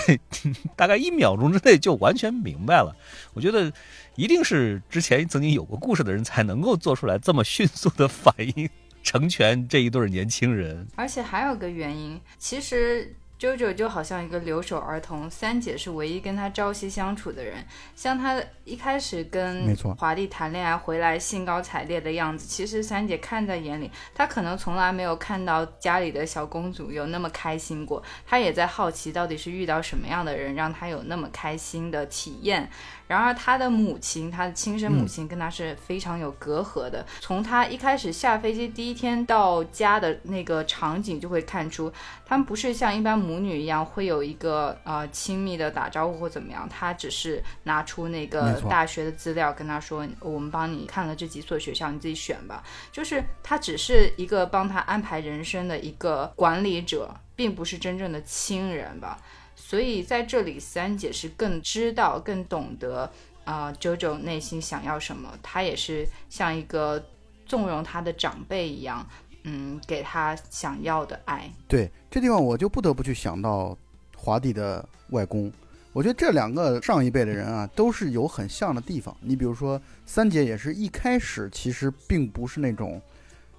[0.75, 2.95] 大概一秒钟之内就完全明白了。
[3.35, 3.71] 我觉得
[4.15, 8.67] 一定是之前曾经有过故事的人才能够做出来这么迅速的反应，
[9.03, 10.87] 成全这一对儿年轻人。
[10.95, 17.55] 而且还有个原因，其实 JoJo 就好像一个留守儿童，三姐是唯一跟他朝夕相处的人。
[17.93, 28.01] 像他一开始跟华帝谈恋爱回来兴高采烈的样子，其实三姐看在眼里，她可能从来没有看到家里的小公主有那么开心过。
[28.25, 32.69] 她也在好奇到底是遇到什么样的人让她有那么开心的体验。
[33.07, 37.05] 然而，他的母亲，他的亲生母亲跟他是非常有隔阂的。
[37.19, 41.91] 从他一开始下飞机第一天到家的那个场景，就会看出
[42.25, 46.67] 他们不是像一般母女一样会有一个呃亲密的打招呼或怎么样。
[46.69, 59.19] 他只是拿出那个大学的资料跟他说：“我们帮你看了这几所学校，你自己选吧。”就是他只是一个帮他安排人生的一个管理者，并不是真正的亲人吧。
[59.65, 63.09] 所以在这里，三姐是更知道、更懂得
[63.45, 65.33] 啊、九九内心想要什么。
[65.41, 67.01] 她也是像一个
[67.45, 69.07] 纵容他的长辈一样，
[69.43, 71.49] 嗯，给他想要的爱。
[71.65, 73.75] 对，这地方我就不得不去想到
[74.17, 75.51] 华帝的外公。
[75.93, 79.15] 我觉得这两个上一辈的人啊，都是有很像的地方。
[79.21, 83.01] 你比如说，三姐也是一开始其实并不是那种，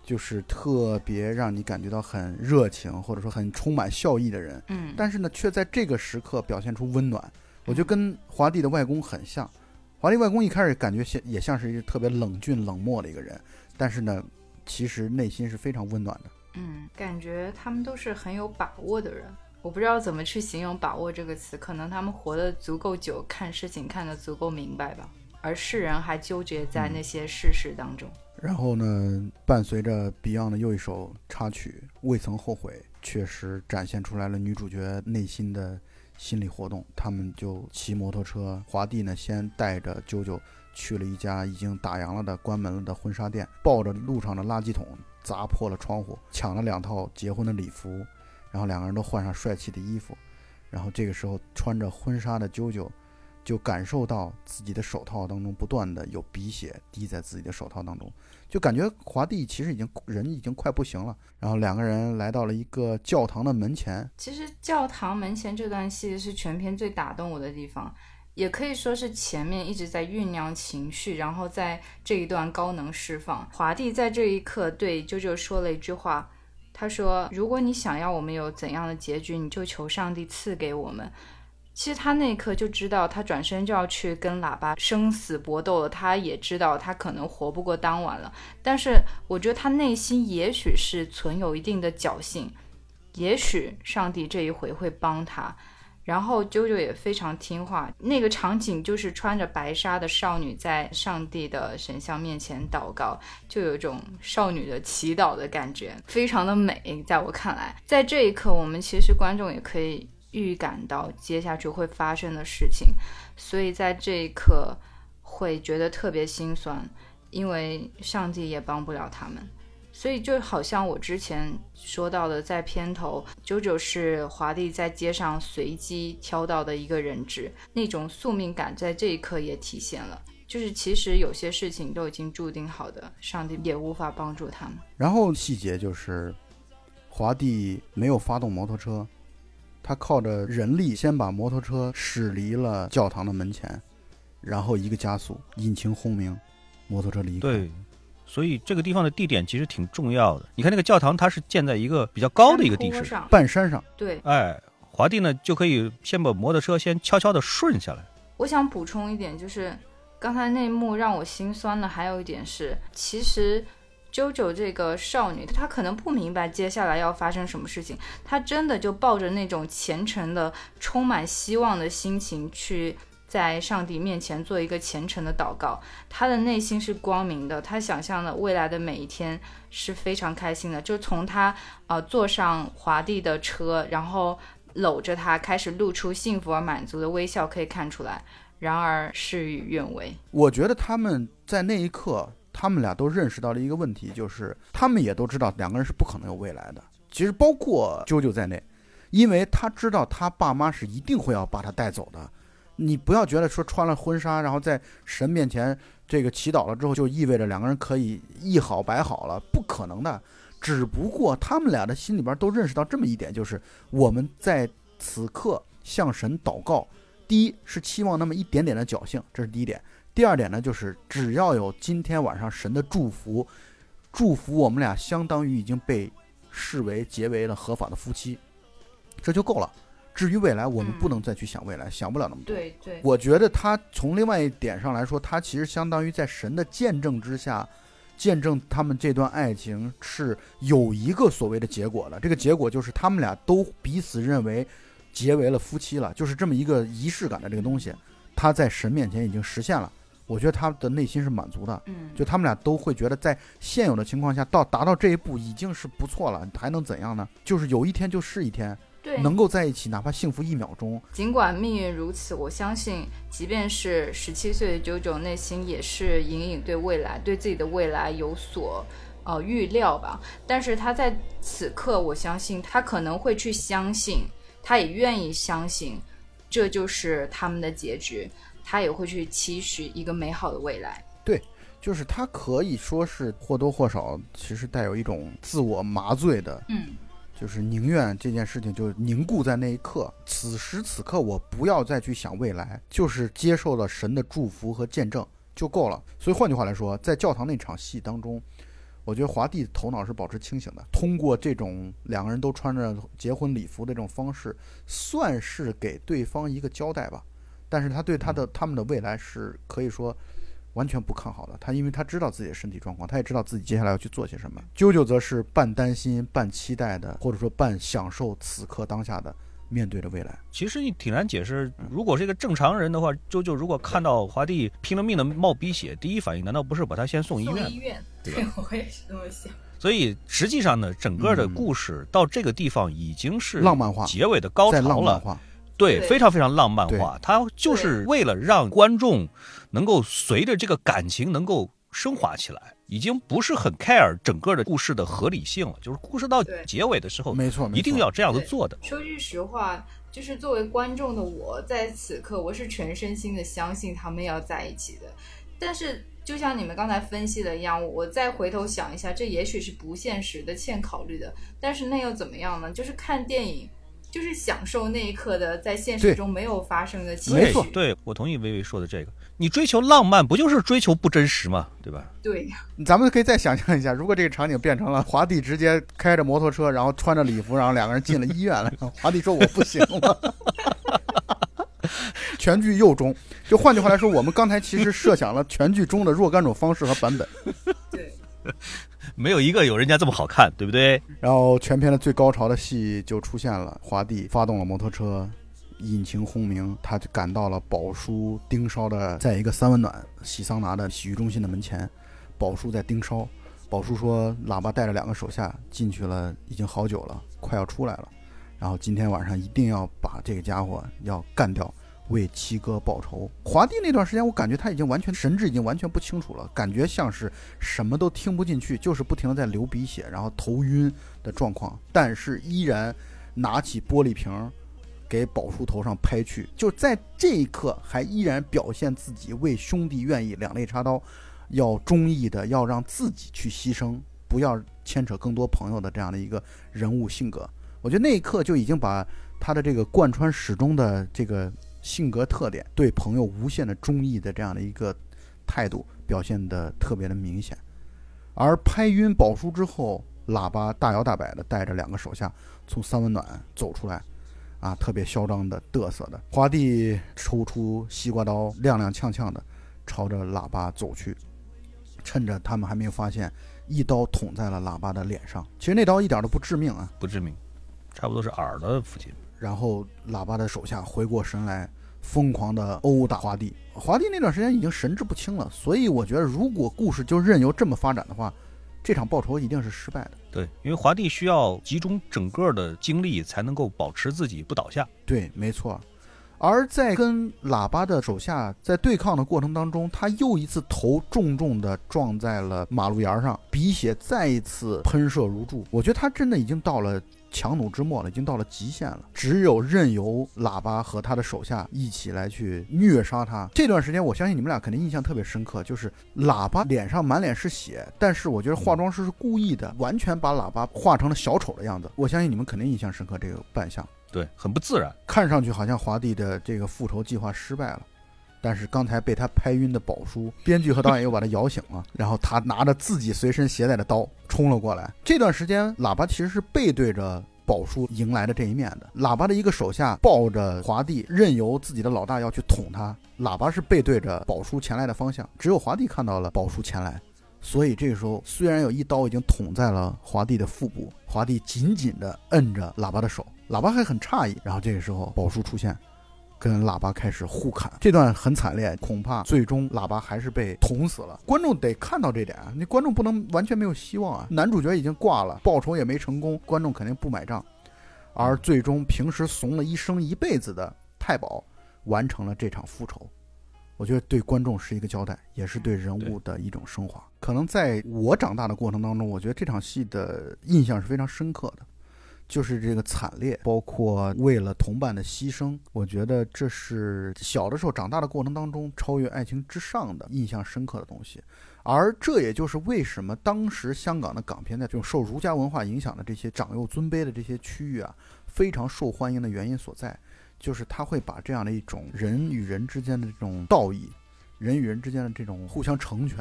[0.04, 7.32] 就是特别让你感觉到很热情或者说很充满笑意的人，嗯，但是呢，却在这个时刻表现出温暖。
[7.64, 9.50] 我觉得跟华帝的外公很像。
[9.98, 13.40] 华帝外公一开始感觉像也像是一个特别冷峻冷漠的一个人，
[13.76, 14.22] 但是呢，
[14.66, 16.30] 其实内心是非常温暖的。
[16.56, 19.24] 嗯，感觉他们都是很有把握的人。
[19.62, 25.08] 我不知道怎么去形容“把握”这个词，可能他们活得足够久，看事情看得足够明白吧。
[25.40, 28.06] 而世人还纠结在那些事实当中。
[28.40, 35.80] 然后呢，伴随着 Beyond 的又一首插曲《未曾后悔》，确实展现出来了女主角内心的
[36.18, 36.84] 心理活动。
[36.94, 40.38] 他们就骑摩托车，华帝呢先带着啾啾
[40.74, 44.86] 去了一家已经打烊了的、关门了的婚纱店，抱着路上的垃圾桶
[45.22, 47.88] 砸破了窗户，抢了两套结婚的礼服，
[48.50, 50.14] 然后两个人都换上帅气的衣服。
[50.70, 52.90] 然后这个时候，穿着婚纱的啾啾
[53.44, 58.10] 就感受到自己的手套当中不断的有鼻血滴在自己的手套当中，
[58.48, 61.14] 就感觉华帝其实已经人已经快不行了。
[61.38, 67.94] 然后两个人来到了一个教堂的门前，其实教堂门前这段戏是全片最打动我的地方，
[68.32, 73.46] 也可以说是前面一直在酝酿情绪，然后在这一段高能释放。
[73.52, 76.30] 华帝在这一刻对啾啾说了一句话，
[76.72, 81.12] 他说：“如果你想要我们有怎样的结局，你就求上帝赐给我们。”
[81.74, 85.88] 其实他那一刻就知道，他转身就要去跟喇叭生死搏斗了。
[85.88, 88.32] 他也知道他可能活不过当晚了，
[88.62, 92.50] 但是我觉得他内心也许是存有一定的侥幸，
[93.16, 95.54] 也许上帝这一回会帮他。
[96.04, 103.18] 然后啾啾也非常听话，那个场景就是穿着白纱的少女在上帝的神像面前祷告，
[103.48, 107.02] 就有一种少女的祈祷的感觉，非常的美。
[107.06, 112.88] 在我看来，在这一刻，我们其实观众也可以预感到接下去会发生的事情，
[113.36, 114.76] 所以在这一刻
[115.22, 116.84] 会觉得特别心酸，
[117.30, 119.48] 因为上帝也帮不了他们。
[119.92, 130.20] 所以就好像我之前说到的，在片头，九九是华帝在街上随机挑到的一个人质，那种宿命感在这一刻也体现了。
[130.48, 134.76] 就是其实有些事情都已经注定好的，上帝也无法帮助他们。
[134.96, 136.34] 然后细节就是
[137.08, 139.06] 华帝没有发动摩托车，
[139.84, 143.80] 他靠着人力先把摩托车驶离了教堂的门前，
[144.40, 146.34] 然后一个加速，引擎轰鸣，
[146.88, 147.40] 摩托车离开。
[147.40, 147.70] 对，
[148.24, 150.48] 所以这个地方的地点其实挺重要的。
[150.54, 158.02] 你看那个教堂，它是建在一个比较高的一个地势，上，半山上，对，哎，华帝呢就可以先把摩托车先悄悄的顺下来。
[158.38, 159.76] 我想补充一点，就是
[160.18, 163.62] 刚才那一幕让我心酸的，还有一点是，其实
[164.14, 172.96] 啾啾这个少女，她可能不明白接下来要发生什么事情，她真的就抱着那种虔诚的、充满希望的心情去。
[173.26, 180.80] 在上帝面前做一个虔诚的祷告，她的内心是光明的，她想象的未来的每一天是非常开心的。
[180.80, 181.52] 就从她
[181.88, 184.38] 呃坐上华帝的车，然后
[184.74, 188.22] 搂着他，开始露出幸福而满足的微笑，可以看出来。
[188.60, 190.14] 然而事与愿违。
[190.30, 196.82] 我觉得他们在那一刻，他们俩都认识到了一个问题，就是他们也都知道两个人是不可能有未来的。
[197.10, 198.62] 其实包括啾啾在内，
[199.10, 202.30] 因为他知道他爸妈是一定会要把他带走的。
[202.76, 205.78] 你不要觉得说穿了婚纱，然后在神面前
[206.08, 210.20] 这个祈祷了之后，就意味着两个人可以一好百好了，不可能的。
[210.60, 213.60] 只不过他们俩的心里边都认识到这么一点，就是
[213.90, 214.68] 我们在
[214.98, 216.88] 此刻向神祷告，
[217.28, 219.80] 第一是期望那么一点点的侥幸，这是第一点。
[220.14, 223.44] 第二点呢，就是只要有今天晚上神的祝福，
[224.12, 226.08] 祝福我们俩相当于已经被
[226.52, 228.38] 视为结为了合法的夫妻，
[229.20, 229.68] 这就够了。
[230.14, 232.54] 至于未来，我们嗯不能再去想未来，想不了那么多。
[232.54, 237.68] 对对，我觉得他从另外一点上来说，他其实相当于在神的见证之下，
[238.16, 242.20] 见证他们这段爱情是有一个所谓的结果的。
[242.20, 244.64] 这个结果就是他们俩都彼此认为
[245.12, 247.92] 结为了夫妻了，就是这么一个仪式感的这个东西，
[248.36, 249.90] 他在神面前已经实现了。
[250.26, 257.28] 我觉得他的内心是满足的，嗯，就他们俩都会觉得在现有的情况下到达到这一步已经是不错了，还能怎样呢？
[257.44, 268.82] 就是有一天就是一天，对，能够在一起，哪怕幸福一秒钟，尽管命运如此，我相信，即便是十七岁的九九，内心也是隐隐对未来、对自己的未来有所
[269.24, 270.18] 呃预料吧。
[270.46, 274.26] 但是他在此刻，我相信他可能会去相信，
[274.62, 276.00] 他也愿意相信
[276.48, 278.30] 这就是他们的结局，
[278.64, 281.04] 他也会去期许一个美好的未来。
[281.22, 281.40] 对
[281.80, 286.96] 就是他可以说是或多或少，其实带有一种自我麻醉的，嗯，
[287.38, 296.02] 就是宁愿这件事情就凝固在那一刻，此时此刻我不要再去想未来，就是接受了神的祝福和见证就够了。
[296.18, 298.42] 所以换句话来说，在教堂那场戏当中，
[299.04, 307.22] 我觉得华帝头脑是保持清醒的，通过这种两个人都穿着结婚礼服的这种方式，算是给对方一个交代吧。
[307.74, 310.16] 但是他对他的他们的未来是可以说
[310.74, 311.56] 完全不看好的。
[311.60, 314.62] 他因为他知道自己的身体状况，他也知道自己接下来要去做些什么。
[314.76, 319.34] 啾啾则是半担心、半期待的，或者说半享受此刻当下的
[319.68, 320.38] 面对着未来。
[320.52, 327.72] 其实你挺难解释，如果是一个正常人的话，啾啾如果看到华帝拼了命的冒鼻血，第一反应难道不是把他先送医院？
[327.72, 329.52] 医院，对对我也是这么想。
[329.80, 335.40] 所以实际上呢，整个的故事到这个地方已经是浪漫化结尾的高潮了，浪漫化，
[335.76, 337.18] 对，非常非常浪漫化。
[337.20, 339.28] 它就是为了让观众
[339.70, 345.74] 能够随着这个感情能够升华起来，已经不是很 care 整个的故事的合理性了。
[345.80, 348.78] 就是故事到结尾的时候，没错，一定要这样子做的。
[348.82, 355.12] 说句实话，就是作为观众的我，在此刻我是全身心的相信他们要在一起的。
[355.58, 361.32] 但是，就像你们刚才分析的一样，我再回头想一下，这也许是不现实的、欠考虑的。
[361.60, 362.70] 但是那又怎么样呢？
[362.72, 363.70] 就是看电影，
[364.14, 367.66] 就是享受那一刻的在现实中没有发生的期没错。
[367.72, 369.10] 对我同意薇薇说的这个。
[369.38, 371.66] 你追求浪漫，不就是追求不真实吗？
[371.82, 372.04] 对吧？
[372.22, 372.48] 对
[372.86, 380.34] 咱们可以再想象一下，如果这个场景变成了华帝直接开着摩托车，然后穿着礼服，然后两个人进了医院了，然 后华帝说我不行了。
[382.38, 383.12] 全剧又中，
[383.48, 387.28] 就换句话来说，我们刚才其实设想了全剧中的若干种方式和版本，
[387.90, 388.14] 对，
[389.16, 391.00] 没有一个有人家这么好看，对不对？
[391.20, 395.28] 然后全片的最高潮的戏就出现了，华帝发动了摩托车，
[395.78, 401.88] 引擎轰鸣，他就赶到了宝叔盯梢的，在一个三温暖洗桑拿的洗浴中心的门前，
[402.36, 403.28] 宝叔在盯梢。
[403.70, 408.08] 宝叔说，喇叭带着两个手下进去了，已经好久了，快要出来了。
[408.58, 411.72] 然后今天晚上一定要把这个家伙要干掉，
[412.08, 413.30] 为七哥报仇。
[413.44, 422.94] 华帝那段时间，我感觉他已经完全神志已经完全不清楚了，感觉像是什么都听不进去，就是不停的在流鼻血，然后头晕的状况，但是依然
[423.34, 424.50] 拿起玻璃瓶儿
[425.08, 431.02] 给宝叔头上拍去，就在这一刻还依然表现自己为兄弟愿意两肋插刀，
[431.48, 433.98] 要忠义的要让自己去牺牲，
[434.28, 437.48] 不要牵扯更多朋友的这样的一个人物性格。
[437.80, 439.06] 我觉得那一刻就已经把
[439.38, 441.52] 他的这个贯穿始终的这个
[441.84, 444.96] 性格特点，对朋友无限的忠义的这样的一个
[445.46, 447.56] 态度表现得特别的明显。
[448.32, 452.32] 而拍晕宝叔之后，喇叭大摇大摆的带着两个手下
[452.66, 454.02] 从三温暖走出来，
[454.60, 456.18] 啊，特别嚣张的嘚瑟的。
[456.32, 459.44] 华帝抽出西瓜刀，踉踉跄跄的
[459.86, 461.14] 朝着喇叭走去，
[462.02, 463.30] 趁着他们还没有发现，
[463.68, 465.46] 一刀捅在了喇叭的脸上。
[465.58, 467.34] 其实那刀一点都不致命啊，不致命，
[467.92, 469.12] 差不多是耳的附近。
[469.44, 471.68] 然后喇叭的手下回过神来，
[472.00, 473.54] 疯狂的殴打华帝。
[473.74, 478.32] 华帝那段时间已经神志不清了，所以我觉得如果故事就任由这么发展的话，
[478.82, 480.12] 这场报仇一定是失败的。
[480.32, 484.88] 对，因为华帝需要集中整个的精力才能够保持自己不倒下。
[485.04, 485.78] 对，没错。
[486.38, 495.64] 而在跟喇叭的手下在对抗的过程当中，他又一次头重重的撞在了马路沿儿上，鼻血再一次喷射如注。
[495.70, 497.00] 我觉得他真的已经到了
[497.34, 499.00] 强弩之末了，已经到了极限了。
[499.12, 503.50] 只有任由喇叭和他的手下一起来去虐杀他。
[503.52, 511.90] 这段时间，我相信你们俩肯定印象特别深刻，就是喇叭脸上满脸是血，但是我觉得化妆师是故意的，完全把喇叭画成了小丑的样子。
[511.96, 513.84] 我相信你们肯定印象深刻这个扮相。
[514.12, 514.94] 对，很不自然。
[515.08, 517.82] 看上去好像华帝的这个复仇计划失败了，
[518.44, 524.92] 但是刚才被他拍晕的宝叔，编剧和导演又把他摇醒了， 然后他拿着自己随身携带的刀冲了过来。
[525.02, 528.90] 这段时间，喇叭其实是背对着宝叔迎来的这一面的。
[528.96, 532.94] 喇叭的一个手下抱着华帝，任由自己的老大要去捅他。
[533.18, 537.00] 喇叭是背对着宝叔前来的方向，只有华帝看到了宝叔前来。
[537.40, 544.36] 所以这个时候，虽然有一刀已经捅在了华帝的腹部，华帝紧紧地摁着喇叭的手，喇叭还很诧异。
[544.42, 545.76] 然后这个时候，宝叔出现，
[546.44, 551.18] 跟喇叭开始互砍，这段很惨烈，恐怕最终喇叭还是被捅死了。
[551.24, 554.26] 观众得看到这点啊，那观众不能完全没有希望啊。
[554.28, 557.42] 男主角已经挂了，报仇也没成功，观众肯定不买账。
[558.12, 561.42] 而最终，平时怂了一生一辈子的太保，
[561.84, 563.08] 完成了这场复仇。
[563.78, 567.02] 我觉得对观众是一个交代，也是对人物的一种升华。
[567.20, 571.64] 可能在我长大的过程当中，我觉得这场戏的印象是非常深刻的。
[572.26, 581.22] 就是这个惨烈，包括为了同伴的牺牲，我觉得这是小的时候长大的过程当中超越爱情之上的印象深刻的东西。
[581.62, 587.94] 而这也就是为什么当时香港的港片在这种受儒家文化影响的这些长幼尊卑的这些区域啊，
[588.26, 589.98] 非常受欢迎的原因所在，
[590.38, 593.88] 就是他会把这样的一种人与人之间的这种道义，
[594.38, 596.18] 人与人之间的这种互相成全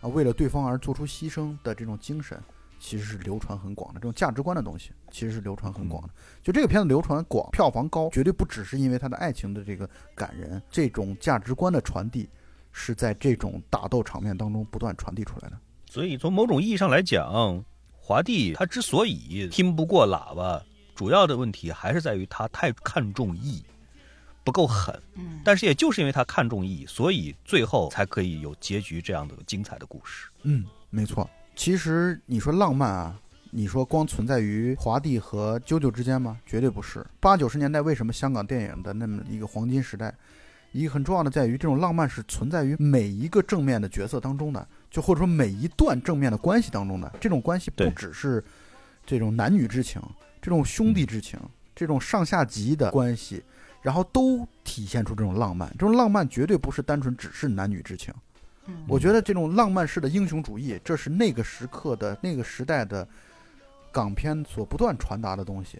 [0.00, 2.40] 啊，为了对方而做出牺牲的这种精神。
[2.80, 6.08] 其实是流传很广的这种价值观的东西，其实是流传很广的。
[6.42, 12.28] 就这个片子流传广、票房高，绝对不只是因为它的爱情的这个感人，这种价值观的传递
[12.72, 15.58] 是在这种打斗场面当中不断传递出来的。
[15.90, 17.62] 所以从某种意义上来讲，
[17.92, 23.62] 华帝他之所以听不过喇叭，主要的问题还是在于他太看重义，
[24.42, 24.98] 不够狠。
[25.14, 30.30] 嗯，但是也就是因为他看重义，所以最后才可以有结局这样的精彩的故事。
[30.44, 31.28] 嗯，没错。
[31.54, 33.20] 其实你说浪漫啊，
[33.50, 36.38] 你说光存在于华帝和啾啾之间吗？
[36.46, 37.04] 绝对不是。
[37.18, 40.14] 八九十年代为什么香港电影的那么一个黄金时代？
[40.72, 47.12] 一个很重要的在于这种浪漫是存在于每一个正面的角色当中的，就或者说每一段正面的关系当中的。
[47.20, 48.42] 这种关系不只是
[49.04, 50.00] 这种男女之情，
[50.40, 51.38] 这种兄弟之情，
[51.74, 53.42] 这种上下级的关系，
[53.82, 55.68] 然后都体现出这种浪漫。
[55.72, 58.14] 这种浪漫绝对不是单纯只是男女之情。
[58.88, 63.06] 我觉得这种浪漫式的英雄主义，这是那个时刻的那个时代的
[63.92, 65.78] 港片所不断传达的东西。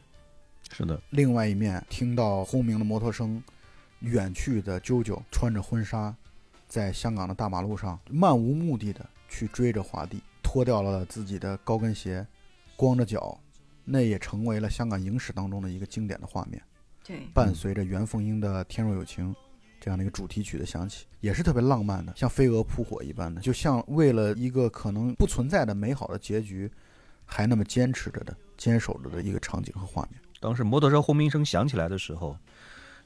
[0.73, 1.01] 是的。
[1.11, 3.43] 另外一面，听到轰鸣的摩托声，
[4.01, 6.15] 远去的啾啾穿着婚纱，
[6.69, 12.25] 在香港的大马路上漫无目的的去追着华帝，脱掉了自己的高跟鞋，
[12.77, 13.39] 光着脚，
[13.85, 16.63] 那也成为了香港影史当中的一个经典的画面。
[17.03, 19.35] 对，伴随着袁凤英的《天若有情》。
[19.81, 26.71] 这样的一个主题曲的响起，也是特别浪漫的，像飞蛾扑火一般的，就像为了一个可能不存在的美好的结局，
[27.25, 30.21] 还那么坚持着的、坚守着的一个场景和画面。
[30.39, 32.37] 当时摩托车轰鸣声响起来的时候，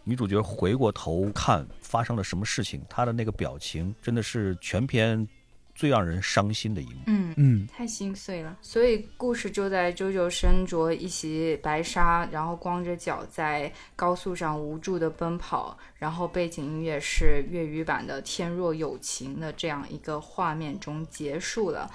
[0.03, 5.27] 女主角回过头看发生了什么事情，她的那个表情真的是全篇。
[5.75, 8.57] 最让人伤心的一幕，嗯嗯，太心碎了。
[8.63, 21.91] 所以故事就在周九身着一袭白纱，然后光着脚在高速上无助的奔跑，然后背景音乐是粤语版的《天若有情》的这样一个画面中结束了。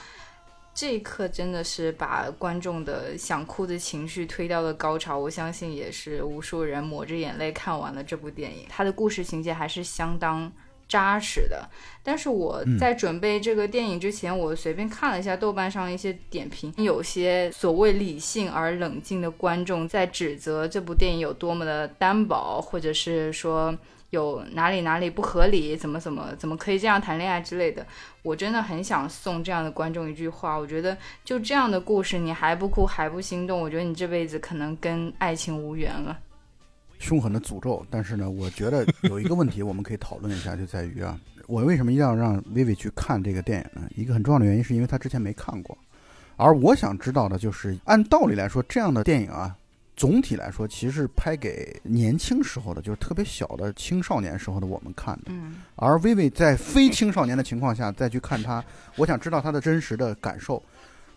[0.74, 5.18] 这一刻真的是把观众的想哭的情绪推到了高潮。
[5.18, 8.66] 我相信也是无数人抹着眼泪看完了这部电影。
[8.70, 10.52] 它的故事情节还是相当。
[10.90, 11.70] 扎实的，
[12.04, 23.78] 但是我在准备这个电影之前，我随便看了一下豆瓣上一些点评，有些所谓理性而冷静的观众在指责这部电影有多么的单薄，或者是说
[24.10, 27.86] 有哪里哪里不合理，怎么怎么怎么可以这样谈恋爱之类的。
[28.24, 36.18] 我真的很想送这样的观众一句话，我觉得就这样的故事，你还不哭还不心动，我觉得你这辈子可能跟爱情无缘了。
[37.00, 43.90] 凶狠的诅咒，但是呢，我觉得有一个问题我们可以讨论一下，就在于啊，我为什么一定要让薇薇去看这个电影呢？
[43.96, 45.78] 一个很重要的原因是因为她之前没看过，
[46.36, 49.56] 而我想知道的就是，按道理来说，这样的电影啊，
[49.96, 55.26] 总体来说其实是拍给年轻时候的，就是特别小的青少年时候的我们看的。
[55.28, 55.56] 嗯。
[55.76, 58.64] 而薇薇在非青少年的情况下再去看它，
[58.98, 60.62] 我想知道他的真实的感受。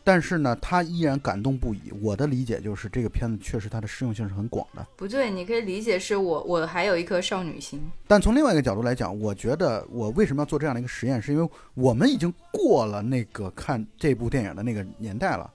[0.04, 1.92] 但是呢，他依然感动不已。
[2.00, 4.84] 我的理解就是，这个片子确实它的适用性是很广的。
[4.96, 7.80] 不对，你可以理解是我，我还有一颗少女心。
[8.06, 15.48] 但从另外一个角度来讲，我觉得我为什么要做这样的一个实验，是因为我们已经过了那个看这部电影的那个年代了，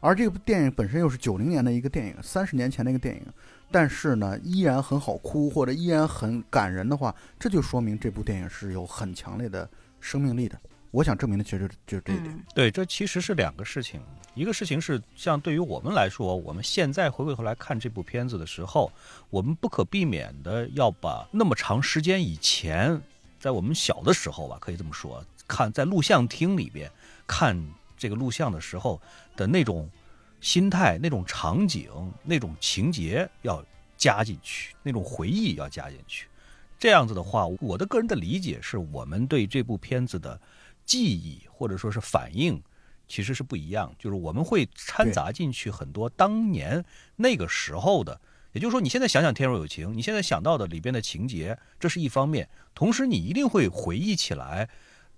[0.00, 3.22] 而这部电影本身又是九零年的一个电影，三十年前的一个电影，
[3.70, 9.68] 但是呢，依然很好哭或者依然很感人的话，这就说明这部电影是有很强烈的
[10.00, 10.58] 生命力的。
[10.92, 12.44] 我想证明的其实就是这一点。
[12.54, 14.00] 对，这其实是两个事情。
[14.34, 18.92] 一个事情是，像对于我们来说，我们现在回过头来看这部片子的时候，
[19.30, 23.00] 我们不可避免的要把那么长时间以前，
[23.40, 26.90] 在我们小的时候吧，可以这么说，看在录像厅里边
[27.26, 27.58] 看
[27.96, 29.00] 这个录像的时候
[29.34, 29.88] 的那种
[30.42, 31.90] 心态、那种场景、
[32.22, 33.64] 那种情节要
[33.96, 36.26] 加进去，那种回忆要加进去。
[36.78, 40.38] 这样子的话，我的个人的理解是我们对这部片子的。
[40.84, 42.62] 记忆或者说是反应，
[43.08, 43.94] 其实是不一样。
[43.98, 46.84] 就是我们会掺杂进去很多当年
[47.16, 48.20] 那个时候的，
[48.52, 52.48] 也就是说，你现在想想《天若有情》，你现在想到的里边的情节，这是一方面。
[52.74, 54.68] 同时，你一定会回忆起来，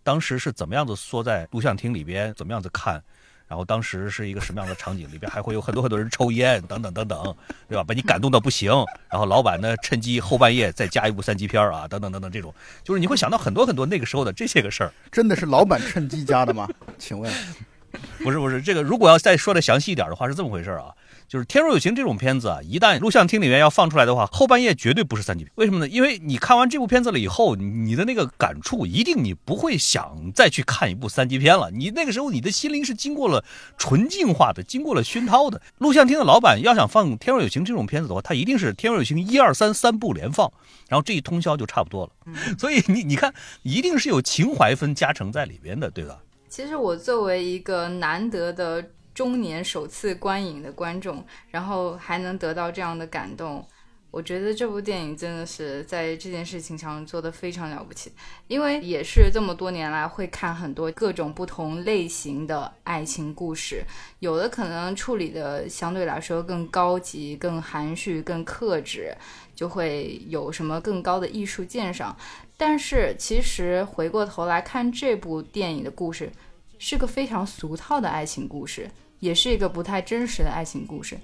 [0.02, 3.02] 当时是怎么样子缩在录像厅里边，怎么样子看。
[3.46, 5.10] 然后当时是一个什么样的场景？
[5.12, 7.36] 里边还会有很多很多人抽烟，等等等等，
[7.68, 7.84] 对吧？
[7.84, 8.72] 把你感动到不行。
[9.10, 12.52] 然后老板呢，趁机后半夜再加一部三级片啊，等等等等，这种
[12.82, 14.92] 就是你会想到很多很多那个时候的这些个事儿。
[15.12, 16.68] 真的是老板趁机加的吗？
[16.98, 17.32] 请问？
[18.24, 20.86] 不是不是，这个如果要再说的详细一点的话，是这么回事啊。
[21.34, 25.52] 就是《天若有情》这种片子啊，一旦录像厅里面要放出来的话，后半夜绝对不是三级片。
[25.56, 25.88] 为什么呢？
[25.88, 31.72] 因为你看完这部片子了以后，你的那个感触一定你不会想再去看一部三级片了。
[31.72, 33.44] 你那个时候你的心灵是经过了
[33.76, 35.60] 纯净化的，经过了熏陶的。
[35.78, 40.52] 录像厅的老板要想放《天若有情》这种片子的话，他一定是《天若有情》一二三三部连放，
[40.88, 42.12] 然后这一通宵就差不多了。
[42.56, 43.34] 所以你你看，
[43.64, 46.20] 一定是有情怀分加成在里边的，对吧？
[46.48, 48.90] 其实我作为一个难得的。
[49.14, 53.64] 中年首次观影的观众，然后还能得到这样的感动，
[54.10, 58.12] 我觉得这部电影真的是在这件事情上做的非常了不起。
[58.48, 63.84] 因为也是这么多年来会看很多各种不同类型的爱情故事，
[64.18, 69.16] 有的可能处理的相对来说更高级、更含蓄、更克制，
[69.54, 72.16] 就会有什么更高的艺术鉴赏。
[72.56, 76.30] 但是其实回过头来看这部电影的故事，
[76.78, 78.90] 是个非常俗套的爱情故事。
[79.24, 81.18] 也是一个不太真实的爱情故事，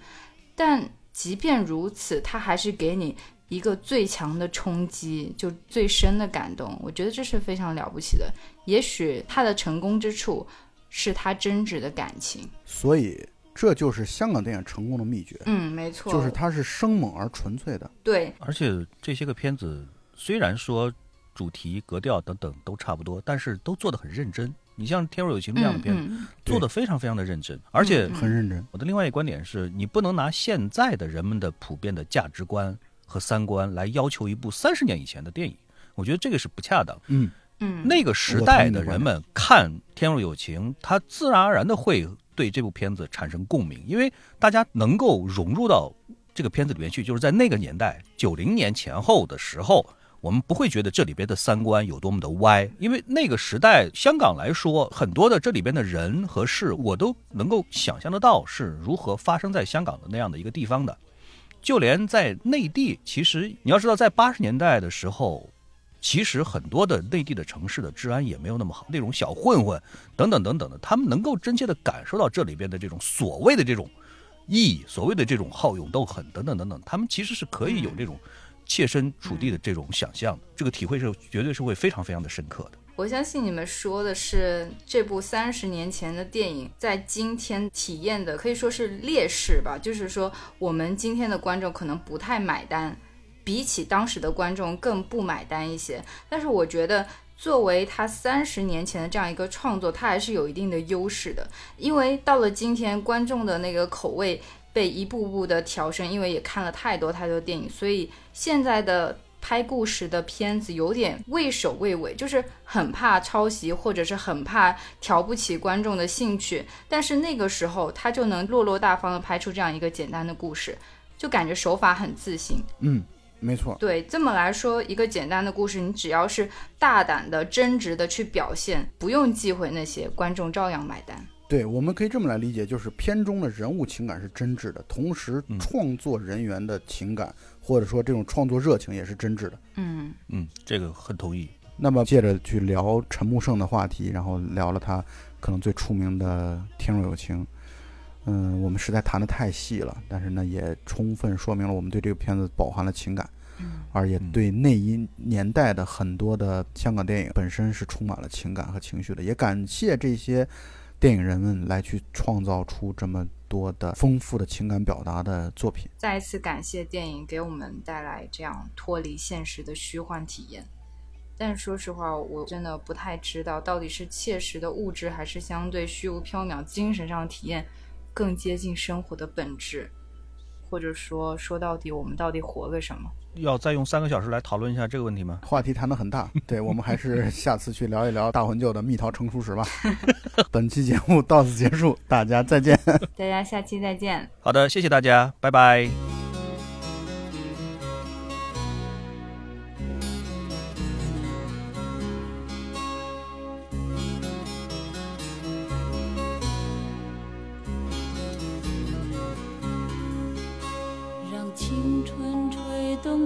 [0.56, 3.14] 但即便如此，它还是给你
[3.48, 6.78] 一个最强的冲击，就最深的感动。
[6.82, 8.32] 我觉得这是非常了不起的。
[8.64, 10.46] 也许它的成功之处
[10.88, 13.22] 是它真挚的感情，所以
[13.54, 15.38] 这就是香港电影成功的秘诀。
[15.44, 17.90] 嗯，没错，就是它是生猛而纯粹的。
[18.02, 20.90] 对，而且这些个片子虽然说
[21.34, 24.54] 主题、格调等等都差不多，但是都做得很认真。
[24.80, 26.08] 你像《天若有情》这样的片子，
[26.42, 28.66] 做的非常非常的认真，而且很认真。
[28.70, 32.74] 我的另外一个观点是，你不能拿现在的人们的普遍的价值观
[33.04, 35.54] 和三观来要求一部三十年以前的电影，
[35.94, 36.98] 我觉得这个是不恰当。
[37.08, 45.92] 嗯嗯，那个时代的人们看《天若有情》，他自然而然的会对这部片子产生共鸣，因为大家能够融入到
[46.32, 49.86] 这个片子里面去，就是在那个年代，九零年前后的时候。
[50.20, 60.96] 我们不会觉得这里边的三观有多么的歪，因为那个时代香港来说，很多的这里边的人和事，我都能够想象得到是如何发生在香港的那样的一个地方的。
[61.62, 65.48] 就连在内地，其实你要知道，在八十年代的时候，
[66.02, 69.82] 其实很多的内地的城市的治安也没有那么好，那种小混混
[70.16, 73.88] 等等等等的，他们能够真切的感受到这里边的这种所谓的这种
[74.46, 78.18] 义，所谓的这种好勇斗狠等等等等，他们其实是可以有这种。
[78.70, 82.78] 切身处地的这种想象，这个体会是绝对是会非常非常的深刻的。
[82.94, 89.76] 我相信你们说的是这部三十年前的电影，在今天体验的可以说是劣势吧。
[89.76, 92.96] 就是说，我们今天的观众可能不太买单，
[93.42, 96.00] 比起当时的观众更不买单一些。
[96.28, 97.04] 但是我觉得，
[97.36, 101.44] 作为他三十年前的这样一个创作，它还是有一定的优势的。
[101.76, 104.40] 因为到了今天，观众的那个口味。
[104.72, 116.64] 被一步步的调升，因为也看了太多太多电影，所以现在的拍故事的片子有点畏首畏尾，就是很怕抄袭，或者是很怕挑不起观众的兴趣。
[116.88, 120.76] 但是那个时候他就能落落大方的拍出这样一个简单的故事，
[121.16, 122.62] 就感觉手法很自信。
[122.80, 123.02] 嗯，
[123.40, 123.74] 没错。
[123.80, 126.48] 对，这么来说，一个简单的故事，你只要是
[126.78, 131.26] 大胆的、真挚的去表现，不用忌讳那些，观众照样买单。
[131.50, 139.58] 对，我们可以这么来理解，就是片中的人物情感是真挚的，同时创作人员的情感或者说这种创作热情也是真挚的。
[139.74, 141.50] 嗯嗯，这个很同意。
[141.76, 145.04] 那么借着去聊陈木胜的话题，然后聊了他
[145.40, 147.42] 可能最出名的《天若有情》。
[148.26, 153.28] 嗯，我们实在谈的太细了，但是呢，也充分说明了我们对这个片子饱含了情感，
[153.90, 159.22] 而也对那一年代的很多的香港电影本身是充满了情感和情绪的。
[159.24, 160.46] 也感谢这些。
[161.00, 165.90] 电影人们来去创造出这么多的丰富的情感表达的作品。
[165.96, 170.62] 再一次感谢电影给我们带来这样脱离现实的虚幻体验。
[171.38, 177.66] 但说实话，我真的不太知道到底是切实的物质，还是相对虚无缥缈精神上的体验
[178.12, 179.90] 更接近生活的本质。
[180.68, 183.10] 或者说，说到底，我们到底活个什么？
[183.34, 185.40] 要再用三个小时来讨论一下这个问题吗？
[185.44, 189.64] 话题谈得很大， 对我们还是下次去聊一聊大魂舅的蜜桃成熟时吧。
[190.50, 192.78] 本期节目到此结束，大家再见。
[193.16, 194.28] 大家下期再见。
[194.40, 196.19] 好的，谢谢大家，拜拜。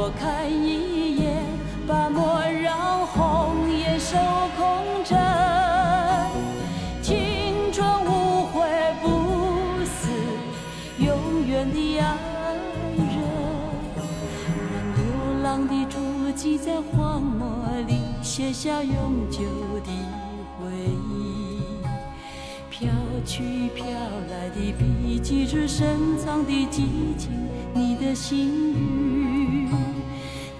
[0.00, 1.44] 看我看一眼，
[1.86, 4.16] 把莫让红颜守
[4.56, 5.18] 空枕。
[7.02, 8.66] 青春无悔
[9.02, 10.08] 不死，
[10.98, 12.16] 永远的爱
[12.96, 13.14] 人。
[14.72, 15.02] 让流
[15.42, 15.98] 浪的足
[16.34, 17.46] 迹在荒漠
[17.86, 19.42] 里写下永久
[19.84, 19.92] 的
[20.56, 20.70] 回
[21.12, 21.60] 忆。
[22.70, 22.88] 飘
[23.26, 23.84] 去飘
[24.30, 27.30] 来的笔迹是深藏的激情，
[27.74, 29.29] 你的心语。